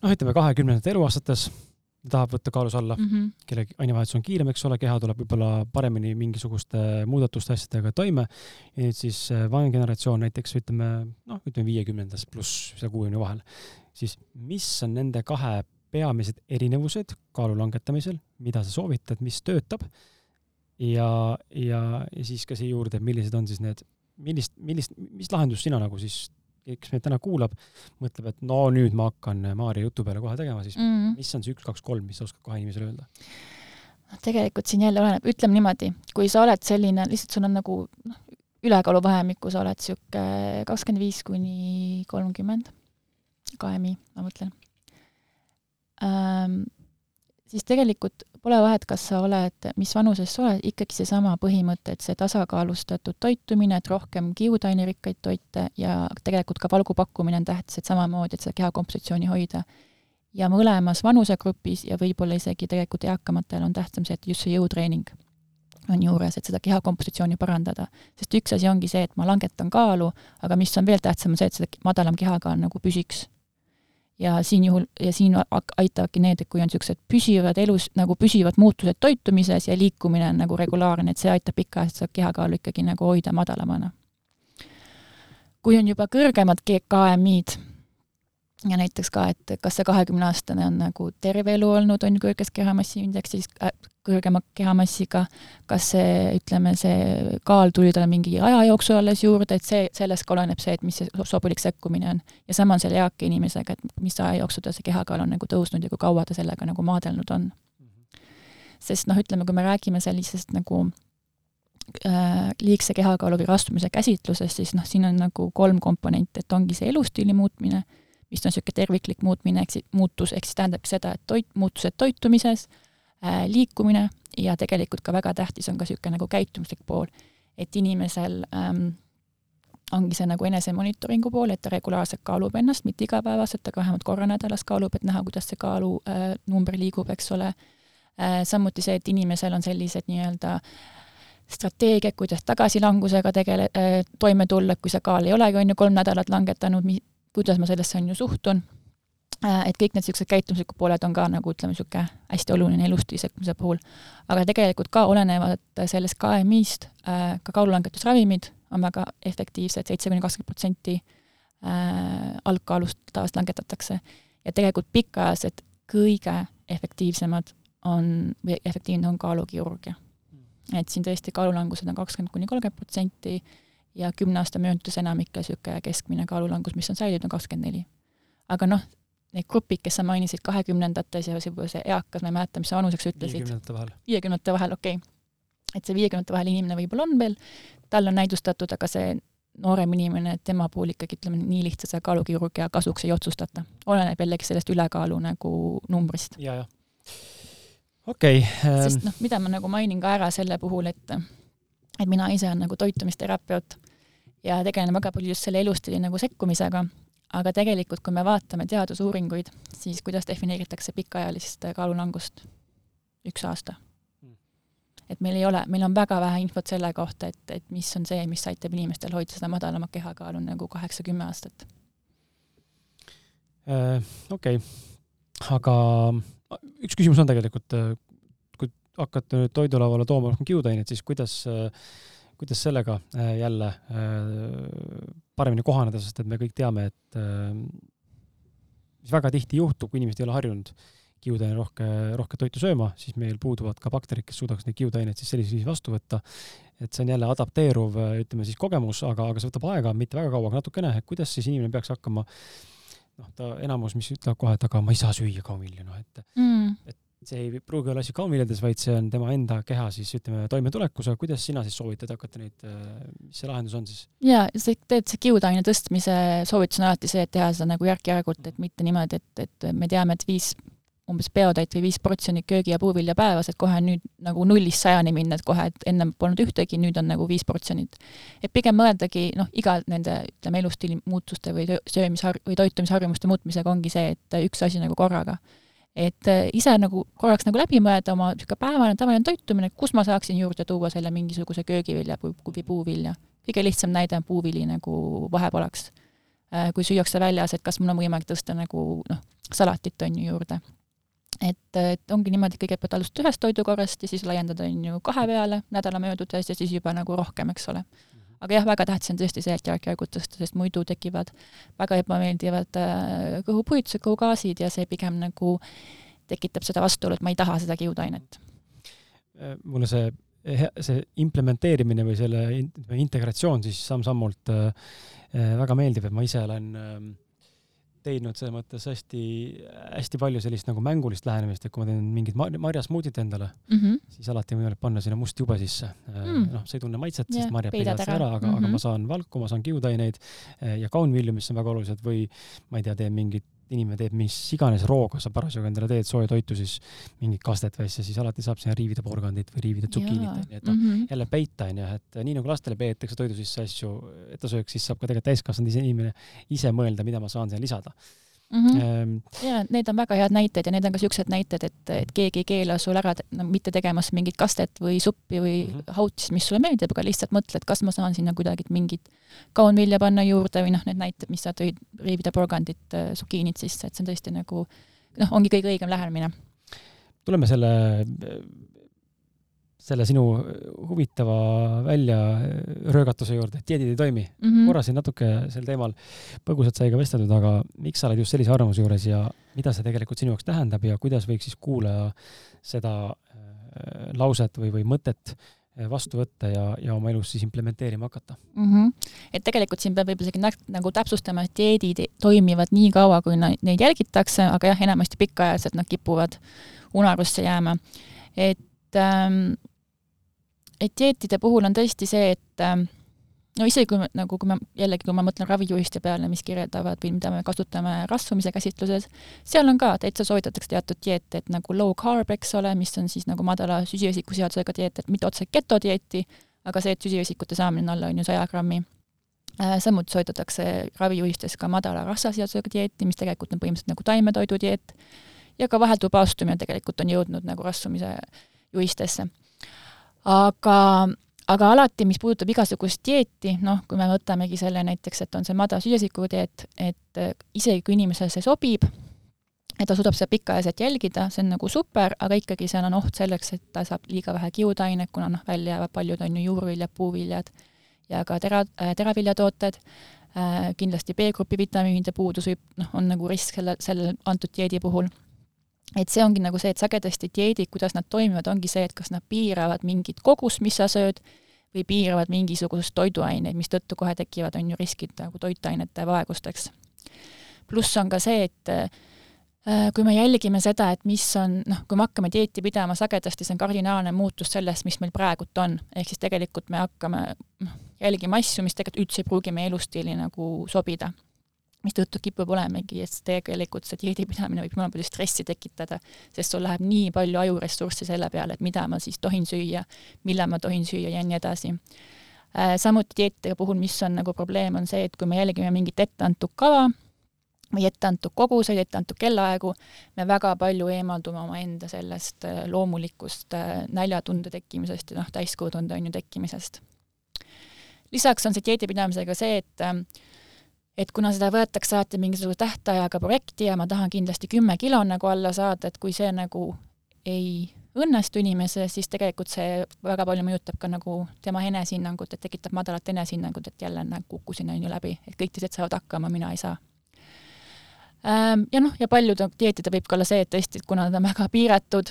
[0.02, 1.48] noh, ütleme kahekümnendates eluaastates
[2.10, 3.46] tahab võtta kaalus alla mm, -hmm.
[3.46, 8.26] kelle ainevahetus on kiirem, eks ole, keha tuleb võib-olla paremini mingisuguste muudatuste asjadega toime.
[8.76, 10.90] ja nüüd siis äh, vanem generatsioon näiteks ütleme,
[11.26, 13.40] noh, ütleme viiekümnendas pluss seal kuuekümne vahel,
[13.94, 19.86] siis mis on nende kahe peamised erinevused kaalu langetamisel, mida sa soovitad, mis töötab
[20.78, 21.82] ja, ja,
[22.16, 23.82] ja siis ka siia juurde, millised on siis need,
[24.16, 26.26] millist, millist, mis lahendust sina nagu siis
[26.66, 27.52] kes meid täna kuulab,
[28.02, 31.16] mõtleb, et no nüüd ma hakkan Maarja jutu peale kohe tegema, siis mm -hmm.
[31.20, 33.06] mis on see üks, kaks, kolm, mis sa oskad kohe inimesele öelda?
[34.10, 37.78] noh, tegelikult siin jälle oleneb, ütleme niimoodi, kui sa oled selline, lihtsalt sul on nagu
[38.04, 38.20] noh,
[38.66, 42.70] ülekaaluvahemikku, sa oled niisugune kakskümmend viis kuni kolmkümmend,
[43.62, 44.50] KMI, ma mõtlen
[46.02, 46.64] ähm,,
[47.50, 52.04] siis tegelikult pole vahet, kas sa oled, mis vanuses sa oled, ikkagi seesama põhimõte, et
[52.04, 57.90] see tasakaalustatud toitumine, et rohkem kiudainerikkaid toite ja tegelikult ka valgu pakkumine on tähtis, et
[57.90, 59.64] samamoodi, et seda kehakompositsiooni hoida.
[60.36, 65.10] ja mõlemas vanusegrupis ja võib-olla isegi tegelikult eakamatel on tähtsam see, et just see jõutreening
[65.88, 67.86] on juures, et seda kehakompositsiooni parandada.
[68.14, 70.12] sest üks asi ongi see, et ma langetan kaalu,
[70.42, 73.26] aga mis on veel tähtsam, on see, et seda madalam kehakaal nagu püsiks
[74.18, 75.36] ja siin juhul, ja siin
[75.76, 80.38] aitavadki need, et kui on niisugused püsivad elus, nagu püsivad muutused toitumises ja liikumine on
[80.44, 83.90] nagu regulaarne, et see aitab pikaajaliselt seda kehakaalu ikkagi nagu hoida madalamana.
[85.62, 87.58] kui on juba kõrgemad KMI-d,
[88.64, 92.50] ja näiteks ka, et kas see kahekümneaastane on nagu terve elu olnud, on ju kõrges
[92.56, 93.72] kehamassiindeksis äh,,
[94.06, 95.24] kõrgema kehamassiga,
[95.66, 100.26] kas see, ütleme, see kaal tuli talle mingi aja jooksul alles juurde, et see, sellest
[100.26, 102.22] ka oleneb see, et mis see sobilik sekkumine on.
[102.48, 105.48] ja sama on selle eaka inimesega, et mis aja jooksul tal see kehakaal on nagu
[105.50, 107.50] tõusnud ja kui kaua ta sellega nagu maadelnud on.
[108.80, 110.86] sest noh, ütleme, kui me räägime sellisest nagu
[112.06, 116.78] äh, liigse kehakaalu või rastumise käsitlusest, siis noh, siin on nagu kolm komponenti, et ongi
[116.78, 117.82] see elustiili muutmine,
[118.30, 121.94] mis on niisugune terviklik muutmine, ehk siis muutus, ehk siis tähendabki seda, et toit, muutused
[121.96, 122.68] toitumises
[123.24, 124.08] äh,, liikumine
[124.38, 127.06] ja tegelikult ka väga tähtis on ka niisugune nagu käitumuslik pool,
[127.58, 128.88] et inimesel ähm,
[129.92, 134.26] ongi see nagu enesemonitoringu pool, et ta regulaarselt kaalub ennast, mitte igapäevaselt, aga vähemalt korra
[134.26, 138.42] nädalas kaalub, et näha, kuidas see kaalunumber äh, liigub, eks ole äh,.
[138.44, 140.58] samuti see, et inimesel on sellised nii-öelda
[141.46, 145.94] strateegiad, kuidas tagasilangusega tegele- äh,, toime tulla, kui see kaal ei olegi, on ju, kolm
[145.94, 146.84] nädalat langetanud,
[147.36, 148.62] kuidas ma sellesse on ju suhtun
[149.44, 153.20] Äh, et kõik need niisugused käitumuslikud pooled on ka nagu ütleme, niisugune hästi oluline elustiili
[153.20, 153.76] sekkumise puhul.
[154.32, 160.48] aga tegelikult ka olenevad sellest KMI-st, äh, ka kaalulangetusravimid on väga efektiivsed, seitse kuni kakskümmend
[160.48, 164.00] protsenti äh, algkaalust tavaliselt langetatakse.
[164.44, 165.60] ja tegelikult pikaajalised
[165.92, 167.52] kõige efektiivsemad
[167.84, 169.94] on, või efektiivne on kaalukirurgia.
[170.72, 173.42] et siin tõesti kaalulangused on kakskümmend kuni kolmkümmend protsenti
[173.96, 177.84] ja kümne aasta möödudes enamike niisugune keskmine kaalulangus, mis on säilinud, on kakskümmend neli.
[178.48, 178.82] aga noh,
[179.34, 182.80] need grupid, kes sa mainisid kahekümnendates ja võib-olla see eakas, ma ei mäleta, mis sa
[182.80, 183.40] vanuseks ütlesid.
[183.40, 183.94] viiekümnendate vahel.
[184.06, 185.14] viiekümnendate vahel, okei okay..
[185.74, 187.38] et see viiekümnendate vahel inimene võib-olla on veel,
[187.90, 189.16] tal on näidustatud, aga see
[189.62, 193.64] noorem inimene, tema puhul ikkagi ütleme nii lihtsalt selle kaalukirurgia kasuks ei otsustata.
[193.86, 195.52] oleneb jällegi sellest ülekaalu nagu
[195.88, 196.36] numbrist.
[196.38, 196.68] ja, jah.
[198.06, 198.82] okei okay, ähm....
[198.84, 201.16] sest noh, mida ma nagu mainin ka ära selle puhul, et
[201.98, 203.78] et mina ise olen nagu toitumisterapeut
[204.44, 206.84] ja tegelen väga palju just selle elustiili nagu sekkumisega
[207.34, 212.44] aga tegelikult, kui me vaatame teadusuuringuid, siis kuidas defineeritakse pikaajalist kaalulangust?
[213.26, 213.72] üks aasta.
[214.22, 214.36] Hmm.
[215.10, 218.04] et meil ei ole, meil on väga vähe infot selle kohta, et, et mis on
[218.06, 221.66] see, mis aitab inimestel hoida seda madalamat kehakaalu nagu kaheksa-kümme aastat
[223.66, 223.98] äh,.
[224.30, 224.60] okei okay.,
[225.58, 225.74] aga
[226.86, 227.66] üks küsimus on tegelikult,
[228.96, 231.42] hakata nüüd toidulauale tooma rohkem kiudaineid, siis kuidas
[232.38, 233.76] kuidas sellega äh, jälle äh,
[235.36, 237.56] paremini kohaneda, sest et me kõik teame, et äh,
[239.00, 240.72] mis väga tihti juhtub, kui inimesed ei ole harjunud
[241.26, 241.86] kiudaine rohke,
[242.20, 245.70] rohket toitu sööma, siis meil puuduvad ka bakterid, kes suudaks neid kiudaineid siis sellisel viisil
[245.70, 246.20] vastu võtta.
[246.80, 250.30] et see on jälle adapteeruv, ütleme siis kogemus, aga, aga see võtab aega, mitte väga
[250.34, 254.54] kaua, aga natukene, et kuidas siis inimene peaks hakkama noh, ta enamus, mis ütleb kohe,
[254.58, 258.02] et aga ma ei saa süüa kaumilju, noh et mm., et see ei pruugi olla
[258.04, 261.76] asi kaunviljades, vaid see on tema enda keha siis ütleme toimetulekus, aga kuidas sina siis
[261.78, 262.68] soovitad hakata neid,
[263.24, 264.06] mis see lahendus on siis?
[264.24, 266.16] jaa, see, tegelikult see kiudaine tõstmise
[266.48, 269.88] soovitus on alati see, et teha seda nagu järk-järgult, et mitte niimoodi, et, et me
[269.90, 270.52] teame, et viis
[271.06, 275.12] umbes peotäit või viis portsjonit köögi- ja puuvilja päevas, et kohe nüüd nagu nullist sajani
[275.14, 277.94] minna, et kohe, et ennem polnud ühtegi, nüüd on nagu viis portsjonit.
[278.42, 283.90] et pigem mõeldagi noh, iga nende ütleme, elustiili muutuste või söömishar- või toitumisharjumuste muutmisega ongi
[283.90, 285.38] see, et üks asi nagu korraga
[285.96, 290.04] et äh, ise nagu korraks nagu läbi mõelda oma niisugune päevane tavaline toitumine, kus ma
[290.04, 293.14] saaksin juurde tuua selle mingisuguse köögivilja või puuvilja.
[293.46, 295.92] kõige lihtsam näide on puuvili nagu vahepalaks.
[296.54, 300.26] Äh, kui süüakse väljas, et kas mul on võimalik tõsta nagu noh, salatit on ju
[300.32, 300.60] juurde.
[301.40, 305.62] et, et ongi niimoodi, kõigepealt alustada ühest toidukorrast ja siis laiendada on ju kahe peale
[305.70, 307.84] nädala möödudes ja siis juba nagu rohkem, eks ole
[308.40, 311.32] aga jah, väga tähtis on tõesti see, et järk-järgult tõsta, sest muidu tekivad
[311.80, 315.56] väga ebameeldivad äh, kõhupuitused, kõhugaasid ja see pigem nagu
[316.28, 318.40] tekitab seda vastuolu, et ma ei taha seda kiudainet.
[319.40, 320.08] Äh, mulle see,
[320.80, 322.48] see implementeerimine või selle
[322.96, 324.90] integratsioon siis samm-sammult äh,
[325.62, 326.98] väga meeldib, et ma ise olen äh,
[328.06, 329.22] teinud selles mõttes hästi,
[329.96, 333.80] hästi palju sellist nagu mängulist lähenemist, et kui ma teen mingit mar marjasmuutit endale mm,
[333.80, 333.98] -hmm.
[334.18, 336.46] siis alati on võimalik panna sinna must jube sisse mm..
[336.54, 338.64] noh, see ei tunne maitset, sest marjad peidavad seda ära, aga mm, -hmm.
[338.64, 340.22] aga ma saan valku, ma saan kiudaineid
[340.82, 342.24] ja kaunvilju, mis on väga olulised, või
[342.70, 343.44] ma ei tea, teen mingit
[343.74, 346.76] inimene teeb mis iganes rooga sa parasjagu endale teed sooja toitu, siis
[347.22, 350.68] mingit kastet või asja, siis alati saab sinna riivida porgandit või riivida tsukiinit, onju, et
[350.68, 353.90] noh mm -hmm., jälle peita, onju, et nii nagu lastele peetakse toidu sisse asju,
[354.30, 356.14] et ta sööks, siis saab ka tegelikult täiskasvanud ise inimene
[356.50, 357.94] ise mõelda, mida ma saan sinna lisada
[358.52, 358.66] mm.
[358.66, 359.46] -hmm.
[359.46, 362.42] Ja need on väga head näited ja need on ka niisugused näited, et, et keegi
[362.42, 365.96] ei keela sul ära no, mitte tegemas mingit kastet või suppi või mm -hmm.
[365.98, 369.08] hautsi, mis sulle meeldib, aga lihtsalt mõtle, et kas ma saan sinna kuidagi mingit
[369.52, 373.94] kaunvilja panna juurde või noh, need näited, mis sa tõid, riivida porgandit, sukiinit sisse, et
[373.94, 374.66] see on tõesti nagu
[375.18, 376.30] noh, ongi kõige õigem lähenemine.
[377.24, 377.70] tuleme selle
[379.86, 380.22] selle sinu
[380.90, 381.36] huvitava
[381.86, 384.48] väljaröögatuse juurde, et dieedid ei toimi mm.
[384.48, 384.70] -hmm.
[384.70, 385.94] korra siin natuke sel teemal
[386.46, 389.22] põgusalt sai ka vesteldud, aga miks sa oled just sellise arvamuse juures ja
[389.56, 392.10] mida see tegelikult sinu jaoks tähendab ja kuidas võiks siis kuulaja
[392.62, 398.10] seda äh, lauset või, või mõtet äh, vastu võtta ja, ja oma elus siis implementeerima
[398.10, 398.72] hakata mm.
[398.72, 399.12] -hmm.
[399.32, 403.86] et tegelikult siin peab võib-olla isegi nagu täpsustama, et dieedid toimivad nii kaua, kui neid
[403.86, 406.40] jälgitakse, aga jah, enamasti pikaajaliselt nad kipuvad
[406.94, 407.76] unarusse jääma.
[408.36, 409.54] et ähm,
[410.80, 412.86] et dieetide puhul on tõesti see, et ähm,
[413.58, 417.00] no isegi kui me, nagu kui ma jällegi, kui ma mõtlen ravijuhiste peale, mis kirjeldavad
[417.02, 419.08] või mida me kasutame rasvumise käsitluses,
[419.44, 423.08] seal on ka, täitsa soovitatakse teatud dieete, et nagu low carb, eks ole, mis on
[423.12, 426.26] siis nagu madala süsivesikuseadusega dieet, et mitte otse ketodieeti,
[426.66, 428.82] aga see, et süsivesikute saamine alla on ju saja grammi
[429.60, 429.78] äh,.
[429.80, 430.66] samuti soovitatakse
[431.00, 434.96] ravijuhistes ka madala rasvaseadusega dieeti, mis tegelikult on põhimõtteliselt nagu taimetoidu dieet,
[435.58, 438.16] ja ka vahelduv paastumine tegelikult on jõudnud nagu rasvumise
[438.74, 439.28] juhistesse.
[440.26, 440.76] Aga
[441.46, 445.54] aga alati, mis puudutab igasugust dieeti, noh, kui me võtamegi selle näiteks, et on see
[445.54, 448.86] madala süsivesiku dieet, et äh, isegi kui inimesele see sobib,
[449.76, 453.14] et ta suudab seda pikaajaliselt jälgida, see on nagu super, aga ikkagi seal on oht
[453.18, 456.94] selleks, et ta saab liiga vähe kiudainet, kuna noh, välja jäävad paljud on ju juurviljad,
[456.96, 457.52] puuviljad
[458.10, 459.80] ja ka tera, äh, teraviljatooted.
[460.36, 465.06] Äh,, kindlasti B-grupi vitamiinide puudus võib, noh, on nagu risk selle, selle antud dieedi puhul
[465.94, 469.12] et see ongi nagu see, et sagedasti dieedid, kuidas nad toimivad, ongi see, et kas
[469.14, 471.20] nad piiravad mingit kogust, mis sa sööd,
[471.76, 476.70] või piiravad mingisugust toiduaineid, mistõttu kohe tekivad, on ju, riskid nagu toitainete vaegusteks.
[477.66, 481.98] pluss on ka see, et äh, kui me jälgime seda, et mis on, noh, kui
[481.98, 485.78] me hakkame dieeti pidama, sagedasti see on kardinaalne muutus sellest, mis meil praegult on.
[485.94, 487.22] ehk siis tegelikult me hakkame
[487.60, 491.12] noh, jälgima asju, mis tegelikult üldse ei pruugi meie elustiili nagu sobida
[491.86, 495.98] mistõttu kipub olemegi, et tegelikult see dieedipidamine võib jumala palju stressi tekitada,
[496.34, 499.84] sest sul läheb nii palju ajuressurssi selle peale, et mida ma siis tohin süüa,
[500.28, 501.72] millal ma tohin süüa ja nii edasi.
[502.56, 506.00] Äh, samuti dieetide puhul, mis on nagu probleem, on see, et kui me jälgime mingit
[506.00, 506.86] etteantud kava
[507.74, 509.72] või etteantud koguseid, etteantud kellaaegu,
[510.16, 516.08] me väga palju eemaldume omaenda sellest äh, loomulikust äh, näljatunde tekkimisest ja noh, täiskõhutunde on
[516.08, 516.80] ju tekkimisest.
[518.12, 519.82] lisaks on see dieedipidamisega see, et
[520.98, 525.26] et kuna seda võetakse alati mingisuguse tähtajaga projekti ja ma tahan kindlasti kümme kilo nagu
[525.26, 526.70] alla saada, et kui see nagu
[527.26, 532.74] ei õnnestu inimesele, siis tegelikult see väga palju mõjutab ka nagu tema enesehinnangut, et tekitab
[532.76, 536.52] madalat enesehinnangut, et jälle nagu kukkusin, on ju, läbi, et kõik teised saavad hakkama, mina
[536.52, 536.76] ei saa.
[538.26, 541.28] Ja noh, ja paljude dieetidel võib ka olla see, et tõesti, et kuna nad on
[541.28, 542.10] väga piiratud,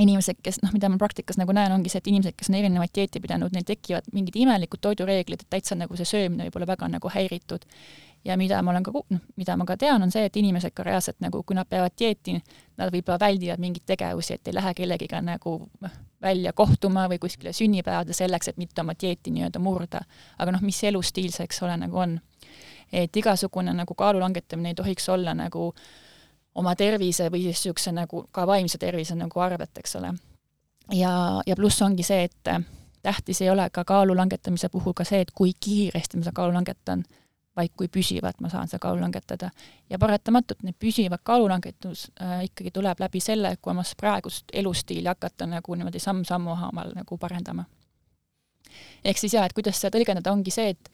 [0.00, 2.92] inimesed, kes noh, mida ma praktikas nagu näen, ongi see, et inimesed, kes on erinevaid
[2.96, 6.88] dieete pidanud, neil tekivad mingid imelikud toidureeglid, et täitsa nagu see söömine võib olla väga
[6.96, 7.66] nagu häiritud.
[8.24, 10.82] ja mida ma olen ka, noh, mida ma ka tean, on see, et inimesed ka
[10.82, 12.38] reaalselt nagu, kui nad peavad dieeti,
[12.80, 17.52] nad võib-olla väldivad mingeid tegevusi, et ei lähe kellegiga nagu noh, välja kohtuma või kuskile
[17.52, 20.00] sünnipäevade selleks, et mitte oma dieeti nii-öelda murda.
[20.38, 22.20] aga noh, mis elustiil see, eks ole, nagu on.
[22.92, 26.03] et igasugune nagu kaalu langetamine ei tohiks olla nagu äh,
[26.54, 30.14] oma tervise või siis niisuguse nagu ka vaimse tervise nagu arvet, eks ole.
[30.92, 31.12] ja,
[31.46, 32.62] ja pluss ongi see, et äh,
[33.02, 36.54] tähtis ei ole ka kaalu langetamise puhul ka see, et kui kiiresti ma seda kaalu
[36.54, 37.04] langetan,
[37.56, 39.50] vaid kui püsivalt ma saan seda kaalu langetada.
[39.90, 45.46] ja paratamatult need püsivad kaalulangetus äh, ikkagi tuleb läbi selle, kui oma praegust elustiili hakata
[45.46, 47.64] nagu niimoodi samm-sammu haaval nagu parendama.
[49.04, 50.90] ehk siis jah, et kuidas seda tõlgendada, ongi see, et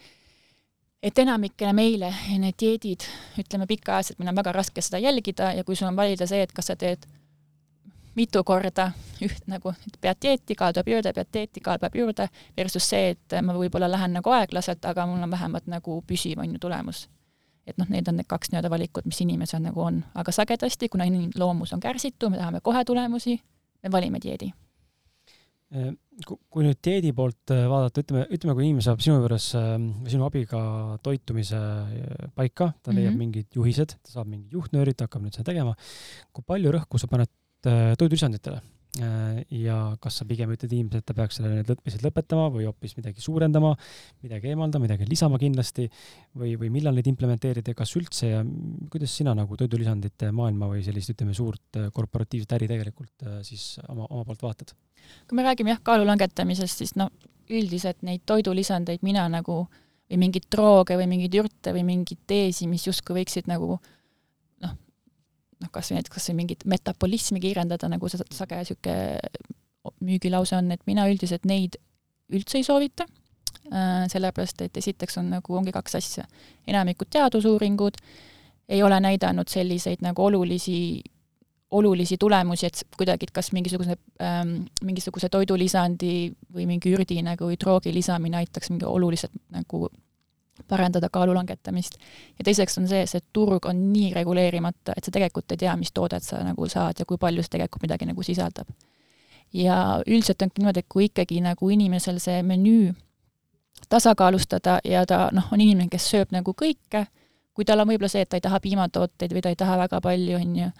[1.03, 3.07] et enamikele meile need dieedid,
[3.41, 6.53] ütleme pikaajaliselt, meil on väga raske seda jälgida ja kui sul on valida see, et
[6.53, 7.07] kas sa teed
[8.17, 8.91] mitu korda
[9.25, 13.39] üht nagu, pead dieeti, kaal tuleb juurde, pead dieeti, kaal peab juurde, versus see, et
[13.47, 17.09] ma võib-olla lähen nagu aeglaselt, aga mul on vähemalt nagu püsiv, on ju, tulemus.
[17.67, 21.07] et noh, need on need kaks nii-öelda valikut, mis inimesel nagu on, aga sagedasti, kuna
[21.07, 23.37] inimene loomus on kärsitu, me tahame kohe tulemusi,
[23.83, 24.51] me valime dieedi
[25.71, 30.15] kui nüüd dieedi poolt äh, vaadata, ütleme, ütleme, kui inimene saab sinu juures ähm, või
[30.15, 30.63] sinu abiga
[31.05, 33.21] toitumise äh, paika, ta leiab mm -hmm.
[33.23, 35.77] mingid juhised, ta saab mingid juhtnöörid, ta hakkab nüüd seda tegema.
[36.33, 37.31] kui palju rõhku sa paned
[37.63, 38.61] toidulisanditele?
[38.99, 42.97] Ja kas sa pigem ütled inimesele, et ta peaks selle nüüd lõtmised lõpetama või hoopis
[42.99, 43.71] midagi suurendama,
[44.25, 45.87] midagi eemaldama, midagi lisama kindlasti
[46.35, 48.41] või, või millal neid implementeerida ja kas üldse ja
[48.91, 54.27] kuidas sina nagu toidulisandite maailma või sellist, ütleme, suurt korporatiivset äri tegelikult siis oma, oma
[54.27, 54.75] poolt vaatad?
[55.27, 57.09] kui me räägime jah, kaalu langetamisest, siis no
[57.51, 59.63] üldiselt neid toidulisandeid mina nagu
[60.11, 63.97] või mingeid drooge või mingeid jürte või mingeid teesi, mis justkui võiksid nagu noh,
[65.61, 69.21] noh, kas või näiteks kas või mingit metabolismi kiirendada, nagu see sage niisugune
[70.05, 71.79] müügilause on, et mina üldiselt neid
[72.33, 73.07] üldse ei soovita
[73.73, 76.27] äh,, sellepärast et esiteks on nagu, ongi kaks asja.
[76.67, 77.97] enamikud teadusuuringud
[78.71, 81.03] ei ole näidanud selliseid nagu olulisi
[81.71, 86.15] olulisi tulemusi, et kuidagi, et kas mingisuguse ähm,, mingisuguse toidulisandi
[86.55, 89.89] või mingi ürdi nagu droogi lisamine aitaks mingi oluliselt nagu
[90.69, 91.99] parandada kaalu langetamist.
[92.39, 95.93] ja teiseks on see, see turg on nii reguleerimata, et sa tegelikult ei tea, mis
[95.93, 98.69] toodet sa nagu saad ja kui palju see tegelikult midagi nagu sisaldab.
[99.53, 102.93] ja üldiselt ongi niimoodi, et kui ikkagi nagu inimesel see menüü
[103.89, 107.07] tasakaalustada ja ta noh, on inimene, kes sööb nagu kõike,
[107.55, 110.01] kui tal on võib-olla see, et ta ei taha piimatooteid või ta ei taha väga
[110.05, 110.71] palju, on ju,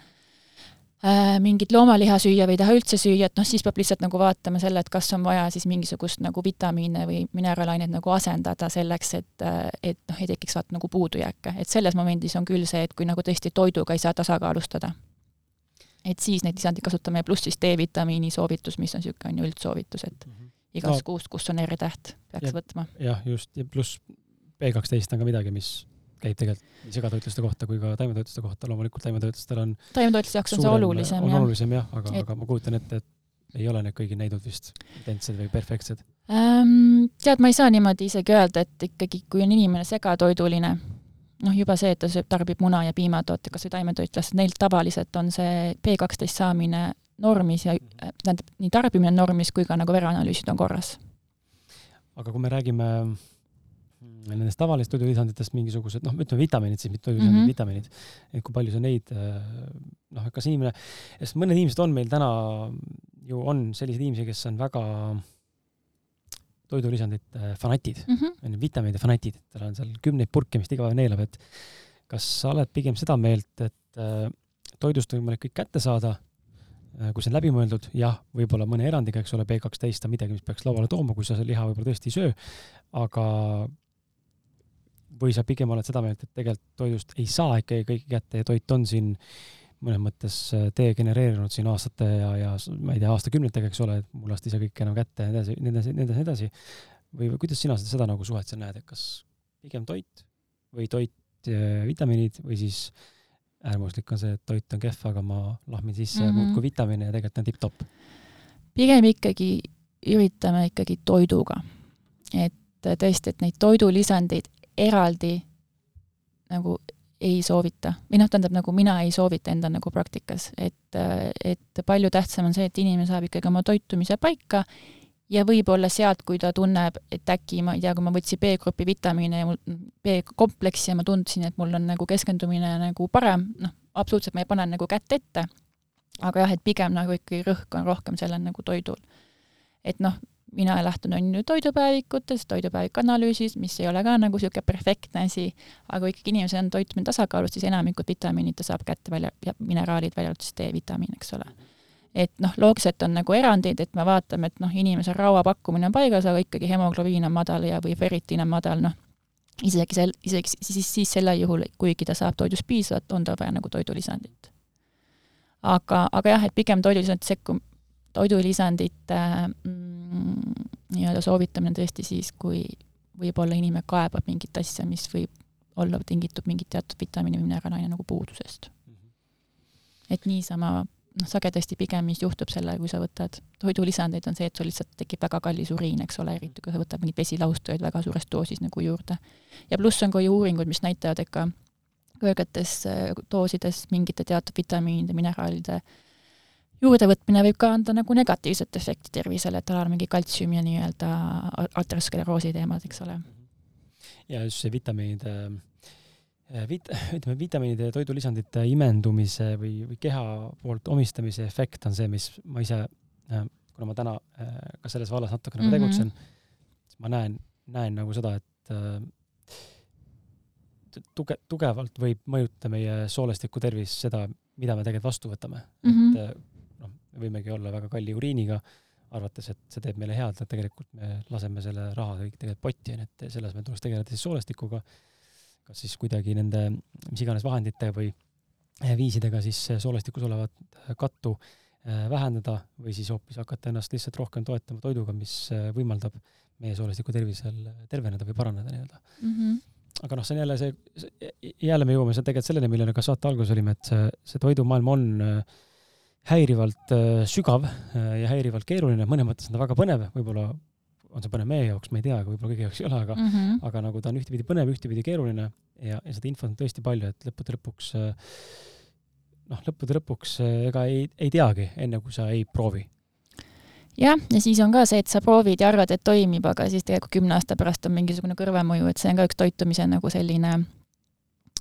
[1.41, 4.59] mingit loomaliha süüa või ei taha üldse süüa, et noh, siis peab lihtsalt nagu vaatama
[4.61, 9.45] selle, et kas on vaja siis mingisugust nagu vitamiine või mineraalaineid nagu asendada selleks, et,
[9.81, 13.09] et noh, ei tekiks vaata nagu puudujääke, et selles momendis on küll see, et kui
[13.09, 14.91] nagu tõesti toiduga ei saa tasakaalustada,
[16.05, 20.03] et siis neid lisandeid kasutame, pluss siis D-vitamiini soovitus, mis on niisugune, on ju üldsoovitus,
[20.05, 20.51] et -hmm.
[20.73, 22.85] igast no, kuust, kus on R-täht, peaks ja, võtma.
[22.99, 23.97] jah, just, ja pluss
[24.59, 25.87] B kaksteist on ka midagi, mis
[26.21, 30.75] käib tegelikult segatoitluste kohta kui ka taimetoitluste kohta, loomulikult taimetoitlustel on taimetoitluste jaoks on see
[30.77, 31.41] olulisem, on jah.
[31.41, 34.71] olulisem jah, aga et..., aga ma kujutan ette, et ei ole need kõigil neidud vist
[35.01, 37.11] identsed või perfektsed ähm,?
[37.21, 40.71] Tead, ma ei saa niimoodi isegi öelda, et ikkagi, kui on inimene segatoiduline,
[41.45, 45.21] noh juba see, et ta sööb, tarbib muna ja piimatoote, kas või taimetoitlast, neil tavaliselt
[45.21, 46.91] on see B kaksteist saamine
[47.21, 47.75] normis ja
[48.23, 50.95] tähendab, nii tarbimine normis kui ka nagu vereanalüüsid on korras.
[52.15, 52.87] aga kui me räägime
[54.29, 57.53] nendest tavalistest toidulisanditest mingisugused noh, ütleme vitamiinid siis, mitte toidulisandid mm, -hmm.
[57.53, 57.89] vitamiinid,
[58.33, 60.73] et kui palju sa neid noh, et kas inimene,
[61.19, 62.29] sest mõned inimesed on meil täna
[63.29, 64.83] ju on selliseid inimesi, kes on väga
[66.71, 68.59] toidulisandite fanatid mm, -hmm.
[68.61, 71.39] vitamiinide fanatid, tal on seal kümneid purke, mis ta iga päev neelab, et
[72.11, 74.27] kas sa oled pigem seda meelt, et äh,
[74.79, 76.15] toidust on võimalik kõik kätte saada,
[76.99, 80.37] äh, kui see on läbimõeldud, jah, võib-olla mõne erandiga, eks ole, B kaksteist on midagi,
[80.37, 82.33] mis peaks lauale tooma, kui sa liha võib-olla tõesti ei söö,
[83.03, 83.25] aga
[85.21, 88.47] või sa pigem oled seda meelt, et tegelikult toidust ei saa ikkagi kõike kätte ja
[88.47, 89.11] toit on siin
[89.81, 94.09] mõnes mõttes äh, degenereerunud siin aastate ja, ja ma ei tea, aastakümnetega, eks ole, et
[94.13, 96.27] mul lasti ei saa kõike enam kätte ja nii edasi, nii edasi, nii edasi, nii
[96.27, 96.49] edasi.
[97.17, 99.05] või, kuidas sina seda, seda nagu suhet seal näed, et kas
[99.61, 100.25] pigem toit
[100.75, 101.17] või toit,
[101.87, 102.91] vitamiinid või siis
[103.65, 106.37] äärmuslik on see, et toit on kehv, aga ma lahmin sisse mm -hmm.
[106.37, 107.83] muudkui vitamiine ja tegelikult on tipp-topp?
[108.77, 109.51] pigem ikkagi
[110.07, 111.61] üritame ikkagi toiduga.
[112.33, 115.35] et tõesti, et neid toidulisandeid eraldi
[116.51, 116.77] nagu
[117.21, 120.97] ei soovita või noh, tähendab nagu mina ei soovita enda nagu praktikas, et,
[121.45, 124.63] et palju tähtsam on see, et inimene saab ikkagi oma toitumise paika
[125.31, 128.87] ja võib-olla sealt, kui ta tunneb, et äkki ma ei tea, kui ma võtsin B-grupi
[128.89, 129.59] vitamiine ja mul
[130.03, 134.49] B-kompleksi ja ma tundsin, et mul on nagu keskendumine nagu parem, noh, absoluutselt ma ei
[134.49, 135.45] pane nagu kätt ette,
[136.19, 138.99] aga jah, et pigem nagu ikkagi rõhk on rohkem sellel nagu toidul.
[139.83, 140.17] et noh,
[140.51, 145.47] mina lähtun, on ju, toidupäevikutest, toidupäeviku analüüsist, mis ei ole ka nagu niisugune perfektne asi,
[145.89, 149.53] aga kui ikkagi inimesel on toitumine tasakaalus, siis enamikud vitamiinid ta saab kätte välja, ja
[149.59, 151.47] mineraalid, välja arvatud siis D-vitamiin, eks ole.
[152.15, 155.95] et noh, loogiliselt on nagu erandid, et me vaatame, et noh, inimesel raua pakkumine on
[155.95, 158.97] paigas, aga ikkagi hemoglobiin on madal ja, või ferritiin on madal, noh,
[159.63, 163.39] isegi sel-, isegi siis, siis, siis sellel juhul, kuigi ta saab toidust piisavalt, on tal
[163.39, 164.51] vaja nagu toidulisandit.
[165.63, 167.59] aga, aga jah, et pigem toidulisandit sekku,
[168.13, 169.19] toidulisandite
[169.63, 170.00] mm,
[171.01, 172.63] nii-öelda soovitamine tõesti siis, kui
[173.21, 175.31] võib-olla inimene kaebab mingit asja, mis võib
[175.81, 178.69] olla tingitud mingit teatud vitamiini või mineraalaine nagu puudusest.
[178.69, 179.11] -hmm.
[180.09, 180.71] et niisama,
[181.21, 184.91] noh, sagedasti pigem, mis juhtub selle, kui sa võtad toidulisandeid, on see, et sul lihtsalt
[184.97, 188.61] tekib väga kallis uriin, eks ole, eriti kui sa võtad mingeid vesilaustajaid väga suures doosis
[188.61, 189.17] nagu juurde.
[189.69, 191.47] ja pluss on ka ju uuringud, mis näitavad, et ka
[192.21, 195.99] kõrgetes äh, doosides mingite teatud vitamiinide, mineraalide äh,
[196.81, 201.11] juurdevõtmine võib ka anda nagu negatiivset efekti tervisele, et tal on mingi kaltsiumi ja nii-öelda
[201.81, 203.19] ateroskleroosi teemad, eks ole.
[204.31, 210.25] ja just see vitamiinide äh, vit-, ütleme, vitamiinide ja toidulisandite imendumise või, või keha
[210.63, 212.83] poolt omistamise efekt on see, mis ma ise,
[213.31, 215.79] äh, kuna ma täna äh, ka selles vallas natuke nagu mm -hmm.
[215.79, 216.37] tegutsen,
[216.87, 217.37] siis ma näen,
[217.67, 218.47] näen nagu seda, et
[221.15, 224.25] tuge-, tugevalt võib mõjutada meie soolestiku tervist seda,
[224.61, 225.91] mida me tegelikult vastu võtame mm.
[225.91, 226.17] -hmm.
[226.29, 226.50] et
[227.19, 228.59] võimegi olla väga kalli uriiniga,
[229.11, 232.95] arvates, et see teeb meile head, et tegelikult me laseme selle raha kõik tegelikult potti,
[232.95, 234.79] nii et selles me tuleks tegeleda siis soolestikuga,
[235.67, 236.69] kas siis kuidagi nende
[237.09, 238.11] mis iganes vahendite või
[238.97, 244.81] viisidega siis soolestikus olevat kattu äh, vähendada või siis hoopis hakata ennast lihtsalt rohkem toetama
[244.81, 246.15] toiduga, mis äh, võimaldab
[246.61, 247.57] meie soolestiku tervisel
[247.89, 249.35] terveneda või paraneda nii-öelda mm.
[249.35, 249.59] -hmm
[250.01, 250.71] aga noh, see on jälle see,
[251.61, 254.87] jälle me jõuame seal tegelikult selleni, millele ka saate alguses olime, et see, see toidumaailm
[254.87, 255.59] on äh,
[256.29, 260.51] häirivalt äh, sügav äh, ja häirivalt keeruline, mõnes mõttes on ta väga põnev, võib-olla
[261.11, 263.31] on see põnev meie jaoks, ma ei tea, võib-olla kõigi jaoks ei ole, aga mm,
[263.31, 263.57] -hmm.
[263.67, 265.49] aga nagu ta on ühtepidi põnev, ühtepidi keeruline
[265.81, 268.13] ja, ja seda infot on tõesti palju, et lõppude lõpuks äh,
[269.51, 270.37] noh, lõppude lõpuks
[270.69, 272.85] ega ei, ei teagi, enne kui sa ei proovi.
[273.97, 276.85] jah, ja siis on ka see, et sa proovid ja arvad, et toimib, aga siis
[276.85, 280.53] tegelikult kümne aasta pärast on mingisugune kõrvemõju, et see on ka üks toitumise nagu selline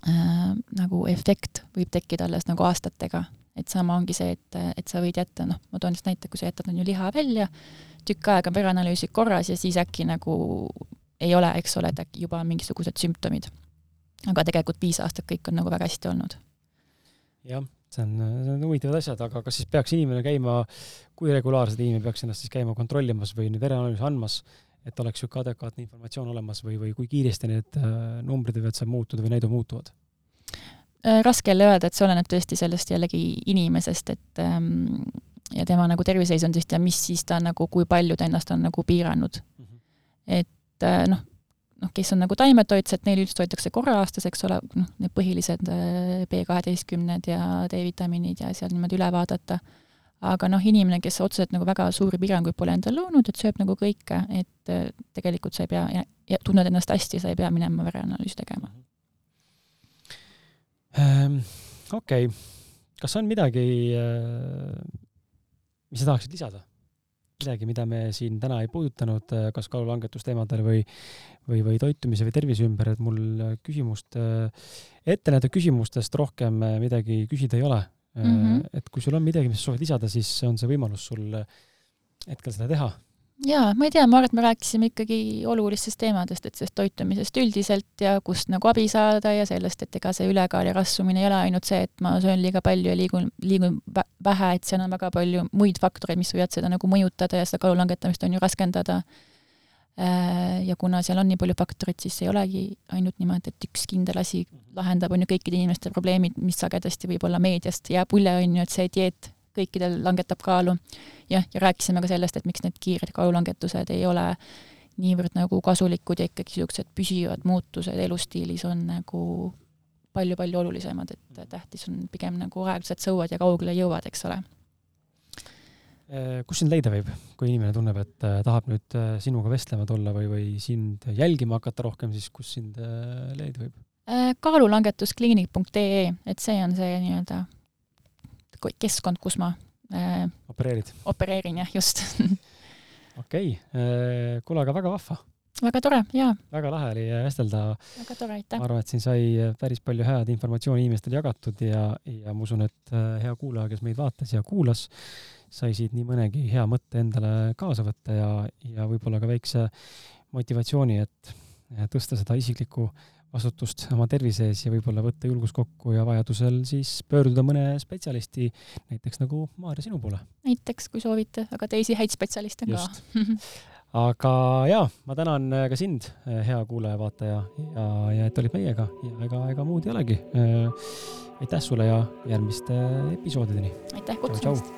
[0.05, 0.47] äh,
[0.79, 3.25] nagu efekt võib tekkida alles nagu aastatega
[3.57, 6.41] et sama ongi see, et, et sa võid jätta, noh, ma toon lihtsalt näite, kui
[6.41, 7.49] sa jätad, on ju, liha välja,
[8.07, 10.37] tükk aega on vereanalüüsid korras ja siis äkki nagu
[11.21, 13.51] ei ole, eks ole, et äkki juba mingisugused sümptomid.
[14.29, 16.37] aga tegelikult viis aastat kõik on nagu väga hästi olnud.
[17.51, 20.63] jah, see on, see on huvitavad asjad, aga kas siis peaks inimene käima,
[21.17, 24.43] kui regulaarselt inimene peaks ennast siis käima kontrollimas või vereanalüüsi andmas,
[24.87, 27.91] et oleks niisugune adekvaatne informatsioon olemas või, või kui kiiresti need äh,
[28.25, 29.93] numbrid võivad seal muutuda või näidud muutuvad?
[31.07, 35.01] Äh, raske jälle öelda, et see oleneb tõesti sellest jällegi inimesest, et ähm,
[35.55, 38.85] ja tema nagu terviseseisundist ja mis siis ta nagu, kui palju ta ennast on nagu
[38.85, 39.65] piiranud mm.
[39.65, 39.81] -hmm.
[40.27, 41.23] et äh, noh,
[41.83, 45.65] noh, kes on nagu taimetoitsjad, neil üldiselt hoitakse korra aastas, eks ole, noh, need põhilised
[46.31, 49.59] B kaheteistkümned ja D-vitamiinid ja seal niimoodi üle vaadata
[50.21, 53.77] aga noh, inimene, kes otseselt nagu väga suuri piiranguid pole endale loonud, et sööb nagu
[53.79, 57.51] kõike, et äh, tegelikult sa ei pea ja, ja tunned ennast hästi, sa ei pea
[57.55, 58.85] minema vereanalüüsi tegema ähm,.
[60.97, 62.33] Okei okay.,
[63.01, 63.63] kas on midagi,
[63.97, 64.75] äh,
[65.91, 66.65] mis sa tahaksid lisada?
[67.41, 70.83] midagi, mida me siin täna ei puudutanud, äh, kas kaalulangetusteemadel või,
[71.49, 74.19] või, või toitumise või tervise ümber, et mul küsimust,
[75.07, 78.25] ette nähtud küsimustest rohkem midagi küsida ei ole mm.
[78.25, 78.67] -hmm.
[78.77, 81.33] et kui sul on midagi, mis sa soovid lisada, siis on see võimalus sul
[82.29, 82.91] hetkel seda teha.
[83.47, 85.19] Jaa, ma ei tea, ma arvan, et me rääkisime ikkagi
[85.49, 90.13] olulistest teemadest, et sellest toitumisest üldiselt ja kust nagu abi saada ja sellest, et ega
[90.17, 93.31] see ülekaal ja rasvumine ei ole ainult see, et ma söön liiga palju ja liigun,
[93.45, 93.81] liigun
[94.25, 97.63] vähe, et seal on väga palju muid faktoreid, mis võivad seda nagu mõjutada ja seda
[97.65, 99.01] kaalu langetamist on ju raskendada.
[100.01, 102.63] Äh, ja kuna seal on nii palju faktoreid, siis ei olegi
[102.95, 104.45] ainult niimoodi, et üks kindel asi
[104.77, 108.77] lahendab, on ju, kõikide inimeste probleemid, mis sagedasti võib-olla meediast jääb mulje, on ju, et
[108.77, 110.77] see dieet kõikidel langetab kaalu.
[111.31, 114.27] jah, ja rääkisime ka sellest, et miks need kiired kaalulangetused ei ole
[115.01, 119.23] niivõrd nagu kasulikud ja ikkagi niisugused püsivad muutused elustiilis on nagu
[120.13, 124.41] palju-palju olulisemad, et tähtis on pigem nagu aeglased sõuad ja kaugele jõuad, eks ole
[126.11, 127.07] Äh, kus sind leida võib,
[127.39, 131.61] kui inimene tunneb, et äh, tahab nüüd äh, sinuga vestlema tulla või, või sind jälgima
[131.61, 132.81] hakata rohkem, siis kus sind
[133.39, 133.77] leida võib?
[134.43, 137.45] kaalulangetuskliinik.ee, et see on see nii-öelda
[138.79, 139.53] keskkond, kus ma
[140.51, 140.93] opereerid?
[141.11, 142.05] opereerin, jah, just
[143.23, 145.17] okei okay., kuule, aga väga vahva.
[145.61, 146.31] väga tore, jaa.
[146.53, 147.63] väga lahe oli vestelda.
[147.99, 148.61] väga tore, aitäh.
[148.61, 152.65] ma arvan, et siin sai päris palju head informatsiooni inimestele jagatud ja, ja ma usun,
[152.69, 154.87] et hea kuulaja, kes meid vaatas ja kuulas,
[155.51, 158.33] sai siit nii mõnegi hea mõtte endale kaasa võtta ja,
[158.77, 159.67] ja võib-olla ka väikse
[160.37, 161.35] motivatsiooni, et
[161.91, 162.89] tõsta seda isiklikku
[163.35, 168.51] vastutust oma tervise ees ja võib-olla võtta julgus kokku ja vajadusel siis pöörduda mõne spetsialisti,
[168.91, 170.19] näiteks nagu Maarja sinu poole.
[170.47, 172.83] näiteks, kui soovite, aga teisi häid spetsialiste ka.
[174.05, 174.35] aga
[174.71, 177.41] jaa, ma tänan ka sind, hea kuulaja-vaataja
[177.77, 177.89] ja,
[178.19, 180.21] ja et olid meiega ja ega, ega muud ei olegi.
[181.41, 182.79] aitäh sulle ja järgmiste
[183.15, 183.75] episoodideni.
[183.95, 184.75] aitäh kutsumast.